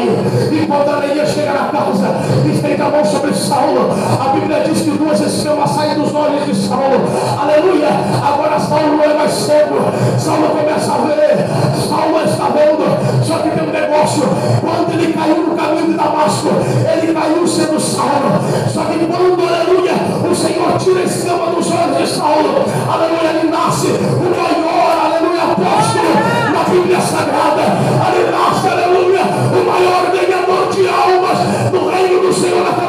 Vai. 0.03 0.62
Enquanto 0.62 0.89
Ananias 0.89 1.31
chega 1.31 1.53
na 1.53 1.69
casa, 1.69 2.16
estende 2.53 2.83
a 2.83 2.89
mão 2.89 3.05
sobre 3.05 3.33
Saulo. 3.35 3.91
A 4.20 4.29
Bíblia 4.31 4.65
diz 4.65 4.83
que 4.83 4.91
duas 4.91 5.20
escamas 5.20 5.70
saem 5.70 5.95
dos 5.95 6.12
olhos 6.15 6.45
de 6.47 6.55
Saulo. 6.55 7.09
Aleluia. 7.41 7.89
Agora 8.23 8.59
Saulo 8.59 8.97
não 8.97 9.05
é 9.05 9.15
mais 9.15 9.33
cego. 9.33 9.77
Saulo 10.19 10.49
começa 10.49 10.93
a 10.93 10.99
ver. 10.99 11.47
Saulo 11.89 12.24
está 12.24 12.45
vendo. 12.49 13.24
Só 13.24 13.39
que 13.39 13.51
tem 13.51 13.69
um 13.69 13.73
negócio. 13.73 14.23
Quando 14.61 14.93
ele 14.93 15.12
caiu 15.12 15.47
no 15.47 15.57
caminho 15.57 15.87
de 15.87 15.95
Damasco, 15.95 16.49
ele 16.93 17.12
caiu 17.12 17.47
sendo 17.47 17.81
Saulo. 17.81 18.41
Só 18.69 18.85
que 18.85 18.99
quando, 19.07 19.43
aleluia, 19.47 19.93
o 20.29 20.35
Senhor 20.35 20.79
tira 20.79 21.01
a 21.01 21.05
escama 21.05 21.47
dos 21.53 21.70
olhos 21.70 21.99
de 21.99 22.07
Saulo. 22.07 22.65
Aleluia, 22.91 23.41
ele 23.41 23.51
nasce 23.51 23.89
o 23.89 24.31
maior, 24.31 25.07
aleluia, 25.07 25.43
apóstolo 25.43 26.33
na 26.53 26.65
Bíblia 26.65 27.01
Sagrada. 27.01 27.62
Ele 28.15 28.31
nasce, 28.31 28.69
aleluia, 28.69 28.82
maior 29.83 30.11
ganhador 30.13 30.69
de 30.73 30.89
almas 30.89 31.73
no 31.73 31.89
reino 31.89 32.21
do 32.21 32.33
Senhor 32.33 32.82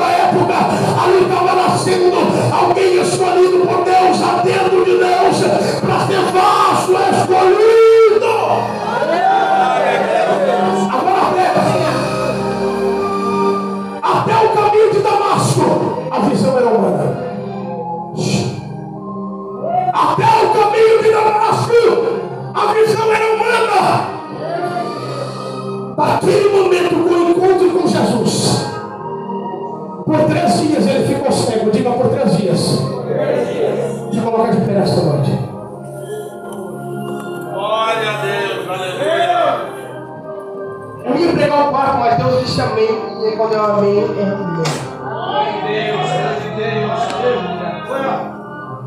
Daquele 26.23 26.49
momento, 26.49 26.89
com 26.89 27.13
o 27.13 27.29
encontro 27.31 27.69
com 27.81 27.85
Jesus, 27.85 28.65
por 30.05 30.19
três 30.29 30.61
dias 30.61 30.87
ele 30.87 31.05
ficou 31.13 31.29
cego. 31.29 31.69
Diga 31.69 31.91
por 31.91 32.07
três 32.07 32.37
dias. 32.37 32.79
Eu 34.13 34.21
colocar 34.23 34.51
de 34.51 34.61
pé 34.61 34.71
nesta 34.71 35.01
noite. 35.01 35.37
Glória 37.53 38.09
a 38.09 38.21
Deus, 38.21 38.69
aleluia. 38.69 39.43
Eu 41.03 41.17
ia 41.17 41.33
pregar 41.33 41.67
o 41.67 41.71
quarto, 41.71 41.97
mas 41.97 42.17
Deus 42.17 42.39
disse 42.45 42.61
amém. 42.61 42.87
E 43.21 43.25
aí, 43.25 43.35
quando 43.35 43.53
eu 43.53 43.65
amém, 43.65 43.97
é 43.97 44.23
amém. 44.23 44.63
Deus, 45.67 46.09
Deus, 46.55 47.01
aleluia. 47.19 48.15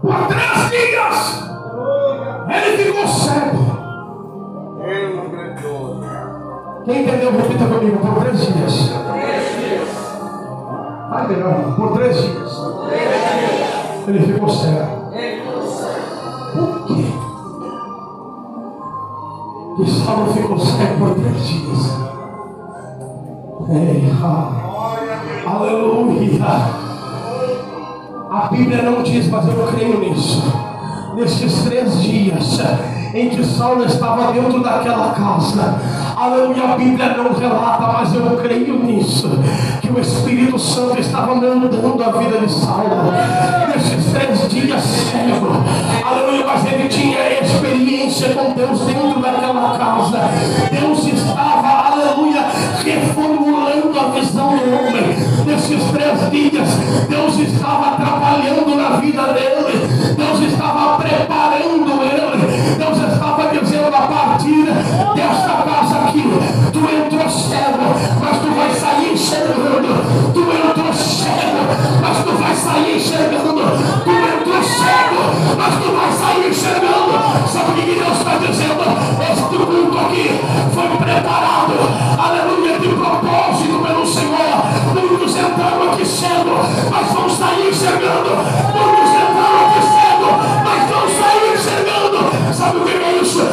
Por 0.00 0.26
três 0.28 0.70
dias 0.70 1.16
ele 2.48 2.76
ficou 2.78 3.06
cego. 3.06 3.45
Quem 6.86 7.02
entendeu, 7.02 7.32
repita 7.32 7.64
comigo. 7.64 7.98
Por 7.98 8.22
três 8.22 8.46
dias. 8.46 8.92
Vai 11.10 11.26
melhor. 11.26 11.74
Por 11.74 11.92
três 11.94 12.16
dias. 12.16 12.52
Ele 14.06 14.20
ficou 14.20 14.48
cego. 14.48 14.86
Por 16.54 16.86
quê? 16.86 17.04
Que 19.76 19.90
Saulo 19.90 20.32
ficou 20.32 20.58
cego 20.60 20.98
por 20.98 21.14
três 21.16 21.48
dias. 21.48 21.96
Ei, 23.68 24.12
ah, 24.22 24.52
aleluia. 25.44 26.46
A 28.30 28.48
Bíblia 28.52 28.82
não 28.82 29.02
diz, 29.02 29.28
mas 29.28 29.48
eu 29.48 29.66
creio 29.66 29.98
nisso. 29.98 30.40
Nestes 31.16 31.64
três 31.64 32.00
dias 32.00 32.60
em 33.12 33.30
que 33.30 33.44
Saulo 33.44 33.84
estava 33.84 34.32
dentro 34.32 34.62
daquela 34.62 35.14
casa, 35.14 35.80
aleluia, 36.16 36.72
a 36.72 36.76
Bíblia 36.76 37.14
não 37.16 37.32
relata, 37.34 37.86
mas 37.92 38.14
eu 38.14 38.36
creio 38.38 38.82
nisso. 38.82 39.28
Que 39.82 39.90
o 39.92 40.00
Espírito 40.00 40.58
Santo 40.58 40.98
estava 40.98 41.34
mandando 41.34 42.02
a 42.02 42.10
vida 42.12 42.38
de 42.38 42.50
Saulo. 42.50 43.12
Nestes 43.68 44.12
três 44.12 44.48
dias 44.48 44.82
cego, 44.82 45.62
aleluia, 46.04 46.46
mas 46.46 46.64
ele 46.72 46.88
tinha 46.88 47.40
experiência 47.40 48.30
com 48.30 48.52
Deus 48.52 48.80
dentro 48.80 49.20
daquela 49.20 49.78
casa. 49.78 50.18
Deus 50.72 51.06
estava, 51.06 51.92
aleluia, 51.92 52.46
reformulando 52.82 54.00
a 54.00 54.04
visão 54.18 54.56
do 54.56 54.64
homem. 54.64 55.16
Nesses 55.44 55.84
três 55.90 56.30
dias, 56.30 56.68
Deus 57.08 57.38
estava 57.38 57.96
trabalhando 57.96 58.74
na 58.74 58.96
vida 58.96 59.22
dele. 59.34 59.86
Deus 60.16 60.40
estava 60.40 60.96
preparando 60.96 62.02
ele. 62.02 62.76
Deus 62.78 63.12
estava 63.12 63.48
dizendo 63.48 63.94
a 63.94 64.02
partir 64.02 64.64
desta 65.14 65.65
vai 68.56 68.74
sair 68.74 69.12
enxergando. 69.12 70.32
Tu 70.32 70.40
entrou 70.40 70.92
cego, 70.94 71.62
mas 72.00 72.24
tu 72.24 72.32
vai 72.32 72.54
sair 72.56 72.96
enxergando. 72.96 73.62
Tu 74.04 74.10
entrou 74.10 74.62
cego, 74.62 75.22
mas 75.58 75.74
tu 75.74 75.92
vai 75.92 76.12
sair 76.12 76.48
enxergando. 76.48 77.12
Sabe 77.52 77.70
o 77.70 77.74
que 77.74 77.94
Deus 77.94 78.16
está 78.18 78.38
dizendo? 78.38 78.84
Este 79.20 79.56
culto 79.56 79.98
aqui 79.98 80.40
foi 80.74 80.88
preparado, 80.96 81.74
aleluia, 82.18 82.78
de 82.78 82.88
propósito 82.88 83.78
pelo 83.86 84.06
Senhor. 84.06 84.56
Muitos 84.94 85.36
entraram 85.36 85.92
aqui 85.92 86.06
cedo, 86.06 86.56
mas 86.90 87.12
vão 87.12 87.28
sair 87.28 87.68
enxergando. 87.68 88.30
Muitos 88.72 89.10
entraram 89.10 89.66
aqui 89.66 89.80
cedo, 89.84 90.28
mas 90.64 90.90
vão 90.90 91.06
sair 91.20 91.54
enxergando. 91.54 92.54
Sabe 92.54 92.78
o 92.78 92.84
que 92.84 92.90
é 92.90 93.20
isso? 93.20 93.45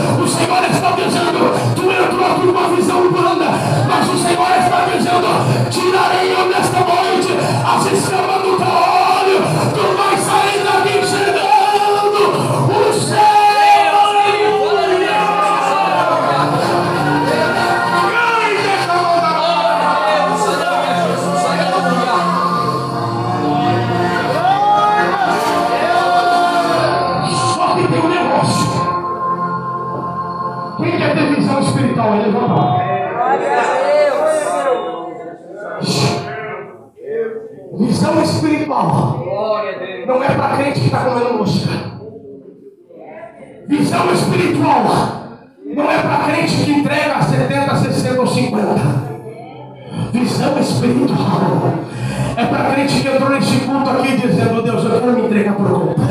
Senhor 0.53 0.69
está 0.69 0.91
dizendo, 0.91 1.73
tu 1.75 1.91
entrou 1.91 2.25
aqui 2.25 2.45
numa 2.45 2.75
visão 2.75 3.01
urbana, 3.01 3.57
mas 3.87 4.07
o 4.07 4.17
Senhor 4.19 4.51
está 4.51 4.85
dizendo, 4.85 5.69
tirarei 5.71 6.31
eu 6.31 6.45
nesta 6.45 6.79
noite 6.79 7.33
as 7.65 7.85
escamas 7.91 8.41
do 8.43 8.57
teu 8.57 8.67
olho, 8.67 9.41
tu 9.73 9.97
vais 9.97 10.19
sair 10.19 10.63
daqui 10.63 10.99
enxergando 10.99 11.22
está 40.93 41.05
comendo 41.05 41.33
mosca. 41.39 41.71
Visão 43.67 44.13
espiritual 44.13 44.85
não 45.65 45.91
é 45.91 45.97
para 45.97 46.17
crente 46.25 46.55
que 46.63 46.71
entrega 46.71 47.21
70, 47.21 47.75
60 47.75 48.21
ou 48.21 48.27
50. 48.27 48.63
Visão 50.11 50.59
espiritual 50.59 51.73
é 52.37 52.45
para 52.45 52.71
crente 52.71 53.01
que 53.01 53.07
entrou 53.07 53.29
nesse 53.31 53.59
culto 53.61 53.89
aqui 53.89 54.17
dizendo: 54.17 54.61
Deus, 54.61 54.83
eu 54.83 54.99
quero 54.99 55.13
me 55.13 55.25
entregar 55.25 55.55
por 55.55 55.71
conta. 55.71 56.02